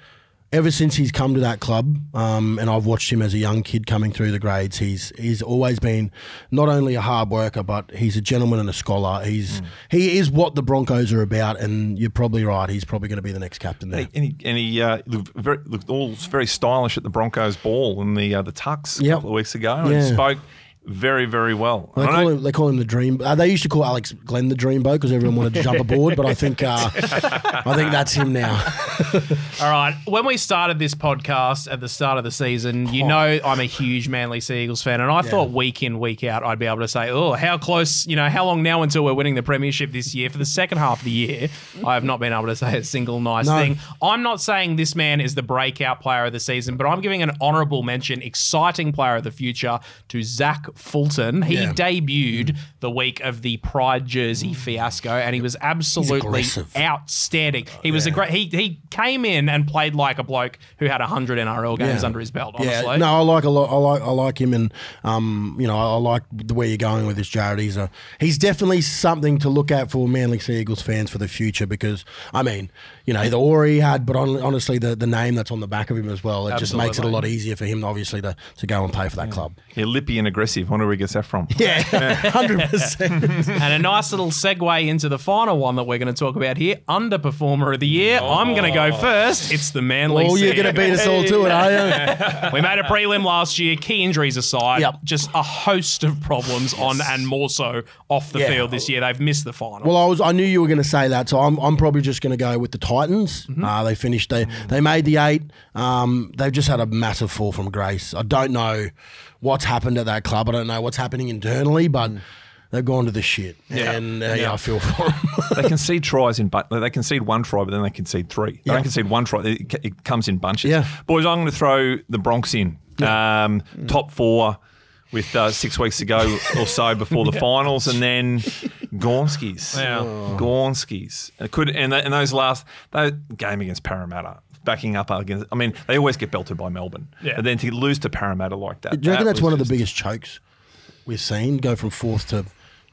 Ever 0.51 0.71
since 0.71 0.95
he's 0.95 1.11
come 1.11 1.35
to 1.35 1.41
that 1.41 1.59
club, 1.59 1.95
um, 2.15 2.57
and 2.57 2.71
I've 2.71 2.87
watched 2.87 3.13
him 3.13 3.21
as 3.21 3.35
a 3.35 3.37
young 3.37 3.61
kid 3.61 3.85
coming 3.85 4.11
through 4.11 4.31
the 4.31 4.39
grades, 4.39 4.79
he's 4.79 5.11
he's 5.15 5.43
always 5.43 5.77
been 5.79 6.11
not 6.49 6.69
only 6.69 6.95
a 6.95 7.01
hard 7.01 7.29
worker, 7.29 7.61
but 7.61 7.91
he's 7.91 8.17
a 8.17 8.21
gentleman 8.21 8.59
and 8.59 8.67
a 8.67 8.73
scholar. 8.73 9.23
He's 9.23 9.61
he 9.91 10.17
is 10.17 10.31
what 10.31 10.55
the 10.55 10.63
Broncos 10.63 11.13
are 11.13 11.21
about, 11.21 11.59
and 11.59 11.99
you're 11.99 12.09
probably 12.09 12.43
right. 12.45 12.67
He's 12.67 12.83
probably 12.83 13.09
going 13.09 13.17
to 13.17 13.21
be 13.21 13.31
the 13.31 13.37
next 13.37 13.59
captain 13.59 13.89
there. 13.91 14.07
And 14.15 14.23
he, 14.23 14.35
and 14.43 14.57
he 14.57 14.81
uh, 14.81 15.03
looked, 15.05 15.37
very, 15.37 15.59
looked 15.67 15.87
all 15.87 16.13
very 16.13 16.47
stylish 16.47 16.97
at 16.97 17.03
the 17.03 17.11
Broncos 17.11 17.55
ball 17.55 18.01
in 18.01 18.15
the 18.15 18.33
uh, 18.33 18.41
the 18.41 18.51
tux 18.51 18.99
a 18.99 19.03
Yep. 19.03 19.17
couple 19.17 19.29
of 19.29 19.35
weeks 19.35 19.53
ago, 19.53 19.75
and 19.75 19.91
Yeah. 19.91 20.13
spoke 20.13 20.39
very 20.89 21.25
very 21.25 21.53
well. 21.53 21.91
They 21.95 22.05
call 22.05 22.27
him. 22.27 22.43
They 22.43 22.51
call 22.51 22.67
him 22.67 22.77
the 22.77 22.83
dream. 22.85 23.21
Uh, 23.23 23.35
they 23.35 23.47
used 23.49 23.63
to 23.63 23.69
call 23.69 23.85
Alex 23.85 24.11
Glenn 24.11 24.49
the 24.49 24.55
dreamboat 24.55 24.93
because 24.93 25.11
everyone 25.11 25.35
wanted 25.37 25.53
to 25.53 25.63
jump 25.63 25.79
aboard. 25.89 26.15
But 26.15 26.25
I 26.25 26.33
think, 26.33 26.63
uh, 26.63 26.89
I 26.93 27.73
think 27.75 27.91
that's 27.91 28.13
him 28.13 28.33
now. 28.33 28.55
All 29.61 29.69
right. 29.69 29.95
When 30.05 30.25
we 30.25 30.37
started 30.37 30.79
this 30.79 30.95
podcast 30.95 31.71
at 31.71 31.79
the 31.79 31.87
start 31.89 32.17
of 32.17 32.23
the 32.23 32.31
season, 32.31 32.87
Oh. 32.87 32.91
you 32.91 33.05
know 33.05 33.39
I'm 33.43 33.59
a 33.59 33.65
huge 33.65 34.09
Manly 34.09 34.39
Sea 34.39 34.63
Eagles 34.63 34.81
fan, 34.81 34.99
and 35.01 35.11
I 35.11 35.21
thought 35.21 35.51
week 35.51 35.83
in, 35.83 35.99
week 35.99 36.23
out, 36.23 36.43
I'd 36.43 36.59
be 36.59 36.65
able 36.65 36.79
to 36.79 36.87
say, 36.87 37.09
oh, 37.09 37.33
how 37.33 37.57
close, 37.57 38.07
you 38.07 38.15
know, 38.15 38.29
how 38.29 38.45
long 38.45 38.63
now 38.63 38.81
until 38.81 39.05
we're 39.05 39.13
winning 39.13 39.35
the 39.35 39.43
Premiership 39.43 39.91
this 39.91 40.15
year? 40.15 40.29
For 40.29 40.37
the 40.37 40.45
second 40.45 40.77
half 40.79 40.99
of 40.99 41.05
the 41.05 41.11
year, 41.11 41.49
I 41.85 41.93
have 41.93 42.03
not 42.03 42.19
been 42.19 42.33
able 42.33 42.47
to 42.47 42.55
say 42.55 42.77
a 42.77 42.83
single 42.83 43.19
nice 43.19 43.45
No. 43.47 43.57
thing. 43.57 43.77
I'm 44.01 44.23
not 44.23 44.41
saying 44.41 44.75
this 44.77 44.95
man 44.95 45.21
is 45.21 45.35
the 45.35 45.43
breakout 45.43 46.01
player 46.01 46.25
of 46.25 46.33
the 46.33 46.39
season, 46.39 46.77
but 46.77 46.85
I'm 46.87 47.01
giving 47.01 47.21
an 47.21 47.31
honourable 47.41 47.83
mention, 47.83 48.21
exciting 48.21 48.91
player 48.91 49.17
of 49.17 49.23
the 49.23 49.31
future 49.31 49.79
to 50.09 50.23
Zach 50.23 50.65
Fulton. 50.79 51.41
He 51.43 51.55
Yeah. 51.55 51.73
debuted 51.73 52.57
the 52.79 52.89
week 52.89 53.19
of 53.21 53.41
the 53.41 53.57
Pride 53.57 54.05
jersey 54.05 54.53
fiasco, 54.53 55.09
and 55.11 55.35
he 55.35 55.41
was 55.41 55.55
absolutely 55.61 56.43
outstanding. 56.77 57.65
He 57.83 57.91
was 57.91 58.05
a 58.05 58.11
great. 58.11 58.29
He 58.31 58.45
he 58.45 58.79
came 58.89 59.25
in 59.25 59.49
and 59.49 59.67
played 59.67 59.95
like 59.95 60.19
a 60.19 60.23
bloke 60.23 60.57
who 60.77 60.85
had 60.87 61.01
hundred 61.01 61.37
NRL 61.39 61.77
games 61.77 62.01
Yeah. 62.01 62.07
under 62.07 62.19
his 62.19 62.31
belt. 62.31 62.55
Honestly, 62.57 62.73
Yeah, 62.91 62.97
no, 62.97 63.15
I 63.17 63.19
like 63.21 63.43
a 63.43 63.49
lot. 63.49 63.69
I 63.69 63.75
like 63.75 64.01
I 64.01 64.11
like 64.11 64.39
him, 64.39 64.53
and 64.53 64.73
um, 65.03 65.57
you 65.59 65.67
know, 65.67 65.77
I, 65.77 65.93
I 65.93 65.97
like 65.97 66.23
the 66.31 66.53
way 66.53 66.67
you're 66.67 66.77
going 66.77 67.05
with 67.05 67.17
this, 67.17 67.27
Jared. 67.27 67.59
He's 67.59 67.77
a 67.77 67.89
he's 68.19 68.37
definitely 68.37 68.81
something 68.81 69.37
to 69.39 69.49
look 69.49 69.71
at 69.71 69.91
for 69.91 70.07
Manly 70.07 70.39
Sea 70.39 70.59
Eagles 70.61 70.81
fans 70.81 71.09
for 71.09 71.17
the 71.17 71.27
future 71.27 71.67
because 71.67 72.05
I 72.33 72.43
mean, 72.43 72.71
you 73.05 73.13
know, 73.13 73.27
the 73.29 73.39
aura 73.39 73.69
he 73.69 73.79
had, 73.79 74.05
but 74.05 74.15
hon- 74.15 74.41
honestly, 74.41 74.77
the, 74.77 74.95
the 74.95 75.07
name 75.07 75.35
that's 75.35 75.51
on 75.51 75.59
the 75.59 75.67
back 75.67 75.89
of 75.89 75.97
him 75.97 76.09
as 76.09 76.23
well, 76.23 76.47
it 76.47 76.57
just 76.57 76.75
makes 76.75 76.97
it 76.99 77.05
a 77.05 77.07
lot 77.07 77.25
easier 77.25 77.55
for 77.55 77.65
him, 77.65 77.83
obviously, 77.83 78.21
to, 78.21 78.35
to 78.57 78.67
go 78.67 78.83
and 78.83 78.93
play 78.93 79.09
for 79.09 79.15
that 79.17 79.31
club. 79.31 79.53
Yeah, 79.75 79.85
lippy 79.85 80.17
and 80.19 80.27
aggressive. 80.27 80.58
Wonder 80.63 80.85
where 80.85 80.93
he 80.93 80.97
gets 80.97 81.13
that 81.13 81.25
from. 81.25 81.47
Yeah, 81.57 81.81
hundred 82.13 82.61
percent. 82.69 83.23
and 83.49 83.73
a 83.73 83.79
nice 83.79 84.11
little 84.11 84.27
segue 84.31 84.87
into 84.87 85.09
the 85.09 85.19
final 85.19 85.57
one 85.57 85.75
that 85.75 85.83
we're 85.83 85.97
going 85.97 86.13
to 86.13 86.17
talk 86.17 86.35
about 86.35 86.57
here, 86.57 86.77
underperformer 86.87 87.73
of 87.73 87.79
the 87.79 87.87
year. 87.87 88.19
I'm 88.21 88.53
going 88.55 88.63
to 88.63 88.71
go 88.71 88.95
first. 88.97 89.51
It's 89.51 89.71
the 89.71 89.81
Manly. 89.81 90.25
Oh, 90.27 90.35
you're 90.35 90.53
going 90.53 90.65
to 90.67 90.73
beat 90.73 90.91
us 90.93 91.05
all 91.07 91.23
to 91.23 91.45
it, 91.45 91.51
are 91.51 91.71
you? 91.71 92.49
We 92.53 92.61
made 92.61 92.79
a 92.79 92.83
prelim 92.83 93.23
last 93.23 93.59
year. 93.59 93.75
Key 93.75 94.03
injuries 94.03 94.37
aside, 94.37 94.81
Yep. 94.81 94.99
just 95.03 95.29
a 95.33 95.43
host 95.43 96.03
of 96.03 96.19
problems 96.21 96.73
on 96.73 96.99
and 97.01 97.27
more 97.27 97.49
so 97.49 97.83
off 98.07 98.31
the 98.31 98.39
Yeah. 98.39 98.47
field 98.49 98.71
this 98.71 98.89
year. 98.89 99.01
They've 99.01 99.19
missed 99.19 99.43
the 99.45 99.53
final. 99.53 99.87
Well, 99.87 99.97
I 99.97 100.05
was. 100.05 100.21
I 100.21 100.31
knew 100.31 100.43
you 100.43 100.61
were 100.61 100.67
going 100.67 100.77
to 100.79 100.83
say 100.83 101.07
that, 101.09 101.29
so 101.29 101.39
I'm. 101.39 101.57
I'm 101.57 101.77
probably 101.77 102.01
just 102.01 102.21
going 102.21 102.31
to 102.31 102.37
go 102.37 102.57
with 102.57 102.71
the 102.71 102.77
Titans. 102.77 103.47
Uh, 103.61 103.83
they 103.83 103.95
finished. 103.95 104.29
They 104.29 104.45
they 104.67 104.81
made 104.81 105.05
the 105.05 105.17
eight. 105.17 105.43
Um, 105.75 106.31
they've 106.37 106.51
just 106.51 106.67
had 106.67 106.79
a 106.79 106.85
massive 106.85 107.31
fall 107.31 107.51
from 107.51 107.69
grace. 107.69 108.13
I 108.13 108.23
don't 108.23 108.51
know 108.51 108.87
what's 109.39 109.65
happened 109.65 109.97
at 109.97 110.05
that 110.05 110.23
club. 110.23 110.49
I 110.49 110.51
don't 110.53 110.67
know 110.67 110.81
what's 110.81 110.97
happening 110.97 111.29
internally, 111.29 111.87
but 111.87 112.11
they've 112.71 112.85
gone 112.85 113.05
to 113.05 113.11
the 113.11 113.21
shit. 113.21 113.57
And 113.69 114.21
uh, 114.23 114.33
yeah. 114.33 114.53
I 114.53 114.57
feel 114.57 114.79
for 114.79 115.09
them. 115.09 115.13
they 115.55 115.67
concede 115.67 116.03
tries 116.03 116.39
in, 116.39 116.47
but 116.49 116.69
they 116.69 116.89
concede 116.89 117.23
one 117.23 117.43
try, 117.43 117.63
but 117.63 117.71
then 117.71 117.81
they 117.81 117.89
concede 117.89 118.29
three. 118.29 118.51
They 118.53 118.61
Yeah. 118.65 118.73
don't 118.73 118.83
concede 118.83 119.09
one 119.09 119.25
try. 119.25 119.41
It, 119.43 119.73
it 119.83 120.03
comes 120.03 120.27
in 120.27 120.37
bunches. 120.37 120.69
Yeah. 120.71 120.87
Boys, 121.07 121.25
I'm 121.25 121.37
going 121.39 121.47
to 121.47 121.55
throw 121.55 121.97
the 122.09 122.19
Bronx 122.19 122.53
in. 122.53 122.77
Um, 123.01 123.63
top 123.87 124.11
four 124.11 124.57
with 125.13 125.33
uh, 125.35 125.49
six 125.51 125.79
weeks 125.79 125.97
to 125.99 126.05
go 126.05 126.37
or 126.57 126.65
so 126.65 126.93
before 126.95 127.23
the 127.25 127.31
finals, 127.39 127.87
and 127.87 128.01
then 128.01 128.39
Gornskis. 128.93 129.77
Yeah. 129.77 129.99
Gornskis. 130.37 131.31
It 131.39 131.51
could 131.51 131.69
and, 131.69 131.91
th- 131.93 132.03
and 132.03 132.13
those 132.13 132.33
last 132.33 132.65
that 132.91 133.37
game 133.37 133.61
against 133.61 133.83
Parramatta. 133.83 134.39
Backing 134.63 134.95
up 134.95 135.09
against, 135.09 135.45
I 135.51 135.55
mean, 135.55 135.73
they 135.87 135.97
always 135.97 136.17
get 136.17 136.31
belted 136.31 136.57
by 136.57 136.69
Melbourne. 136.69 137.07
Yeah. 137.23 137.35
But 137.37 137.45
then 137.45 137.57
to 137.59 137.71
lose 137.71 137.99
to 137.99 138.09
Parramatta 138.09 138.55
like 138.55 138.81
that. 138.81 138.99
Do 138.99 139.05
you 139.05 139.11
reckon 139.11 139.25
that 139.25 139.31
that's 139.31 139.41
was 139.41 139.51
one 139.51 139.53
of 139.53 139.59
the 139.59 139.71
biggest 139.71 139.95
chokes 139.95 140.39
we've 141.05 141.21
seen? 141.21 141.57
Go 141.57 141.75
from 141.75 141.89
fourth 141.89 142.27
to 142.29 142.45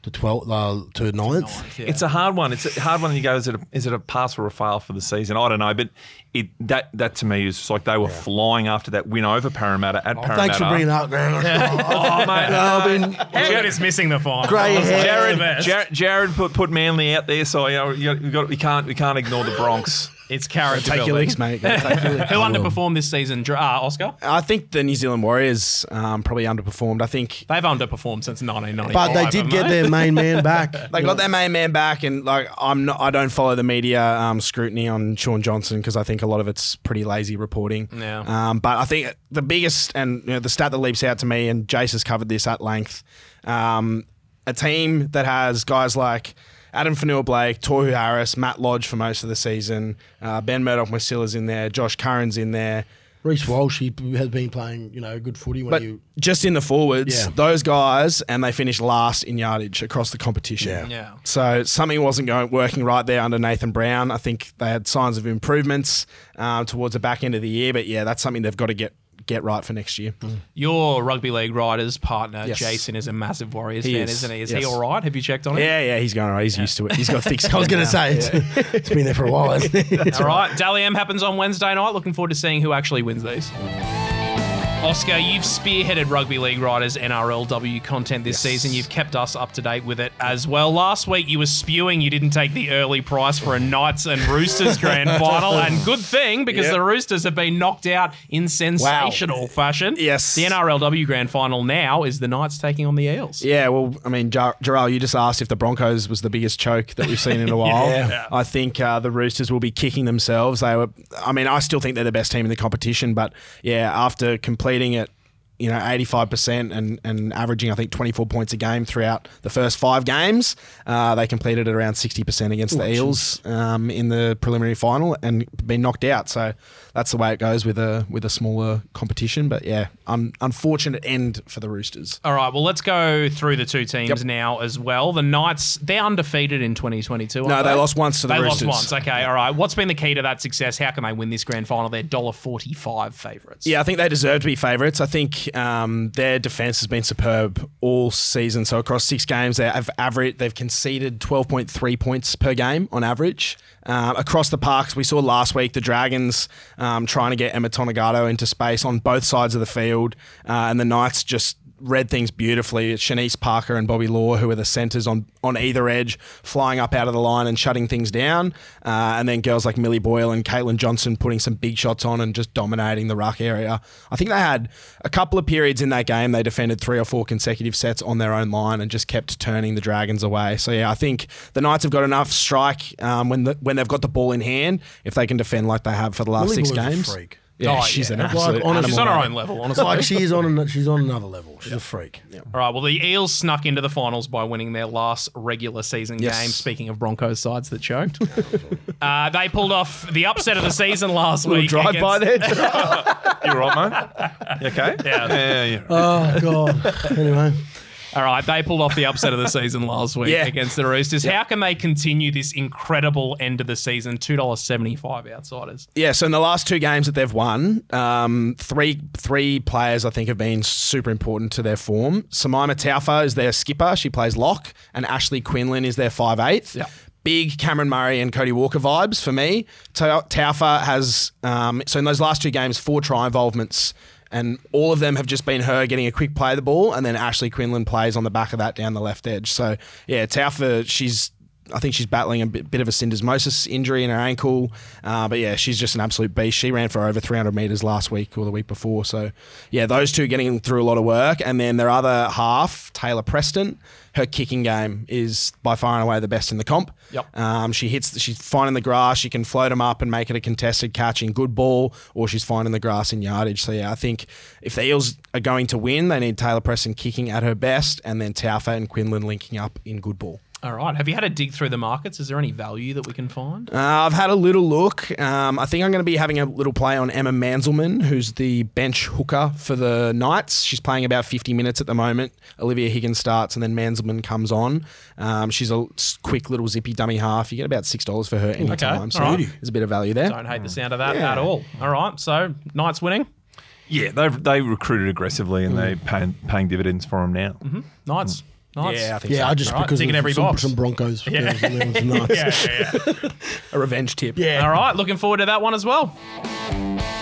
to 0.03 0.11
twelfth 0.11 0.49
uh, 0.49 0.81
to 0.93 1.11
ninth. 1.11 1.79
It's 1.79 2.01
a 2.01 2.07
hard 2.07 2.35
one. 2.35 2.53
It's 2.53 2.77
a 2.77 2.81
hard 2.81 3.01
one. 3.01 3.15
You 3.15 3.21
go, 3.21 3.35
is 3.35 3.47
it 3.47 3.55
a, 3.55 3.59
is 3.71 3.85
it 3.85 3.93
a 3.93 3.99
pass 3.99 4.37
or 4.37 4.45
a 4.45 4.51
fail 4.51 4.79
for 4.79 4.93
the 4.93 5.01
season? 5.01 5.35
I 5.37 5.49
don't 5.49 5.59
know, 5.59 5.73
but 5.73 5.89
it 6.33 6.47
that 6.61 6.89
that 6.93 7.15
to 7.15 7.25
me 7.25 7.47
is 7.47 7.69
like 7.69 7.83
they 7.83 7.97
were 7.97 8.07
flying 8.07 8.67
after 8.67 8.91
that 8.91 9.07
win 9.07 9.25
over 9.25 9.49
Parramatta 9.49 9.97
at 10.07 10.15
Parramatta. 10.15 10.33
Oh, 10.33 10.35
Thanks 10.37 10.57
for 10.57 10.69
bringing 10.69 10.87
that 10.87 11.03
up, 11.03 11.09
Graham. 11.09 11.33
Oh, 11.97 12.19
mate, 12.19 12.29
I've 12.29 12.85
been 12.85 13.13
Jared 13.33 13.65
is 13.65 13.79
missing 13.79 14.09
the 14.09 14.19
final. 14.19 14.47
Grey 14.47 14.75
hair. 14.75 15.03
Jared, 15.03 15.63
Jared, 15.63 15.87
Jared 15.91 16.31
put, 16.31 16.53
put 16.53 16.69
Manly 16.69 17.13
out 17.15 17.27
there, 17.27 17.45
so 17.45 17.67
you 17.67 17.75
know 17.75 17.91
you 17.91 18.13
got, 18.13 18.21
we 18.21 18.29
got, 18.29 18.47
we 18.49 18.57
can't 18.57 18.87
we 18.87 18.95
can't 18.95 19.17
ignore 19.17 19.43
the 19.43 19.55
Bronx. 19.55 20.09
It's 20.29 20.47
character 20.47 20.91
Take 20.91 20.97
your 20.97 21.05
building. 21.07 21.21
licks, 21.27 21.37
mate. 21.37 21.61
Take 21.61 22.03
your 22.03 22.13
licks. 22.13 22.29
Who 22.31 22.37
underperformed 22.37 22.95
this 22.95 23.09
season? 23.09 23.43
Dr- 23.43 23.59
Uh, 23.59 23.85
Oscar? 23.85 24.13
I 24.21 24.41
think 24.41 24.71
the 24.71 24.83
New 24.83 24.95
Zealand 24.95 25.23
Warriors 25.23 25.85
um, 25.91 26.23
probably 26.23 26.43
underperformed. 26.43 27.01
I 27.01 27.05
think 27.05 27.45
They've 27.47 27.63
underperformed 27.63 28.23
since 28.23 28.41
1995. 28.41 28.93
but 28.93 29.13
they 29.13 29.25
did 29.29 29.45
haven't 29.45 29.49
get 29.51 29.69
their 29.69 29.89
main 29.89 30.13
man 30.13 30.43
back. 30.43 30.73
they 30.91 31.01
got 31.01 31.17
their 31.17 31.29
main 31.29 31.51
man 31.51 31.71
back, 31.71 32.03
and 32.03 32.25
like 32.25 32.49
I'm 32.57 32.85
not, 32.85 32.99
I 32.99 33.09
don't 33.11 33.29
follow 33.29 33.55
the 33.55 33.63
media 33.63 34.01
um, 34.01 34.41
scrutiny 34.41 34.87
on 34.87 35.15
Shaun 35.15 35.41
Johnson 35.41 35.77
because 35.79 35.95
I 35.95 36.03
think 36.03 36.21
a 36.21 36.27
lot 36.27 36.39
of 36.41 36.47
it's 36.47 36.75
pretty 36.75 37.03
lazy 37.05 37.35
reporting. 37.37 37.87
Yeah. 37.95 38.23
Um, 38.27 38.59
but 38.59 38.77
I 38.77 38.85
think 38.85 39.15
the 39.31 39.41
biggest 39.41 39.91
and 39.95 40.21
you 40.23 40.33
know, 40.33 40.39
the 40.39 40.49
stat 40.49 40.71
that 40.71 40.77
leaps 40.79 41.03
out 41.03 41.19
to 41.19 41.25
me, 41.25 41.47
and 41.49 41.67
Jace 41.67 41.93
has 41.93 42.03
covered 42.03 42.29
this 42.29 42.47
at 42.47 42.59
length. 42.61 43.03
Um, 43.45 44.03
a 44.45 44.53
team 44.53 45.07
that 45.09 45.25
has 45.25 45.63
guys 45.63 45.95
like 45.97 46.33
Adam 46.77 46.95
Fanua 46.95 47.23
Blake, 47.23 47.59
Tohu 47.59 47.91
Harris, 47.91 48.37
Matt 48.37 48.61
Lodge 48.61 48.87
for 48.87 48.95
most 48.95 49.23
of 49.23 49.29
the 49.29 49.35
season, 49.35 49.97
uh, 50.21 50.39
Ben 50.41 50.63
Murdoch-Masila's 50.63 51.35
in 51.35 51.47
there, 51.47 51.69
Josh 51.69 51.95
Curran's 51.95 52.37
in 52.37 52.51
there. 52.51 52.85
Reece 53.23 53.47
Walsh, 53.47 53.79
he 53.79 53.91
has 54.15 54.29
been 54.29 54.49
playing, 54.49 54.93
you 54.93 55.01
know, 55.01 55.19
good 55.19 55.37
footy 55.37 55.61
when 55.63 55.71
But 55.71 55.81
you. 55.81 55.99
just 56.19 56.45
in 56.45 56.53
the 56.53 56.61
forwards, 56.61 57.25
Yeah. 57.25 57.31
those 57.35 57.61
guys, 57.63 58.21
and 58.21 58.41
they 58.43 58.51
finished 58.53 58.79
last 58.79 59.23
in 59.23 59.37
yardage 59.37 59.81
across 59.81 60.11
the 60.11 60.17
competition. 60.17 60.69
Yeah. 60.69 60.87
Yeah. 60.87 61.11
So 61.25 61.63
something 61.63 62.01
wasn't 62.01 62.27
going 62.27 62.51
working 62.51 62.83
right 62.85 63.05
there 63.05 63.21
under 63.21 63.37
Nathan 63.39 63.71
Brown. 63.71 64.11
I 64.11 64.17
think 64.17 64.53
they 64.59 64.69
had 64.69 64.87
signs 64.87 65.17
of 65.17 65.25
improvements 65.27 66.05
um, 66.37 66.65
towards 66.67 66.93
the 66.93 66.99
back 66.99 67.23
end 67.23 67.35
of 67.35 67.41
the 67.41 67.49
year, 67.49 67.73
but 67.73 67.85
yeah, 67.87 68.03
that's 68.05 68.21
something 68.21 68.43
they've 68.43 68.55
got 68.55 68.67
to 68.67 68.73
get 68.75 68.93
get 69.27 69.43
right 69.43 69.63
for 69.63 69.73
next 69.73 69.99
year. 69.99 70.13
Mm. 70.21 70.37
Your 70.55 71.03
rugby 71.03 71.29
league 71.29 71.53
riders 71.53 71.97
partner, 71.97 72.45
Yes. 72.47 72.57
Jason, 72.57 72.95
is 72.95 73.07
a 73.07 73.13
massive 73.13 73.53
Warriors 73.53 73.85
He 73.85 73.93
fan, 73.93 74.03
is, 74.03 74.11
isn't 74.11 74.31
he? 74.31 74.41
Is 74.41 74.51
yes. 74.51 74.59
he 74.61 74.65
all 74.65 74.79
right? 74.79 75.03
Have 75.03 75.15
you 75.15 75.21
checked 75.21 75.45
on 75.45 75.53
him? 75.57 75.63
Yeah, 75.63 75.79
yeah, 75.81 75.99
he's 75.99 76.13
going 76.15 76.31
right. 76.31 76.43
He's 76.43 76.57
used 76.57 76.77
to 76.77 76.87
it. 76.87 76.93
He's 76.95 77.09
got 77.09 77.23
thick 77.23 77.41
skin. 77.41 77.53
I 77.55 77.59
was 77.59 77.67
going 77.67 77.83
now. 77.83 77.89
to 77.89 77.91
say 77.91 78.13
it's, 78.15 78.29
it's 78.73 78.89
been 78.89 79.05
there 79.05 79.13
for 79.13 79.25
a 79.25 79.31
while. 79.31 79.51
hasn't 79.51 79.75
it? 79.75 80.19
All 80.19 80.25
right, 80.27 80.57
Dally 80.57 80.81
M 80.83 80.95
happens 80.95 81.21
on 81.21 81.37
Wednesday 81.37 81.75
night. 81.75 81.93
Looking 81.93 82.13
forward 82.13 82.29
to 82.29 82.35
seeing 82.35 82.61
who 82.61 82.73
actually 82.73 83.03
wins 83.03 83.21
these. 83.23 83.51
Oscar, 84.87 85.17
you've 85.17 85.43
spearheaded 85.43 86.09
Rugby 86.09 86.37
League 86.37 86.59
Riders 86.59 86.95
NRLW 86.95 87.83
content 87.83 88.23
this 88.23 88.39
season. 88.39 88.71
You've 88.71 88.87
kept 88.87 89.17
us 89.17 89.35
up 89.35 89.51
to 89.53 89.61
date 89.61 89.83
with 89.83 89.99
it 89.99 90.13
as 90.21 90.47
well. 90.47 90.71
Last 90.71 91.07
week, 91.09 91.27
you 91.27 91.39
were 91.39 91.45
spewing 91.45 91.99
you 91.99 92.09
didn't 92.09 92.29
take 92.29 92.53
the 92.53 92.71
early 92.71 93.01
price 93.01 93.37
for 93.37 93.53
a 93.53 93.59
Knights 93.59 94.05
and 94.05 94.21
Roosters 94.29 94.77
grand 94.79 95.09
final, 95.19 95.55
and 95.55 95.83
good 95.83 95.99
thing 95.99 96.45
because 96.45 96.67
Yep. 96.67 96.73
the 96.73 96.81
Roosters 96.81 97.23
have 97.25 97.35
been 97.35 97.59
knocked 97.59 97.85
out 97.85 98.13
in 98.29 98.47
sensational 98.47 99.47
fashion. 99.47 99.95
Yes. 99.97 100.35
the 100.35 100.45
NRLW 100.45 101.05
grand 101.05 101.29
final 101.31 101.65
now 101.65 102.03
is 102.03 102.19
the 102.21 102.29
Knights 102.29 102.57
taking 102.57 102.85
on 102.85 102.95
the 102.95 103.07
Eels. 103.07 103.43
Yeah, 103.43 103.67
well, 103.67 103.93
I 104.05 104.09
mean, 104.09 104.31
Jar- 104.31 104.55
Jharal, 104.63 104.89
you 104.91 105.01
just 105.01 105.15
asked 105.15 105.41
if 105.41 105.49
the 105.49 105.57
Broncos 105.57 106.07
was 106.07 106.21
the 106.21 106.29
biggest 106.29 106.61
choke 106.61 106.95
that 106.95 107.07
we've 107.07 107.19
seen 107.19 107.41
in 107.41 107.49
a 107.49 107.57
while. 107.57 107.89
Yeah. 107.89 108.27
I 108.31 108.45
think 108.45 108.79
uh, 108.79 109.01
the 109.01 109.11
Roosters 109.11 109.51
will 109.51 109.59
be 109.59 109.69
kicking 109.71 110.05
themselves. 110.05 110.61
They 110.61 110.77
were, 110.77 110.89
I 111.25 111.33
mean, 111.33 111.47
I 111.47 111.59
still 111.59 111.81
think 111.81 111.95
they're 111.95 112.05
the 112.05 112.11
best 112.13 112.31
team 112.31 112.45
in 112.45 112.49
the 112.49 112.55
competition, 112.55 113.13
but 113.13 113.33
yeah, 113.63 113.91
after 113.93 114.37
completing 114.37 114.76
it, 114.93 115.09
you 115.59 115.69
know, 115.69 115.77
85% 115.79 116.71
and, 116.75 116.99
and 117.03 117.33
averaging, 117.33 117.71
I 117.71 117.75
think, 117.75 117.91
24 117.91 118.25
points 118.27 118.53
a 118.53 118.57
game 118.57 118.85
throughout 118.85 119.27
the 119.41 119.49
first 119.49 119.77
five 119.77 120.05
games, 120.05 120.55
uh, 120.85 121.15
they 121.15 121.25
completed 121.27 121.67
at 121.67 121.73
around 121.73 121.93
60% 121.93 122.53
against 122.53 122.77
the 122.77 122.87
Eels 122.87 123.43
um, 123.45 123.89
in 123.89 124.09
the 124.09 124.37
preliminary 124.41 124.75
final 124.75 125.17
and 125.23 125.45
been 125.65 125.81
knocked 125.81 126.03
out. 126.03 126.29
So 126.29 126.53
that's 126.93 127.11
the 127.11 127.17
way 127.17 127.33
it 127.33 127.39
goes 127.39 127.65
with 127.65 127.77
a 127.77 128.05
with 128.09 128.25
a 128.25 128.29
smaller 128.29 128.81
competition. 128.93 129.49
But 129.49 129.65
yeah, 129.65 129.87
un- 130.07 130.33
unfortunate 130.41 131.03
end 131.05 131.41
for 131.47 131.59
the 131.59 131.69
Roosters. 131.69 132.19
All 132.23 132.33
right, 132.33 132.51
well, 132.53 132.63
let's 132.63 132.81
go 132.81 133.27
through 133.29 133.55
the 133.57 133.65
two 133.65 133.85
teams 133.85 134.09
Yep. 134.09 134.19
now 134.23 134.59
as 134.59 134.77
well. 134.79 135.13
The 135.13 135.21
Knights, 135.21 135.77
they're 135.81 136.03
undefeated 136.03 136.61
in 136.61 136.75
2022. 136.75 137.39
aren't 137.39 137.49
No, 137.49 137.63
they 137.63 137.73
lost 137.73 137.95
once 137.95 138.21
to 138.21 138.27
the 138.27 138.33
they 138.35 138.41
Roosters. 138.41 138.67
lost 138.67 138.91
once. 138.91 139.01
Okay, 139.03 139.23
all 139.23 139.33
right. 139.33 139.51
What's 139.51 139.75
been 139.75 139.87
the 139.87 139.93
key 139.95 140.13
to 140.13 140.21
that 140.21 140.41
success? 140.41 140.77
How 140.77 140.91
can 140.91 141.03
they 141.03 141.13
win 141.13 141.29
this 141.29 141.43
grand 141.43 141.67
final? 141.67 141.89
They're 141.89 142.03
$1.45 142.03 143.13
favourites. 143.13 143.67
Yeah, 143.67 143.79
I 143.79 143.83
think 143.83 143.97
they 143.97 144.09
deserve 144.09 144.41
to 144.41 144.45
be 144.47 144.55
favourites. 144.55 145.01
I 145.01 145.05
think 145.05 145.46
um, 145.55 146.11
their 146.11 146.39
defence 146.39 146.79
has 146.79 146.87
been 146.87 147.03
superb 147.03 147.69
all 147.81 148.11
season. 148.11 148.65
So 148.65 148.79
across 148.79 149.03
six 149.03 149.25
games, 149.25 149.57
they 149.57 149.69
have 149.69 149.89
average 149.97 150.37
they've 150.37 150.53
conceded 150.53 151.21
twelve 151.21 151.47
point 151.47 151.69
three 151.69 151.97
points 151.97 152.35
per 152.35 152.53
game 152.53 152.87
on 152.91 153.03
average. 153.03 153.57
Um, 153.85 154.15
across 154.17 154.49
the 154.49 154.57
parks, 154.57 154.95
we 154.95 155.03
saw 155.03 155.19
last 155.19 155.55
week 155.55 155.73
the 155.73 155.81
Dragons 155.81 156.49
um, 156.77 157.05
trying 157.05 157.31
to 157.31 157.37
get 157.37 157.55
Emma 157.55 157.69
Tonegato 157.69 158.25
into 158.25 158.45
space 158.45 158.83
on 158.83 158.99
both 158.99 159.23
sides 159.23 159.55
of 159.55 159.59
the 159.59 159.65
field, 159.65 160.15
uh, 160.47 160.67
and 160.69 160.79
the 160.79 160.85
Knights 160.85 161.23
just 161.23 161.57
read 161.79 162.09
things 162.09 162.31
beautifully. 162.31 162.91
It's 162.91 163.03
Shanice 163.03 163.39
Parker 163.39 163.75
and 163.75 163.87
Bobbi 163.87 164.09
Law, 164.09 164.37
who 164.37 164.49
are 164.49 164.55
the 164.55 164.65
centres 164.65 165.07
on, 165.07 165.25
on 165.43 165.57
either 165.57 165.87
edge, 165.89 166.17
flying 166.19 166.79
up 166.79 166.93
out 166.93 167.07
of 167.07 167.13
the 167.13 167.19
line 167.19 167.47
and 167.47 167.57
shutting 167.57 167.87
things 167.87 168.11
down. 168.11 168.53
Uh, 168.85 169.15
and 169.17 169.27
then 169.27 169.41
girls 169.41 169.65
like 169.65 169.77
Millie 169.77 169.99
Boyle 169.99 170.31
and 170.31 170.43
Caitlin 170.43 170.77
Johnson 170.77 171.17
putting 171.17 171.39
some 171.39 171.55
big 171.55 171.77
shots 171.77 172.05
on 172.05 172.21
and 172.21 172.33
just 172.33 172.53
dominating 172.53 173.07
the 173.07 173.15
ruck 173.15 173.41
area. 173.41 173.81
I 174.11 174.15
think 174.15 174.29
they 174.29 174.39
had 174.39 174.69
a 175.01 175.09
couple 175.09 175.37
of 175.37 175.45
periods 175.45 175.81
in 175.81 175.89
that 175.89 176.07
game. 176.07 176.31
They 176.31 176.43
defended 176.43 176.81
three 176.81 176.99
or 176.99 177.05
four 177.05 177.25
consecutive 177.25 177.75
sets 177.75 178.01
on 178.01 178.17
their 178.17 178.33
own 178.33 178.51
line 178.51 178.81
and 178.81 178.89
just 178.89 179.07
kept 179.07 179.39
turning 179.39 179.75
the 179.75 179.81
Dragons 179.81 180.23
away. 180.23 180.57
So 180.57 180.71
yeah, 180.71 180.89
I 180.89 180.95
think 180.95 181.27
the 181.53 181.61
Knights 181.61 181.83
have 181.83 181.91
got 181.91 182.03
enough 182.03 182.31
strike 182.31 183.01
um, 183.01 183.29
when 183.29 183.43
the, 183.43 183.57
when 183.61 183.75
they've 183.75 183.87
got 183.87 184.01
the 184.01 184.07
ball 184.07 184.31
in 184.31 184.41
hand. 184.41 184.81
If 185.03 185.13
they 185.13 185.27
can 185.27 185.37
defend 185.37 185.67
like 185.67 185.83
they 185.83 185.91
have 185.91 186.15
for 186.15 186.23
the 186.23 186.31
last 186.31 186.49
Millie 186.49 186.65
six 186.65 186.71
Boyle's 186.71 186.95
games. 186.95 187.37
Freak. 187.57 187.67
Yeah, 187.69 187.79
Oh, 187.79 187.81
she's 187.83 188.09
yeah. 188.09 188.13
an 188.15 188.19
Like, 188.21 188.29
absolute 188.31 188.63
honestly- 188.63 188.69
animal. 188.69 188.89
She's 188.89 188.97
on 188.99 189.07
her 189.07 189.25
own 189.25 189.33
level, 189.33 189.55
It's 189.55 189.63
honestly. 189.65 189.83
like 189.85 190.03
she 190.03 190.21
is 190.21 190.31
on. 190.31 190.45
an- 190.59 190.67
She's 190.67 190.87
on 190.87 191.01
another 191.01 191.25
level. 191.25 191.57
She's 191.61 191.73
a 191.73 191.79
freak. 191.79 192.21
All 192.33 192.41
right. 192.59 192.69
Well, 192.73 192.83
the 192.83 193.03
Eels 193.05 193.33
snuck 193.33 193.65
into 193.65 193.81
the 193.81 193.89
finals 193.89 194.27
by 194.27 194.43
winning 194.43 194.73
their 194.73 194.85
last 194.85 195.29
regular 195.35 195.81
season 195.83 196.19
Yes. 196.21 196.39
game. 196.41 196.49
Speaking 196.51 196.89
of 196.89 196.99
Broncos 196.99 197.39
sides 197.39 197.69
that 197.69 197.81
choked, 197.81 198.19
uh, 199.01 199.29
they 199.31 199.49
pulled 199.49 199.71
off 199.71 200.09
the 200.11 200.25
upset 200.27 200.57
of 200.57 200.63
the 200.63 200.69
season 200.71 201.13
last 201.13 201.45
week. 201.47 201.69
Drive 201.69 201.99
by 201.99 202.17
against- 202.17 202.55
there. 202.55 203.15
You 203.45 203.51
all 203.53 203.59
right, 203.59 204.09
mate? 204.19 204.31
You 204.61 204.67
okay? 204.67 204.95
Yeah. 205.05 205.27
Yeah, 205.27 205.63
yeah. 205.65 205.81
Oh 205.89 206.39
god. 206.41 206.95
anyway, 207.17 207.53
All 208.17 208.23
right, 208.23 208.43
they 208.43 208.63
pulled 208.63 208.81
off 208.81 208.95
the 208.95 209.05
upset 209.05 209.31
of 209.31 209.37
the 209.37 209.47
season 209.47 209.85
last 209.85 210.15
week 210.15 210.29
Yeah. 210.29 210.47
against 210.47 210.75
the 210.75 210.87
Roosters. 210.87 211.23
How 211.23 211.43
can 211.43 211.59
they 211.59 211.75
continue 211.75 212.31
this 212.31 212.51
incredible 212.51 213.37
end 213.39 213.61
of 213.61 213.67
the 213.67 213.75
season? 213.75 214.17
Two 214.17 214.35
dollars 214.35 214.59
seventy 214.59 214.95
five 214.95 215.27
outsiders. 215.27 215.87
Yeah, 215.93 216.13
so 216.13 216.25
in 216.25 216.31
the 216.31 216.39
last 216.39 216.65
two 216.67 216.79
games 216.79 217.05
that 217.05 217.11
they've 217.13 217.31
won, 217.31 217.83
um, 217.91 218.55
three 218.57 218.99
three 219.15 219.59
players 219.59 220.03
I 220.03 220.09
think 220.09 220.29
have 220.29 220.37
been 220.37 220.63
super 220.63 221.11
important 221.11 221.51
to 221.53 221.61
their 221.61 221.77
form. 221.77 222.23
Simaima 222.23 222.73
Taufa 222.75 223.23
is 223.23 223.35
their 223.35 223.51
skipper; 223.51 223.95
she 223.95 224.09
plays 224.09 224.35
lock, 224.35 224.73
and 224.95 225.05
Ashley 225.05 225.39
Quinlan 225.39 225.85
is 225.85 225.95
their 225.95 226.09
five 226.09 226.39
eighth. 226.39 226.75
Yeah. 226.75 226.87
Big 227.23 227.57
Cameron 227.59 227.89
Murray 227.89 228.19
and 228.21 228.31
Cody 228.31 228.51
Walker 228.53 228.79
vibes 228.79 229.21
for 229.21 229.31
me. 229.33 229.65
Ta- 229.93 230.21
Taufa 230.23 230.81
has 230.81 231.33
um, 231.43 231.83
so 231.85 231.99
in 231.99 232.05
those 232.05 232.21
last 232.21 232.41
two 232.41 232.49
games 232.51 232.79
four 232.79 232.99
try 233.01 233.27
involvements. 233.27 233.93
And 234.31 234.59
all 234.71 234.91
of 234.91 234.99
them 234.99 235.15
have 235.15 235.25
just 235.25 235.45
been 235.45 235.61
her 235.61 235.85
getting 235.85 236.07
a 236.07 236.11
quick 236.11 236.35
play 236.35 236.51
of 236.51 236.55
the 236.57 236.61
ball, 236.61 236.93
and 236.93 237.05
then 237.05 237.15
Ashley 237.15 237.49
Quinlan 237.49 237.85
plays 237.85 238.15
on 238.15 238.23
the 238.23 238.31
back 238.31 238.53
of 238.53 238.59
that 238.59 238.75
down 238.75 238.93
the 238.93 239.01
left 239.01 239.27
edge. 239.27 239.51
So 239.51 239.77
yeah, 240.07 240.25
Taufa, 240.25 240.87
she's 240.87 241.31
I 241.73 241.79
think 241.79 241.93
she's 241.93 242.05
battling 242.05 242.41
a 242.41 242.47
bit, 242.47 242.69
bit 242.69 242.81
of 242.81 242.87
a 242.87 242.91
syndesmosis 242.91 243.67
injury 243.67 244.03
in 244.03 244.09
her 244.09 244.17
ankle. 244.17 244.71
Uh, 245.03 245.27
but 245.27 245.39
yeah, 245.39 245.55
she's 245.55 245.79
just 245.79 245.95
an 245.95 246.01
absolute 246.01 246.33
beast. 246.33 246.57
She 246.57 246.71
ran 246.71 246.89
for 246.89 247.05
over 247.05 247.19
300 247.19 247.53
metres 247.53 247.83
last 247.83 248.11
week 248.11 248.37
or 248.37 248.45
the 248.45 248.51
week 248.51 248.67
before. 248.67 249.05
So 249.05 249.31
yeah, 249.71 249.85
those 249.85 250.11
two 250.11 250.27
getting 250.27 250.59
through 250.59 250.81
a 250.81 250.85
lot 250.85 250.97
of 250.97 251.03
work. 251.03 251.39
And 251.43 251.59
then 251.59 251.77
their 251.77 251.89
other 251.89 252.29
half, 252.29 252.91
Tayla 252.93 253.25
Preston, 253.25 253.79
her 254.17 254.25
kicking 254.25 254.63
game 254.63 255.05
is 255.07 255.53
by 255.63 255.75
far 255.75 255.93
and 255.95 256.03
away 256.03 256.19
the 256.19 256.27
best 256.27 256.51
in 256.51 256.57
the 256.57 256.63
comp. 256.63 256.91
Yep. 257.11 257.37
Um, 257.37 257.71
she 257.71 257.87
hits, 257.87 258.19
she's 258.19 258.37
fine 258.37 258.67
in 258.67 258.73
the 258.73 258.81
grass. 258.81 259.19
She 259.19 259.29
can 259.29 259.43
float 259.43 259.69
them 259.69 259.81
up 259.81 260.01
and 260.01 260.09
make 260.09 260.29
it 260.29 260.35
a 260.35 260.41
contested 260.41 260.93
catch 260.93 261.21
in 261.21 261.31
good 261.31 261.53
ball, 261.53 261.93
or 262.13 262.27
she's 262.27 262.43
fine 262.43 262.65
in 262.65 262.71
the 262.71 262.79
grass 262.79 263.13
in 263.13 263.21
yardage. 263.21 263.61
So 263.61 263.71
yeah, 263.71 263.91
I 263.91 263.95
think 263.95 264.25
if 264.61 264.75
the 264.75 264.83
Eels 264.83 265.17
are 265.33 265.39
going 265.39 265.67
to 265.67 265.77
win, 265.77 266.07
they 266.07 266.19
need 266.19 266.37
Tayla 266.37 266.63
Preston 266.63 266.95
kicking 266.95 267.29
at 267.29 267.43
her 267.43 267.55
best, 267.55 268.01
and 268.03 268.19
then 268.19 268.33
Taufa 268.33 268.75
and 268.75 268.89
Quinlan 268.89 269.23
linking 269.23 269.57
up 269.59 269.79
in 269.85 270.01
good 270.01 270.17
ball. 270.17 270.41
All 270.63 270.73
right. 270.73 270.95
Have 270.95 271.07
you 271.07 271.13
had 271.13 271.23
a 271.23 271.29
dig 271.29 271.53
through 271.53 271.69
the 271.69 271.77
markets? 271.77 272.19
Is 272.19 272.29
there 272.29 272.39
any 272.39 272.51
value 272.51 272.95
that 272.95 273.05
we 273.05 273.13
can 273.13 273.29
find? 273.29 273.69
Uh, 273.71 273.77
I've 273.77 274.13
had 274.13 274.31
a 274.31 274.35
little 274.35 274.67
look. 274.67 275.07
Um, 275.21 275.59
I 275.59 275.67
think 275.67 275.83
I'm 275.83 275.91
going 275.91 275.99
to 275.99 276.03
be 276.03 276.15
having 276.17 276.39
a 276.39 276.45
little 276.45 276.73
play 276.73 276.97
on 276.97 277.11
Emma 277.11 277.31
Manzelmann, 277.31 278.01
who's 278.01 278.33
the 278.33 278.63
bench 278.63 279.05
hooker 279.05 279.51
for 279.55 279.75
the 279.75 280.13
Knights. 280.13 280.63
She's 280.63 280.79
playing 280.79 281.05
about 281.05 281.25
50 281.25 281.53
minutes 281.53 281.79
at 281.79 281.85
the 281.85 281.93
moment. 281.93 282.33
Olivia 282.59 282.89
Higgins 282.89 283.19
starts, 283.19 283.55
and 283.55 283.61
then 283.61 283.75
Manzelmann 283.75 284.23
comes 284.23 284.51
on. 284.51 284.83
Um, 285.19 285.51
she's 285.51 285.69
a 285.69 285.85
quick 286.23 286.49
little 286.49 286.67
zippy 286.67 286.93
dummy 286.93 287.17
half. 287.17 287.51
You 287.51 287.57
get 287.57 287.65
about 287.67 287.85
six 287.85 288.03
dollars 288.03 288.27
for 288.27 288.39
her 288.39 288.49
anytime. 288.49 288.71
Okay, 288.73 288.97
Time, 288.97 289.11
So 289.11 289.23
all 289.23 289.35
right. 289.35 289.47
there's 289.61 289.69
a 289.69 289.71
bit 289.71 289.83
of 289.83 289.89
value 289.89 290.15
there. 290.15 290.29
Don't 290.29 290.45
hate 290.47 290.63
the 290.63 290.69
sound 290.69 290.91
of 290.91 290.97
that 290.99 291.15
Yeah. 291.17 291.33
at 291.33 291.37
all. 291.37 291.63
All 291.79 291.89
right. 291.89 292.19
So 292.19 292.55
Knights 292.73 292.99
winning. 292.99 293.27
Yeah, 293.89 294.11
they 294.11 294.27
they 294.29 294.61
recruited 294.61 295.07
aggressively 295.07 295.65
and 295.65 295.77
they 295.77 295.95
paying 295.95 296.33
paying 296.47 296.67
dividends 296.67 297.05
for 297.05 297.21
them 297.21 297.31
now. 297.33 297.57
Knights. 298.07 298.41
Knights. 298.77 299.01
Yeah, 299.01 299.15
I 299.15 299.19
think 299.19 299.33
Yeah, 299.33 299.39
so. 299.39 299.45
I 299.47 299.53
just 299.55 299.71
All 299.73 299.79
right, 299.79 299.85
because 299.85 299.99
ticking 299.99 300.15
of 300.15 300.19
every 300.19 300.33
some, 300.33 300.43
box. 300.45 300.61
some 300.61 300.73
Broncos. 300.75 301.27
Yeah. 301.27 301.51
fans, 301.53 301.63
and 301.63 302.11
that 302.11 302.29
was 302.29 302.29
nuts. 302.29 302.65
Yeah, 302.65 302.91
yeah, 303.05 303.13
yeah. 303.23 303.29
a 303.73 303.79
revenge 303.79 304.15
tip. 304.15 304.37
Yeah. 304.37 304.63
All 304.63 304.71
right. 304.71 304.95
Looking 304.95 305.17
forward 305.17 305.37
to 305.37 305.45
that 305.47 305.61
one 305.61 305.73
as 305.73 305.85
well. 305.85 306.15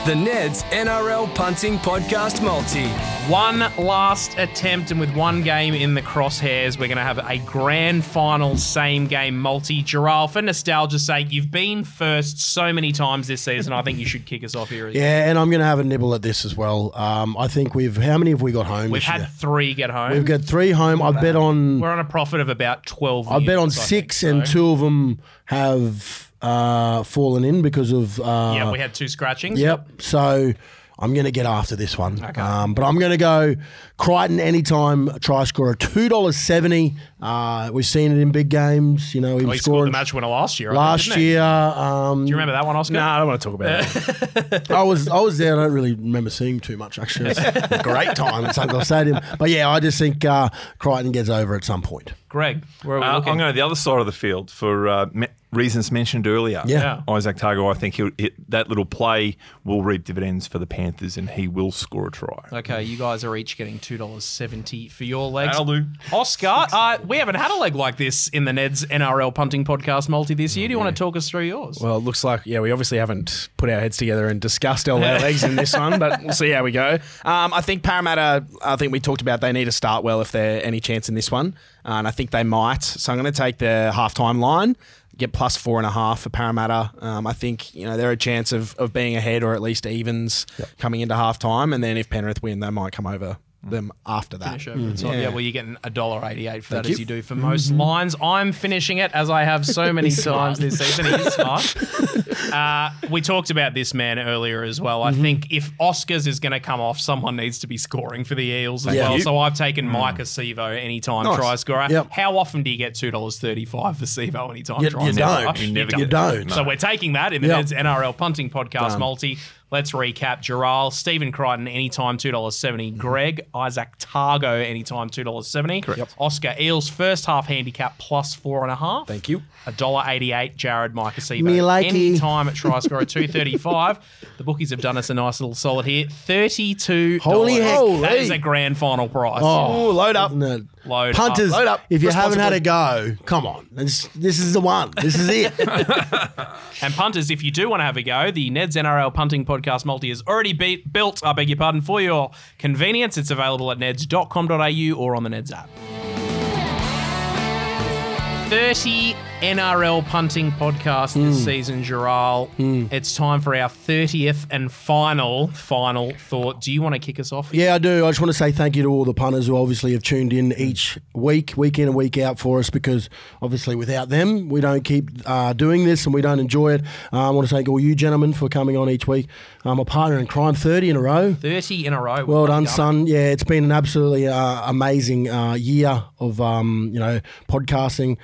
The 0.05 0.13
Neds 0.13 0.61
NRL 0.69 1.33
Punting 1.33 1.79
Podcast 1.79 2.43
Multi. 2.43 2.87
One 3.31 3.59
last 3.83 4.37
attempt, 4.37 4.91
and 4.91 4.99
with 4.99 5.11
one 5.15 5.41
game 5.41 5.73
in 5.73 5.95
the 5.95 6.01
crosshairs, 6.03 6.73
we're 6.77 6.85
going 6.87 6.97
to 6.97 7.03
have 7.03 7.17
a 7.17 7.39
grand 7.39 8.05
final 8.05 8.55
same 8.55 9.07
game 9.07 9.35
multi. 9.39 9.81
Jharal, 9.81 10.29
for 10.29 10.43
nostalgia's 10.43 11.03
sake, 11.03 11.31
you've 11.31 11.49
been 11.49 11.83
first 11.83 12.39
so 12.39 12.71
many 12.71 12.91
times 12.91 13.25
this 13.25 13.41
season. 13.41 13.73
I 13.73 13.81
think 13.81 13.97
you 13.97 14.05
should 14.05 14.27
kick 14.27 14.43
us 14.43 14.55
off 14.55 14.69
here. 14.69 14.89
Yeah, 14.89 15.27
and 15.27 15.39
I'm 15.39 15.49
going 15.49 15.61
to 15.61 15.65
have 15.65 15.79
a 15.79 15.83
nibble 15.83 16.13
at 16.13 16.21
this 16.21 16.45
as 16.45 16.55
well. 16.55 16.91
Um, 16.93 17.35
I 17.35 17.47
think 17.47 17.73
we've 17.73 17.97
how 17.97 18.19
many 18.19 18.29
have 18.29 18.43
we 18.43 18.51
got 18.51 18.67
home? 18.67 18.91
We've 18.91 19.01
this 19.01 19.09
had 19.09 19.21
year? 19.21 19.29
three 19.37 19.73
get 19.73 19.89
home. 19.89 20.11
We've 20.11 20.23
got 20.23 20.41
three 20.43 20.69
home. 20.69 21.01
I 21.01 21.19
bet 21.19 21.35
on 21.35 21.79
We're 21.79 21.89
on 21.89 21.97
a 21.99 22.03
profit 22.05 22.41
of 22.41 22.49
about 22.49 22.85
12 22.85 23.27
I 23.27 23.39
bet 23.39 23.57
on 23.57 23.63
units, 23.63 23.77
I 23.79 23.85
think, 23.87 24.13
six, 24.13 24.21
and 24.21 24.45
so- 24.47 24.53
two 24.53 24.69
of 24.69 24.81
them 24.81 25.17
have 25.45 26.24
uh, 26.45 27.03
fallen 27.03 27.43
in 27.43 27.61
because 27.61 27.91
of. 27.91 28.19
Uh, 28.19 28.53
Yeah, 28.55 28.71
we 28.71 28.79
had 28.79 28.93
two 28.93 29.07
scratchings. 29.07 29.59
Yep. 29.59 30.01
So 30.01 30.53
I'm 30.97 31.13
going 31.13 31.25
to 31.25 31.31
get 31.31 31.45
after 31.45 31.75
this 31.75 31.97
one. 31.97 32.23
Um, 32.37 32.73
but 32.73 32.83
I'm 32.85 32.97
going 32.99 33.11
to 33.11 33.17
go 33.17 33.55
Crichton 33.97 34.39
anytime 34.39 35.09
try 35.19 35.43
scorer 35.43 35.75
two 35.75 36.07
dollars 36.07 36.37
seventy. 36.37 36.95
Uh, 37.21 37.69
we've 37.73 37.85
seen 37.85 38.11
it 38.11 38.17
in 38.19 38.31
big 38.31 38.47
games. 38.49 39.13
You 39.15 39.21
know, 39.21 39.37
he 39.37 39.43
Well, 39.45 39.53
he 39.53 39.57
scored 39.59 39.75
scoring 39.75 39.91
the 39.91 39.97
match 39.97 40.13
winner 40.13 40.27
last 40.27 40.59
year. 40.59 40.69
I 40.69 40.73
think, 40.73 40.79
last 40.79 41.17
year. 41.17 41.41
Um, 41.41 42.25
Do 42.25 42.29
you 42.29 42.35
remember 42.35 42.53
that 42.53 42.65
one, 42.65 42.75
Oscar? 42.75 42.93
No, 42.93 43.01
I 43.01 43.17
don't 43.17 43.27
want 43.27 43.41
to 43.41 43.49
talk 43.49 43.55
about 43.55 44.51
it. 44.53 44.71
I 44.71 44.83
was 44.83 45.07
I 45.09 45.19
was 45.19 45.37
there. 45.37 45.59
I 45.59 45.63
don't 45.63 45.73
really 45.73 45.93
remember 45.95 46.29
seeing 46.29 46.59
too 46.61 46.77
much 46.77 46.97
actually. 46.99 47.31
It 47.31 47.37
was 47.39 47.45
a 47.71 47.83
great 47.83 48.15
time 48.15 48.45
at 48.45 48.55
Suncorp 48.55 48.85
Stadium. 48.85 49.19
But 49.39 49.49
yeah, 49.49 49.67
I 49.69 49.79
just 49.81 49.97
think 49.97 50.23
uh, 50.23 50.49
Crichton 50.79 51.11
gets 51.11 51.29
over 51.29 51.55
at 51.55 51.63
some 51.65 51.81
point. 51.81 52.13
Greg, 52.29 52.63
where 52.83 52.97
are 52.97 52.99
we 52.99 53.05
Uh, 53.05 53.17
I'm 53.31 53.37
going 53.37 53.49
to 53.49 53.53
the 53.53 53.65
other 53.65 53.75
side 53.75 53.99
of 53.99 54.05
the 54.05 54.11
field 54.11 54.51
for 54.51 54.87
uh, 54.87 55.05
me- 55.13 55.27
reasons 55.55 55.91
mentioned 55.91 56.27
earlier. 56.27 56.61
Yeah. 56.65 57.01
Izack 57.07 57.39
Tago, 57.39 57.73
I 57.73 57.77
think 57.77 57.95
he'll, 57.95 58.11
it, 58.17 58.33
that 58.49 58.69
little 58.69 58.85
play 58.85 59.37
will 59.63 59.83
reap 59.83 60.03
dividends 60.03 60.47
for 60.47 60.59
the 60.59 60.67
Panthers 60.67 61.17
and 61.17 61.29
he 61.29 61.47
will 61.47 61.71
score 61.71 62.07
a 62.07 62.11
try. 62.11 62.45
Okay, 62.51 62.83
you 62.83 62.97
guys 62.97 63.23
are 63.23 63.35
each 63.35 63.57
getting 63.57 63.79
two 63.79 63.97
dollars 63.97 64.23
seventy 64.25 64.87
for 64.87 65.03
your 65.03 65.29
legs. 65.29 65.51
That'll 65.51 65.65
do. 65.65 65.85
Oscar, 66.11 66.67
uh, 66.71 66.97
we 67.05 67.17
haven't 67.17 67.35
had 67.35 67.51
a 67.51 67.55
leg 67.55 67.75
like 67.75 67.97
this 67.97 68.27
in 68.29 68.45
the 68.45 68.53
Ned's 68.53 68.85
NRL 68.85 69.33
punting 69.33 69.65
podcast 69.65 70.09
multi 70.09 70.33
this 70.33 70.55
year. 70.55 70.67
Do 70.67 70.73
you 70.73 70.79
want 70.79 70.95
to 70.95 70.99
talk 70.99 71.15
us 71.15 71.29
through 71.29 71.43
yours? 71.43 71.79
Well, 71.81 71.97
it 71.97 72.03
looks 72.03 72.23
like 72.23 72.41
yeah, 72.45 72.59
we 72.59 72.71
obviously 72.71 72.97
haven't 72.97 73.49
put 73.57 73.69
our 73.69 73.79
heads 73.79 73.97
together 73.97 74.27
and 74.27 74.39
discussed 74.39 74.89
all 74.89 75.03
our 75.03 75.19
legs 75.19 75.43
in 75.43 75.55
this 75.55 75.75
one, 75.75 75.99
but 75.99 76.21
we'll 76.21 76.33
see 76.33 76.49
how 76.49 76.63
we 76.63 76.71
go. 76.71 76.99
Um, 77.23 77.53
I 77.53 77.61
think 77.61 77.83
Parramatta. 77.83 78.45
I 78.63 78.75
think 78.75 78.91
we 78.91 78.99
talked 78.99 79.21
about 79.21 79.41
they 79.41 79.51
need 79.51 79.65
to 79.65 79.71
start 79.71 80.03
well 80.03 80.21
if 80.21 80.31
they're 80.31 80.63
any 80.65 80.79
chance 80.79 81.09
in 81.09 81.15
this 81.15 81.31
one, 81.31 81.55
uh, 81.85 81.93
and 81.93 82.07
I 82.07 82.11
think 82.11 82.31
they 82.31 82.43
might. 82.43 82.83
So 82.83 83.11
I'm 83.11 83.19
going 83.19 83.31
to 83.31 83.37
take 83.37 83.57
the 83.57 83.91
halftime 83.93 84.39
line. 84.39 84.75
Get 85.17 85.31
plus 85.31 85.55
four 85.55 85.79
and 85.79 85.85
a 85.85 85.91
half 85.91 86.21
for 86.21 86.29
Parramatta. 86.29 86.91
Um, 86.99 87.25
I 87.25 87.33
think 87.33 87.73
you 87.73 87.85
know 87.85 87.95
they're 87.97 88.11
a 88.11 88.17
chance 88.17 88.51
of, 88.51 88.75
of 88.75 88.91
being 88.91 89.15
ahead 89.15 89.43
or 89.43 89.53
at 89.53 89.61
least 89.61 89.85
evens 89.85 90.45
coming 90.77 91.01
into 91.01 91.15
halftime, 91.15 91.73
and 91.73 91.83
then 91.83 91.97
if 91.97 92.09
Penrith 92.09 92.43
win, 92.43 92.59
they 92.59 92.69
might 92.69 92.91
come 92.91 93.07
over 93.07 93.37
them 93.69 93.91
after 94.05 94.37
that. 94.37 94.61
Finish 94.61 94.67
over 94.67 94.81
the 94.81 94.97
top. 94.97 95.13
Yeah. 95.13 95.21
Yeah. 95.21 95.29
well, 95.29 95.41
you're 95.41 95.51
getting 95.51 95.77
a 95.83 95.89
dollar 95.89 96.23
eighty-eight 96.25 96.63
for 96.63 96.75
Thank 96.75 96.83
that, 96.85 96.91
as 96.91 96.99
you. 96.99 97.03
you 97.03 97.05
do 97.05 97.21
for 97.21 97.35
most 97.35 97.69
mm-hmm. 97.69 97.81
lines. 97.81 98.15
I'm 98.21 98.51
finishing 98.51 98.99
it 98.99 99.11
as 99.13 99.29
I 99.29 99.43
have 99.43 99.65
so 99.65 99.91
many 99.99 100.11
times 100.11 100.59
this 100.59 100.77
season. 100.77 101.05
He 101.05 101.11
is 101.13 101.33
smart. 101.33 101.75
Uh, 102.45 102.91
we 103.09 103.21
talked 103.21 103.49
about 103.49 103.73
this 103.73 103.93
man 103.93 104.19
earlier 104.19 104.63
as 104.63 104.79
well. 104.79 105.03
I 105.03 105.11
mm-hmm. 105.11 105.21
think 105.21 105.51
if 105.51 105.75
Oscars 105.77 106.27
is 106.27 106.39
going 106.39 106.51
to 106.51 106.59
come 106.59 106.79
off, 106.79 106.99
someone 106.99 107.35
needs 107.35 107.59
to 107.59 107.67
be 107.67 107.77
scoring 107.77 108.23
for 108.23 108.35
the 108.35 108.43
Eels 108.43 108.85
as 108.87 108.95
Yeah. 108.95 109.09
well. 109.09 109.17
You- 109.17 109.23
So 109.23 109.37
I've 109.39 109.55
taken 109.55 109.89
mm. 109.89 109.93
Maika 109.93 110.21
Sivo 110.21 110.77
anytime 110.77 111.25
Nice. 111.25 111.37
try 111.37 111.55
scorer. 111.55 111.87
Yep. 111.89 112.11
How 112.11 112.37
often 112.37 112.63
do 112.63 112.69
you 112.69 112.77
get 112.77 112.93
two 112.95 113.11
dollars 113.11 113.39
thirty-five 113.39 113.97
for 113.97 114.05
Sivo 114.05 114.49
anytime 114.51 114.83
You- 114.83 114.89
try 114.89 115.07
you 115.07 115.13
scorer? 115.13 115.43
don't. 115.45 115.59
You 115.59 115.71
never 115.73 115.91
You 115.91 116.05
get 116.05 116.09
don't. 116.09 116.51
So 116.51 116.63
we're 116.63 116.75
taking 116.75 117.13
that 117.13 117.33
in 117.33 117.41
the 117.41 117.47
Yep. 117.47 117.57
Ned's 117.57 117.71
NRL 117.73 118.15
punting 118.15 118.49
podcast 118.49 118.89
Done. 118.89 118.99
multi. 118.99 119.37
Let's 119.71 119.91
recap. 119.93 120.39
Jharal, 120.41 120.93
Stephen 120.93 121.31
Crichton, 121.31 121.67
anytime 121.67 122.17
$2.70. 122.17 122.31
Mm-hmm. 122.91 122.97
Greg, 122.97 123.47
Izack 123.53 123.97
Tago, 123.97 124.63
anytime 124.63 125.09
$2.70. 125.09 125.83
Correct. 125.83 126.15
Oscar 126.19 126.55
Eels, 126.59 126.87
first 126.87 127.25
half 127.25 127.47
handicap 127.47 127.97
plus 127.97 128.35
four 128.35 128.63
and 128.63 128.71
a 128.71 128.75
half. 128.75 129.07
Thank 129.07 129.27
you. 129.27 129.41
$1.88. 129.65 130.55
Jared 130.55 130.93
Maika 130.93 131.17
Me 131.41 131.57
Sivo. 131.57 131.61
likey. 131.61 131.85
Anytime 131.87 132.47
at 132.47 132.55
try 132.55 132.79
score 132.79 133.01
at 133.01 133.09
235. 133.09 133.99
the 134.37 134.43
bookies 134.43 134.69
have 134.69 134.81
done 134.81 134.97
us 134.97 135.09
a 135.09 135.13
nice 135.13 135.41
little 135.41 135.55
solid 135.55 135.85
here. 135.85 136.05
$32. 136.05 137.19
Holy 137.19 137.55
heck. 137.55 137.79
That 138.01 138.17
is 138.17 138.29
a 138.29 138.37
grand 138.37 138.77
final 138.77 139.09
price. 139.09 139.41
Oh, 139.43 139.89
load 139.89 140.15
up. 140.15 140.31
Isn't 140.31 140.43
it? 140.43 140.61
Load 140.85 141.15
Punters, 141.15 141.51
up. 141.51 141.57
Load 141.57 141.67
up. 141.67 141.81
if 141.89 142.03
you 142.03 142.11
haven't 142.11 142.37
had 142.37 142.53
a 142.53 142.59
go, 142.59 143.15
come 143.25 143.47
on. 143.47 143.67
This, 143.71 144.07
this 144.13 144.39
is 144.39 144.53
the 144.53 144.61
one. 144.61 144.91
This 145.01 145.17
is 145.17 145.27
it. 145.29 145.53
And 146.81 146.93
punters, 146.93 147.31
if 147.31 147.41
you 147.41 147.51
do 147.51 147.69
want 147.69 147.79
to 147.79 147.85
have 147.85 147.95
a 147.95 148.03
go, 148.03 148.31
the 148.31 148.49
Ned's 148.49 148.75
NRL 148.75 149.13
Punting 149.13 149.45
Podcast 149.45 149.64
Multi 149.85 150.09
is 150.09 150.21
already 150.27 150.53
be- 150.53 150.83
built, 150.89 151.25
I 151.25 151.33
beg 151.33 151.49
your 151.49 151.57
pardon, 151.57 151.81
for 151.81 152.01
your 152.01 152.31
convenience. 152.57 153.17
It's 153.17 153.31
available 153.31 153.71
at 153.71 153.77
neds.com.au 153.77 154.95
or 154.97 155.15
on 155.15 155.23
the 155.23 155.29
Neds 155.29 155.51
app. 155.51 155.69
30 158.49 159.15
NRL 159.45 160.03
punting 160.07 160.51
podcast 160.53 161.13
this 161.13 161.45
season, 161.45 161.83
Jharal. 161.83 162.49
It's 162.91 163.15
time 163.15 163.41
for 163.41 163.55
our 163.55 163.69
30th 163.69 164.47
and 164.49 164.71
final, 164.71 165.49
final 165.49 166.13
thought. 166.15 166.61
Do 166.61 166.71
you 166.71 166.81
want 166.81 166.95
to 166.95 166.99
kick 166.99 167.19
us 167.19 167.31
off? 167.31 167.53
Yeah, 167.53 167.75
I 167.75 167.77
do. 167.77 168.07
I 168.07 168.09
just 168.09 168.19
want 168.19 168.31
to 168.31 168.37
say 168.37 168.51
thank 168.51 168.75
you 168.75 168.81
to 168.81 168.89
all 168.89 169.05
the 169.05 169.13
punters 169.13 169.45
who 169.45 169.55
obviously 169.55 169.91
have 169.93 170.01
tuned 170.01 170.33
in 170.33 170.51
each 170.53 170.97
week, 171.13 171.53
week 171.55 171.77
in 171.77 171.89
and 171.89 171.95
week 171.95 172.17
out 172.17 172.39
for 172.39 172.57
us 172.57 172.71
because 172.71 173.07
obviously 173.39 173.75
without 173.75 174.09
them, 174.09 174.49
we 174.49 174.61
don't 174.61 174.83
keep 174.83 175.11
uh, 175.27 175.53
doing 175.53 175.85
this 175.85 176.05
and 176.07 176.15
we 176.15 176.23
don't 176.23 176.39
enjoy 176.39 176.73
it. 176.73 176.81
Uh, 177.13 177.27
I 177.27 177.29
want 177.29 177.47
to 177.47 177.53
thank 177.53 177.69
all 177.69 177.79
you 177.79 177.93
gentlemen 177.93 178.33
for 178.33 178.49
coming 178.49 178.75
on 178.75 178.89
each 178.89 179.07
week. 179.07 179.27
I'm 179.63 179.77
a 179.77 179.85
partner 179.85 180.17
in 180.17 180.25
crime 180.25 180.55
30 180.55 180.89
in 180.89 180.95
a 180.95 181.01
row. 181.01 181.35
30 181.35 181.85
in 181.85 181.93
a 181.93 182.01
row. 182.01 182.25
Well 182.25 182.47
done, 182.47 182.63
done. 182.63 182.73
son. 182.73 183.05
Yeah, 183.05 183.27
it's 183.27 183.43
been 183.43 183.65
an 183.65 183.71
absolutely 183.71 184.27
uh, 184.27 184.67
amazing 184.67 185.29
uh, 185.29 185.53
year 185.53 186.03
of 186.17 186.41
um, 186.41 186.89
you 186.91 186.99
know 186.99 187.19
podcasting. 187.47 188.17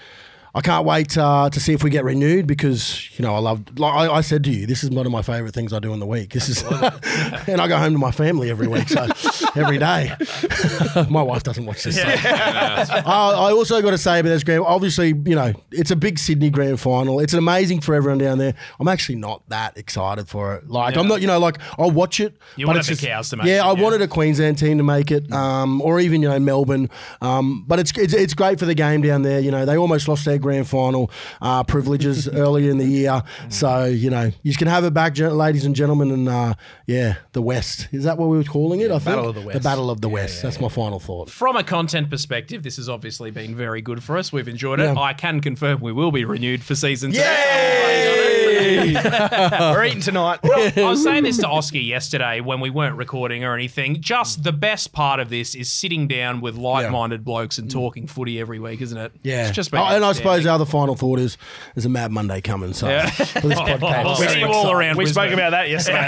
I 0.54 0.60
can't 0.62 0.86
wait 0.86 1.18
uh, 1.18 1.50
to 1.50 1.60
see 1.62 1.72
if 1.74 1.82
we 1.84 1.90
get 1.90 2.04
renewed 2.04 2.46
because 2.46 3.10
you 3.18 3.24
know 3.24 3.34
I 3.36 3.40
love. 3.40 3.80
Like 3.80 3.94
I, 3.94 4.14
I 4.16 4.22
said 4.22 4.44
to 4.44 4.50
you, 4.52 4.66
this 4.66 4.84
is 4.84 4.90
one 4.90 5.06
of 5.06 5.12
my 5.12 5.22
favourite 5.22 5.54
things 5.54 5.72
I 5.72 5.80
do 5.80 5.94
in 5.94 6.00
the 6.00 6.06
week. 6.06 6.32
This 6.34 6.50
is, 6.50 6.62
and 7.48 7.62
I 7.62 7.68
go 7.70 7.78
home 7.78 7.94
to 7.94 8.00
my 8.00 8.12
family 8.12 8.50
every 8.50 8.68
week, 8.68 8.90
so 8.90 9.08
every 9.56 9.78
day. 9.78 10.12
my 11.10 11.22
wife 11.22 11.44
doesn't 11.44 11.66
watch 11.66 11.84
this. 11.84 11.96
so. 11.96 12.04
Uh, 12.06 13.02
I 13.06 13.52
also 13.54 13.82
got 13.82 13.92
to 13.92 13.98
say 13.98 14.20
about 14.20 14.30
this 14.30 14.44
grand, 14.44 14.64
obviously, 14.66 15.10
you 15.10 15.36
know, 15.36 15.54
it's 15.72 15.92
a 15.92 15.96
big 15.96 16.20
Sydney 16.20 16.50
grand 16.50 16.80
final. 16.80 17.20
It's 17.22 17.34
amazing 17.34 17.80
for 17.82 17.96
everyone 17.96 18.18
down 18.18 18.38
there. 18.38 18.54
I'm 18.80 18.88
actually 18.90 19.16
not 19.16 19.48
that 19.50 19.78
excited 19.78 20.28
for 20.28 20.56
it. 20.56 20.68
Like, 20.70 20.98
I'm 20.98 21.08
not, 21.08 21.22
you 21.22 21.28
know, 21.28 21.40
like 21.40 21.60
I'll 21.80 21.92
watch 21.92 22.20
it. 22.20 22.36
You 22.58 22.66
but 22.66 22.72
wanted 22.72 22.80
it's 22.80 22.88
just- 22.90 23.02
cows 23.04 23.30
to 23.30 23.38
make 23.38 23.48
Yeah, 23.48 23.60
it, 23.60 23.70
I 23.70 23.74
yeah. 23.74 23.82
wanted 23.82 24.02
a 24.02 24.08
Queensland 24.08 24.58
team 24.58 24.78
to 24.80 24.84
make 24.84 25.12
it, 25.12 25.32
um, 25.32 25.82
or 25.82 26.00
even 26.02 26.22
you 26.22 26.28
know 26.30 26.40
Melbourne. 26.40 26.90
Um, 27.22 27.64
but 27.68 27.80
it's, 27.80 27.98
it's 27.98 28.14
it's 28.14 28.34
great 28.34 28.60
for 28.60 28.66
the 28.66 28.76
game 28.76 29.02
down 29.02 29.22
there. 29.22 29.40
You 29.40 29.52
know, 29.52 29.66
they 29.66 29.78
almost 29.78 30.08
lost 30.08 30.26
their 30.26 30.41
grand 30.42 30.68
final 30.68 31.12
uh, 31.42 31.64
privileges 31.64 32.28
earlier 32.34 32.72
in 32.72 32.78
the 32.78 32.86
year, 32.86 33.24
so 33.50 33.86
you 33.86 34.10
know 34.10 34.32
you 34.44 34.56
can 34.56 34.68
have 34.68 34.84
it 34.84 34.94
back, 34.94 35.18
ladies 35.18 35.66
and 35.66 35.76
gentlemen. 35.76 36.12
And 36.12 36.30
uh, 36.30 36.54
yeah, 36.86 37.18
the 37.34 37.42
West 37.42 37.88
is 37.92 38.04
that 38.04 38.18
what 38.18 38.30
we 38.30 38.38
were 38.38 38.44
calling 38.44 38.82
it? 38.82 38.92
I 38.92 39.00
think 39.00 39.16
Battle 39.16 39.30
of 39.30 39.36
the 39.36 39.42
West. 39.42 39.58
The 39.58 39.64
Battle 39.64 39.90
of 39.90 40.02
the 40.02 40.10
West. 40.10 40.42
That's 40.42 40.60
my 40.60 40.70
final 40.70 41.00
thought. 41.00 41.30
From 41.30 41.56
a 41.56 41.64
content 41.64 42.10
perspective, 42.10 42.64
this 42.64 42.78
has 42.78 42.90
obviously 42.90 43.32
been 43.32 43.56
very 43.56 43.82
good 43.82 44.04
for 44.04 44.18
us. 44.18 44.34
We've 44.34 44.48
enjoyed 44.48 44.80
it. 44.80 44.94
Yeah. 44.94 45.00
I 45.00 45.14
can 45.14 45.42
confirm 45.42 45.80
we 45.82 45.92
will 45.92 46.12
be 46.12 46.26
renewed 46.26 46.64
for 46.64 46.76
season 46.76 47.12
two. 47.12 48.21
We're 49.60 49.86
eating 49.86 50.02
tonight. 50.02 50.40
I 50.44 50.74
was 50.78 51.04
saying 51.04 51.24
this 51.24 51.38
to 51.40 51.48
Oscar 51.48 51.78
yesterday 51.78 52.42
when 52.42 52.60
we 52.60 52.70
weren't 52.70 52.98
recording 52.98 53.44
or 53.44 53.54
anything. 53.54 54.02
Just 54.02 54.44
the 54.44 54.52
best 54.52 54.94
part 54.94 55.20
of 55.20 55.30
this 55.30 55.56
is 55.56 55.72
sitting 55.72 56.08
down 56.08 56.42
with 56.42 56.56
like-minded 56.56 57.24
blokes 57.24 57.58
and 57.58 57.70
talking 57.70 58.08
footy 58.08 58.40
every 58.40 58.60
week, 58.60 58.82
isn't 58.82 58.98
it? 58.98 59.12
Yeah, 59.24 59.48
it's 59.48 59.56
just 59.56 59.72
been 59.72 59.82
Oh, 59.82 59.86
and 59.86 60.06
I 60.06 60.14
suppose 60.14 60.46
our 60.46 60.56
other 60.56 60.66
final 60.66 60.96
thought 60.96 61.20
is 61.20 61.38
there's 61.76 61.86
a 61.86 61.90
Mad 61.90 62.12
Monday 62.12 62.42
coming. 62.42 62.74
So 62.74 62.88
Yeah. 62.88 63.10
for 63.10 63.48
this 63.48 63.60
podcast, 63.60 64.04
We'll 64.04 64.16
see 64.16 64.40
you 64.40 64.48
all 64.48 64.72
around. 64.72 64.98
We 64.98 65.06
Brisbane. 65.06 65.30
spoke 65.30 65.34
about 65.34 65.52
that 65.52 65.70
yesterday. 65.70 66.02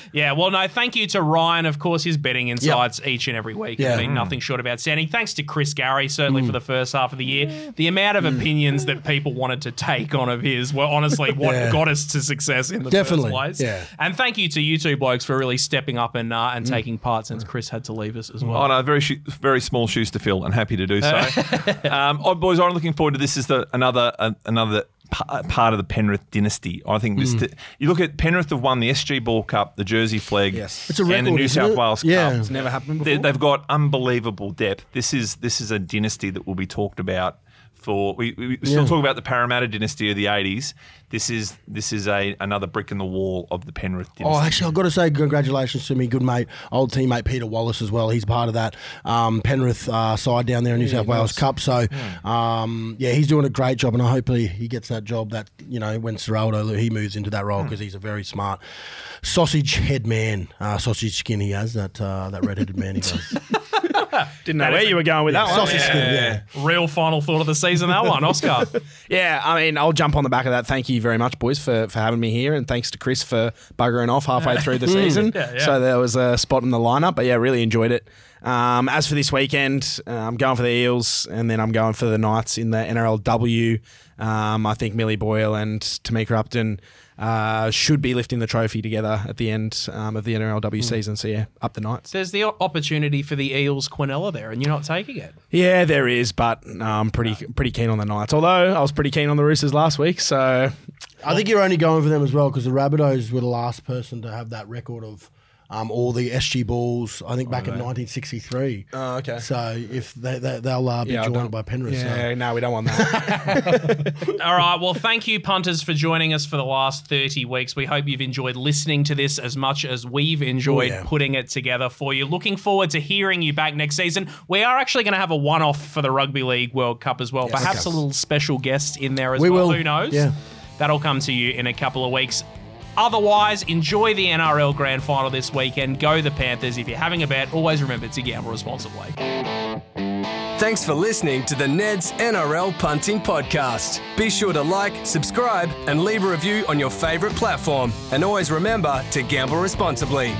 Yeah, 0.12 0.32
well, 0.32 0.50
no, 0.50 0.66
thank 0.66 0.96
you 0.96 1.06
to 1.08 1.22
Ryan, 1.22 1.66
of 1.66 1.78
course, 1.78 2.02
his 2.02 2.16
betting 2.16 2.48
insights 2.48 3.00
each 3.04 3.28
and 3.28 3.36
every 3.36 3.54
week 3.54 3.78
Yeah. 3.78 3.90
have 3.90 3.98
been 3.98 4.10
hmm. 4.10 4.14
nothing 4.14 4.40
short 4.40 4.60
of 4.60 4.66
outstanding. 4.66 5.08
Thanks 5.08 5.34
to 5.34 5.42
Chris 5.42 5.72
Gary, 5.74 6.08
certainly 6.08 6.42
hmm. 6.42 6.48
for 6.48 6.52
the 6.52 6.60
first 6.60 6.92
half 6.92 7.12
of 7.12 7.18
the 7.18 7.24
year. 7.24 7.72
The 7.76 7.86
amount 7.86 8.16
of 8.16 8.24
hmm. 8.24 8.36
opinions 8.36 8.86
that 8.86 9.04
people 9.04 9.34
wanted 9.34 9.62
to 9.62 9.72
take 9.72 10.14
on 10.14 10.28
of 10.28 10.42
his 10.42 10.74
were 10.74 10.84
honestly 10.90 11.32
what 11.36 11.54
Yeah. 11.54 11.70
got 11.72 11.88
us 11.88 12.06
to 12.08 12.20
success 12.20 12.70
in 12.70 12.82
the 12.82 12.90
Definitely, 12.90 13.30
first 13.30 13.58
place. 13.58 13.60
yeah. 13.60 13.84
And 13.98 14.16
thank 14.16 14.36
you 14.38 14.48
to 14.50 14.60
you 14.60 14.76
two 14.78 14.96
blokes 14.96 15.24
for 15.24 15.38
really 15.38 15.56
stepping 15.58 15.96
up 15.98 16.14
and 16.14 16.32
uh, 16.32 16.52
and 16.54 16.66
taking 16.66 16.98
part 16.98 17.26
since 17.26 17.44
Chris 17.44 17.68
had 17.68 17.84
to 17.84 17.92
leave 17.92 18.16
us 18.16 18.30
as 18.30 18.44
well. 18.44 18.62
Oh 18.62 18.66
no, 18.66 18.82
very 18.82 19.00
sho- 19.00 19.14
very 19.26 19.60
small 19.60 19.86
shoes 19.86 20.10
to 20.12 20.18
fill, 20.18 20.44
and 20.44 20.52
happy 20.54 20.76
to 20.76 20.86
do 20.86 21.00
so. 21.00 21.16
um, 21.90 22.20
oh, 22.24 22.34
boys, 22.34 22.58
I'm 22.60 22.72
looking 22.72 22.92
forward 22.92 23.14
to 23.14 23.18
this. 23.18 23.36
Is 23.36 23.46
the 23.46 23.66
another 23.72 24.12
uh, 24.18 24.32
another 24.46 24.84
part 25.48 25.74
of 25.74 25.78
the 25.78 25.84
Penrith 25.84 26.30
dynasty? 26.30 26.82
I 26.86 26.98
think 26.98 27.18
this. 27.18 27.34
you 27.78 27.88
look 27.88 28.00
at 28.00 28.16
Penrith 28.16 28.50
have 28.50 28.62
won 28.62 28.80
the 28.80 28.90
SG 28.90 29.22
Ball 29.24 29.42
Cup, 29.42 29.76
the 29.76 29.84
Jersey 29.84 30.18
Flag, 30.18 30.54
Yes. 30.54 30.88
It's 30.88 31.00
a 31.00 31.04
and 31.04 31.26
the 31.26 31.30
New 31.32 31.48
South 31.48 31.72
it? 31.72 31.76
Wales 31.78 32.04
Yeah. 32.04 32.30
Cup. 32.30 32.40
It's 32.40 32.50
Never 32.50 32.70
happened 32.70 33.00
They, 33.00 33.16
before. 33.16 33.22
they've 33.24 33.40
got 33.40 33.64
unbelievable 33.68 34.50
depth. 34.50 34.86
This 34.92 35.12
is 35.12 35.36
this 35.36 35.60
is 35.60 35.70
a 35.70 35.78
dynasty 35.78 36.30
that 36.30 36.46
will 36.46 36.54
be 36.54 36.66
talked 36.66 37.00
about 37.00 37.38
for. 37.80 38.14
We, 38.14 38.32
we 38.36 38.58
still 38.62 38.82
Yeah. 38.82 38.88
talk 38.88 39.00
about 39.00 39.16
the 39.16 39.22
Parramatta 39.22 39.68
dynasty 39.68 40.10
of 40.10 40.16
the 40.16 40.26
'80s. 40.26 40.74
This 41.10 41.28
is 41.28 41.56
this 41.66 41.92
is 41.92 42.06
a 42.06 42.36
another 42.38 42.68
brick 42.68 42.92
in 42.92 42.98
the 42.98 43.04
wall 43.04 43.48
of 43.50 43.66
the 43.66 43.72
Penrith 43.72 44.14
dynasty. 44.14 44.24
Oh, 44.24 44.40
actually, 44.40 44.68
I've 44.68 44.74
got 44.74 44.82
to 44.84 44.90
say 44.92 45.10
congratulations 45.10 45.86
to 45.88 45.94
me 45.96 46.06
good 46.06 46.22
mate, 46.22 46.46
old 46.70 46.92
teammate 46.92 47.24
Peter 47.24 47.46
Wallace 47.46 47.82
as 47.82 47.90
well. 47.90 48.10
He's 48.10 48.24
part 48.24 48.46
of 48.48 48.54
that 48.54 48.76
um, 49.04 49.40
Penrith 49.42 49.88
uh, 49.88 50.16
side 50.16 50.46
down 50.46 50.62
there 50.62 50.74
in 50.74 50.80
New 50.80 50.86
South 50.88 51.06
Wales 51.06 51.32
Cup. 51.32 51.58
So, 51.58 51.86
um, 52.24 52.94
yeah, 52.98 53.10
he's 53.12 53.26
doing 53.26 53.44
a 53.44 53.50
great 53.50 53.76
job, 53.78 53.94
and 53.94 54.02
I 54.02 54.08
hope 54.10 54.28
he, 54.28 54.46
he 54.46 54.68
gets 54.68 54.86
that 54.88 55.02
job 55.04 55.30
that 55.30 55.50
you 55.68 55.80
know 55.80 55.98
when 55.98 56.14
Ciraldo 56.16 56.78
he 56.78 56.90
moves 56.90 57.16
into 57.16 57.30
that 57.30 57.44
role 57.44 57.64
because 57.64 57.80
he's 57.80 57.94
a 57.96 57.98
very 57.98 58.22
smart 58.24 58.60
sausage 59.22 59.74
head 59.74 60.06
man, 60.06 60.48
uh, 60.60 60.78
sausage 60.78 61.16
skin 61.16 61.40
he 61.40 61.50
has 61.50 61.74
that 61.74 62.00
uh, 62.00 62.30
that 62.30 62.44
redheaded 62.44 62.76
man 62.78 62.94
he 62.94 63.00
does. 63.00 63.36
Didn't 64.44 64.58
know 64.58 64.70
where 64.70 64.82
you 64.82 64.96
were 64.96 65.02
going 65.02 65.24
with 65.24 65.34
that 65.34 65.46
one. 65.46 65.54
sausage 65.54 65.80
skin, 65.80 65.96
yeah. 65.96 66.40
Real 66.64 66.88
final 66.88 67.20
thought 67.20 67.40
of 67.40 67.46
the 67.46 67.54
season, 67.54 67.88
that 67.88 68.04
one, 68.04 68.24
Oscar. 68.24 68.64
Yeah, 69.08 69.40
I 69.44 69.60
mean, 69.60 69.76
I'll 69.76 69.92
jump 69.92 70.14
on 70.14 70.22
the 70.24 70.30
back 70.30 70.46
of 70.46 70.52
that. 70.52 70.66
Thank 70.66 70.88
you 70.88 71.00
very 71.00 71.18
much, 71.18 71.38
boys, 71.38 71.58
for, 71.58 71.88
for 71.88 71.98
having 71.98 72.20
me 72.20 72.30
here, 72.30 72.54
and 72.54 72.66
thanks 72.66 72.90
to 72.92 72.98
Chris 72.98 73.22
for 73.22 73.52
buggering 73.76 74.08
off 74.08 74.26
halfway 74.26 74.56
through 74.58 74.78
the 74.78 74.88
season. 74.88 75.32
Yeah, 75.40 75.52
yeah. 75.54 75.64
So 75.64 75.80
there 75.80 75.98
was 75.98 76.16
a 76.16 76.36
spot 76.38 76.62
in 76.62 76.70
the 76.70 76.78
lineup, 76.78 77.14
but 77.14 77.24
yeah, 77.24 77.34
really 77.34 77.62
enjoyed 77.62 77.92
it. 77.92 78.08
Um, 78.42 78.88
as 78.88 79.06
for 79.06 79.14
this 79.14 79.32
weekend, 79.32 80.00
uh, 80.06 80.10
I'm 80.10 80.36
going 80.36 80.56
for 80.56 80.62
the 80.62 80.68
Eels, 80.70 81.26
and 81.30 81.50
then 81.50 81.60
I'm 81.60 81.72
going 81.72 81.92
for 81.94 82.06
the 82.06 82.18
Knights 82.18 82.56
in 82.58 82.70
the 82.70 82.78
NRLW. 82.78 83.80
Um, 84.18 84.66
I 84.66 84.74
think 84.74 84.94
Millie 84.94 85.16
Boyle 85.16 85.54
and 85.54 85.80
Tamika 85.80 86.32
Upton 86.32 86.80
uh, 87.20 87.70
should 87.70 88.00
be 88.00 88.14
lifting 88.14 88.38
the 88.38 88.46
trophy 88.46 88.80
together 88.80 89.22
at 89.28 89.36
the 89.36 89.50
end 89.50 89.88
um, 89.92 90.16
of 90.16 90.24
the 90.24 90.34
NRLW 90.34 90.82
season. 90.82 91.16
So 91.16 91.28
yeah, 91.28 91.44
up 91.60 91.74
the 91.74 91.82
Knights. 91.82 92.12
There's 92.12 92.30
the 92.30 92.44
opportunity 92.44 93.22
for 93.22 93.36
the 93.36 93.52
Eels 93.52 93.88
Quinella 93.88 94.32
there, 94.32 94.50
and 94.50 94.62
you're 94.62 94.72
not 94.72 94.84
taking 94.84 95.18
it. 95.18 95.34
Yeah, 95.50 95.84
there 95.84 96.08
is, 96.08 96.32
but 96.32 96.66
no, 96.66 96.84
I'm 96.84 97.10
pretty 97.10 97.34
pretty 97.54 97.72
keen 97.72 97.90
on 97.90 97.98
the 97.98 98.06
Knights. 98.06 98.32
Although 98.32 98.74
I 98.74 98.80
was 98.80 98.90
pretty 98.90 99.10
keen 99.10 99.28
on 99.28 99.36
the 99.36 99.44
Roosters 99.44 99.74
last 99.74 99.98
week, 99.98 100.18
so 100.20 100.72
I 101.24 101.34
think 101.34 101.48
you're 101.48 101.62
only 101.62 101.76
going 101.76 102.02
for 102.02 102.08
them 102.08 102.24
as 102.24 102.32
well 102.32 102.48
because 102.48 102.64
the 102.64 102.70
Rabbitohs 102.70 103.30
were 103.30 103.40
the 103.40 103.46
last 103.46 103.84
person 103.84 104.22
to 104.22 104.30
have 104.32 104.50
that 104.50 104.66
record 104.66 105.04
of 105.04 105.30
um, 105.70 105.90
all 105.90 106.12
the 106.12 106.30
SG 106.30 106.66
balls. 106.66 107.22
I 107.26 107.36
think 107.36 107.48
back 107.50 107.68
in 107.68 107.74
1963. 107.74 108.86
Oh, 108.92 109.16
okay. 109.18 109.38
So 109.38 109.76
if 109.90 110.12
they, 110.14 110.38
they 110.38 110.60
they'll 110.60 110.88
uh, 110.88 111.04
be 111.04 111.12
Yeah, 111.12 111.26
joined 111.26 111.50
by 111.52 111.62
Penrith. 111.62 111.98
so- 111.98 112.06
yeah, 112.06 112.34
no, 112.34 112.54
we 112.54 112.60
don't 112.60 112.72
want 112.72 112.88
that. 112.88 114.40
All 114.44 114.56
right. 114.56 114.80
Well, 114.80 114.94
thank 114.94 115.28
you, 115.28 115.38
punters, 115.40 115.82
for 115.82 115.92
joining 115.94 116.34
us 116.34 116.44
for 116.44 116.56
the 116.56 116.64
last 116.64 117.06
30 117.06 117.44
weeks. 117.44 117.76
We 117.76 117.84
hope 117.86 118.06
you've 118.08 118.20
enjoyed 118.20 118.56
listening 118.56 119.04
to 119.04 119.14
this 119.14 119.38
as 119.38 119.56
much 119.56 119.84
as 119.84 120.06
we've 120.06 120.42
enjoyed 120.42 120.90
Oh, 120.90 120.94
yeah. 120.96 121.02
putting 121.04 121.34
it 121.34 121.48
together 121.48 121.88
for 121.88 122.12
you. 122.14 122.26
Looking 122.26 122.56
forward 122.56 122.90
to 122.90 123.00
hearing 123.00 123.42
you 123.42 123.52
back 123.52 123.74
next 123.76 123.96
season. 123.96 124.28
We 124.48 124.62
are 124.64 124.78
actually 124.78 125.04
going 125.04 125.14
to 125.14 125.20
have 125.20 125.30
a 125.30 125.36
one 125.36 125.62
off 125.62 125.84
for 125.92 126.02
the 126.02 126.10
Rugby 126.10 126.42
League 126.42 126.74
World 126.74 127.00
Cup 127.00 127.20
as 127.20 127.32
well. 127.32 127.48
Perhaps 127.48 127.84
a 127.84 127.88
little 127.90 128.12
special 128.12 128.58
guest 128.58 128.96
in 128.96 129.14
there 129.14 129.34
as 129.34 129.40
We 129.40 129.50
well. 129.50 129.68
will. 129.68 129.74
Who 129.74 129.84
knows? 129.84 130.12
Yeah. 130.12 130.32
That'll 130.78 130.98
come 131.00 131.20
to 131.20 131.32
you 131.32 131.50
in 131.52 131.66
a 131.66 131.74
couple 131.74 132.04
of 132.04 132.10
weeks. 132.12 132.42
Otherwise, 132.96 133.62
enjoy 133.64 134.14
the 134.14 134.26
NRL 134.26 134.76
Grand 134.76 135.02
Final 135.02 135.30
this 135.30 135.52
weekend. 135.52 136.00
Go 136.00 136.20
the 136.20 136.30
Panthers. 136.30 136.78
If 136.78 136.88
you're 136.88 136.98
having 136.98 137.22
a 137.22 137.26
bet, 137.26 137.52
always 137.52 137.82
remember 137.82 138.08
to 138.08 138.22
gamble 138.22 138.50
responsibly. 138.50 139.12
Thanks 140.60 140.84
for 140.84 140.92
listening 140.92 141.46
to 141.46 141.54
the 141.54 141.64
Neds 141.64 142.12
NRL 142.18 142.78
Punting 142.78 143.20
Podcast. 143.20 144.02
Be 144.18 144.28
sure 144.28 144.52
to 144.52 144.60
like, 144.60 145.06
subscribe, 145.06 145.70
and 145.86 146.04
leave 146.04 146.22
a 146.22 146.30
review 146.30 146.66
on 146.68 146.78
your 146.78 146.90
favourite 146.90 147.34
platform. 147.34 147.92
And 148.12 148.22
always 148.22 148.50
remember 148.50 149.02
to 149.12 149.22
gamble 149.22 149.56
responsibly. 149.56 150.34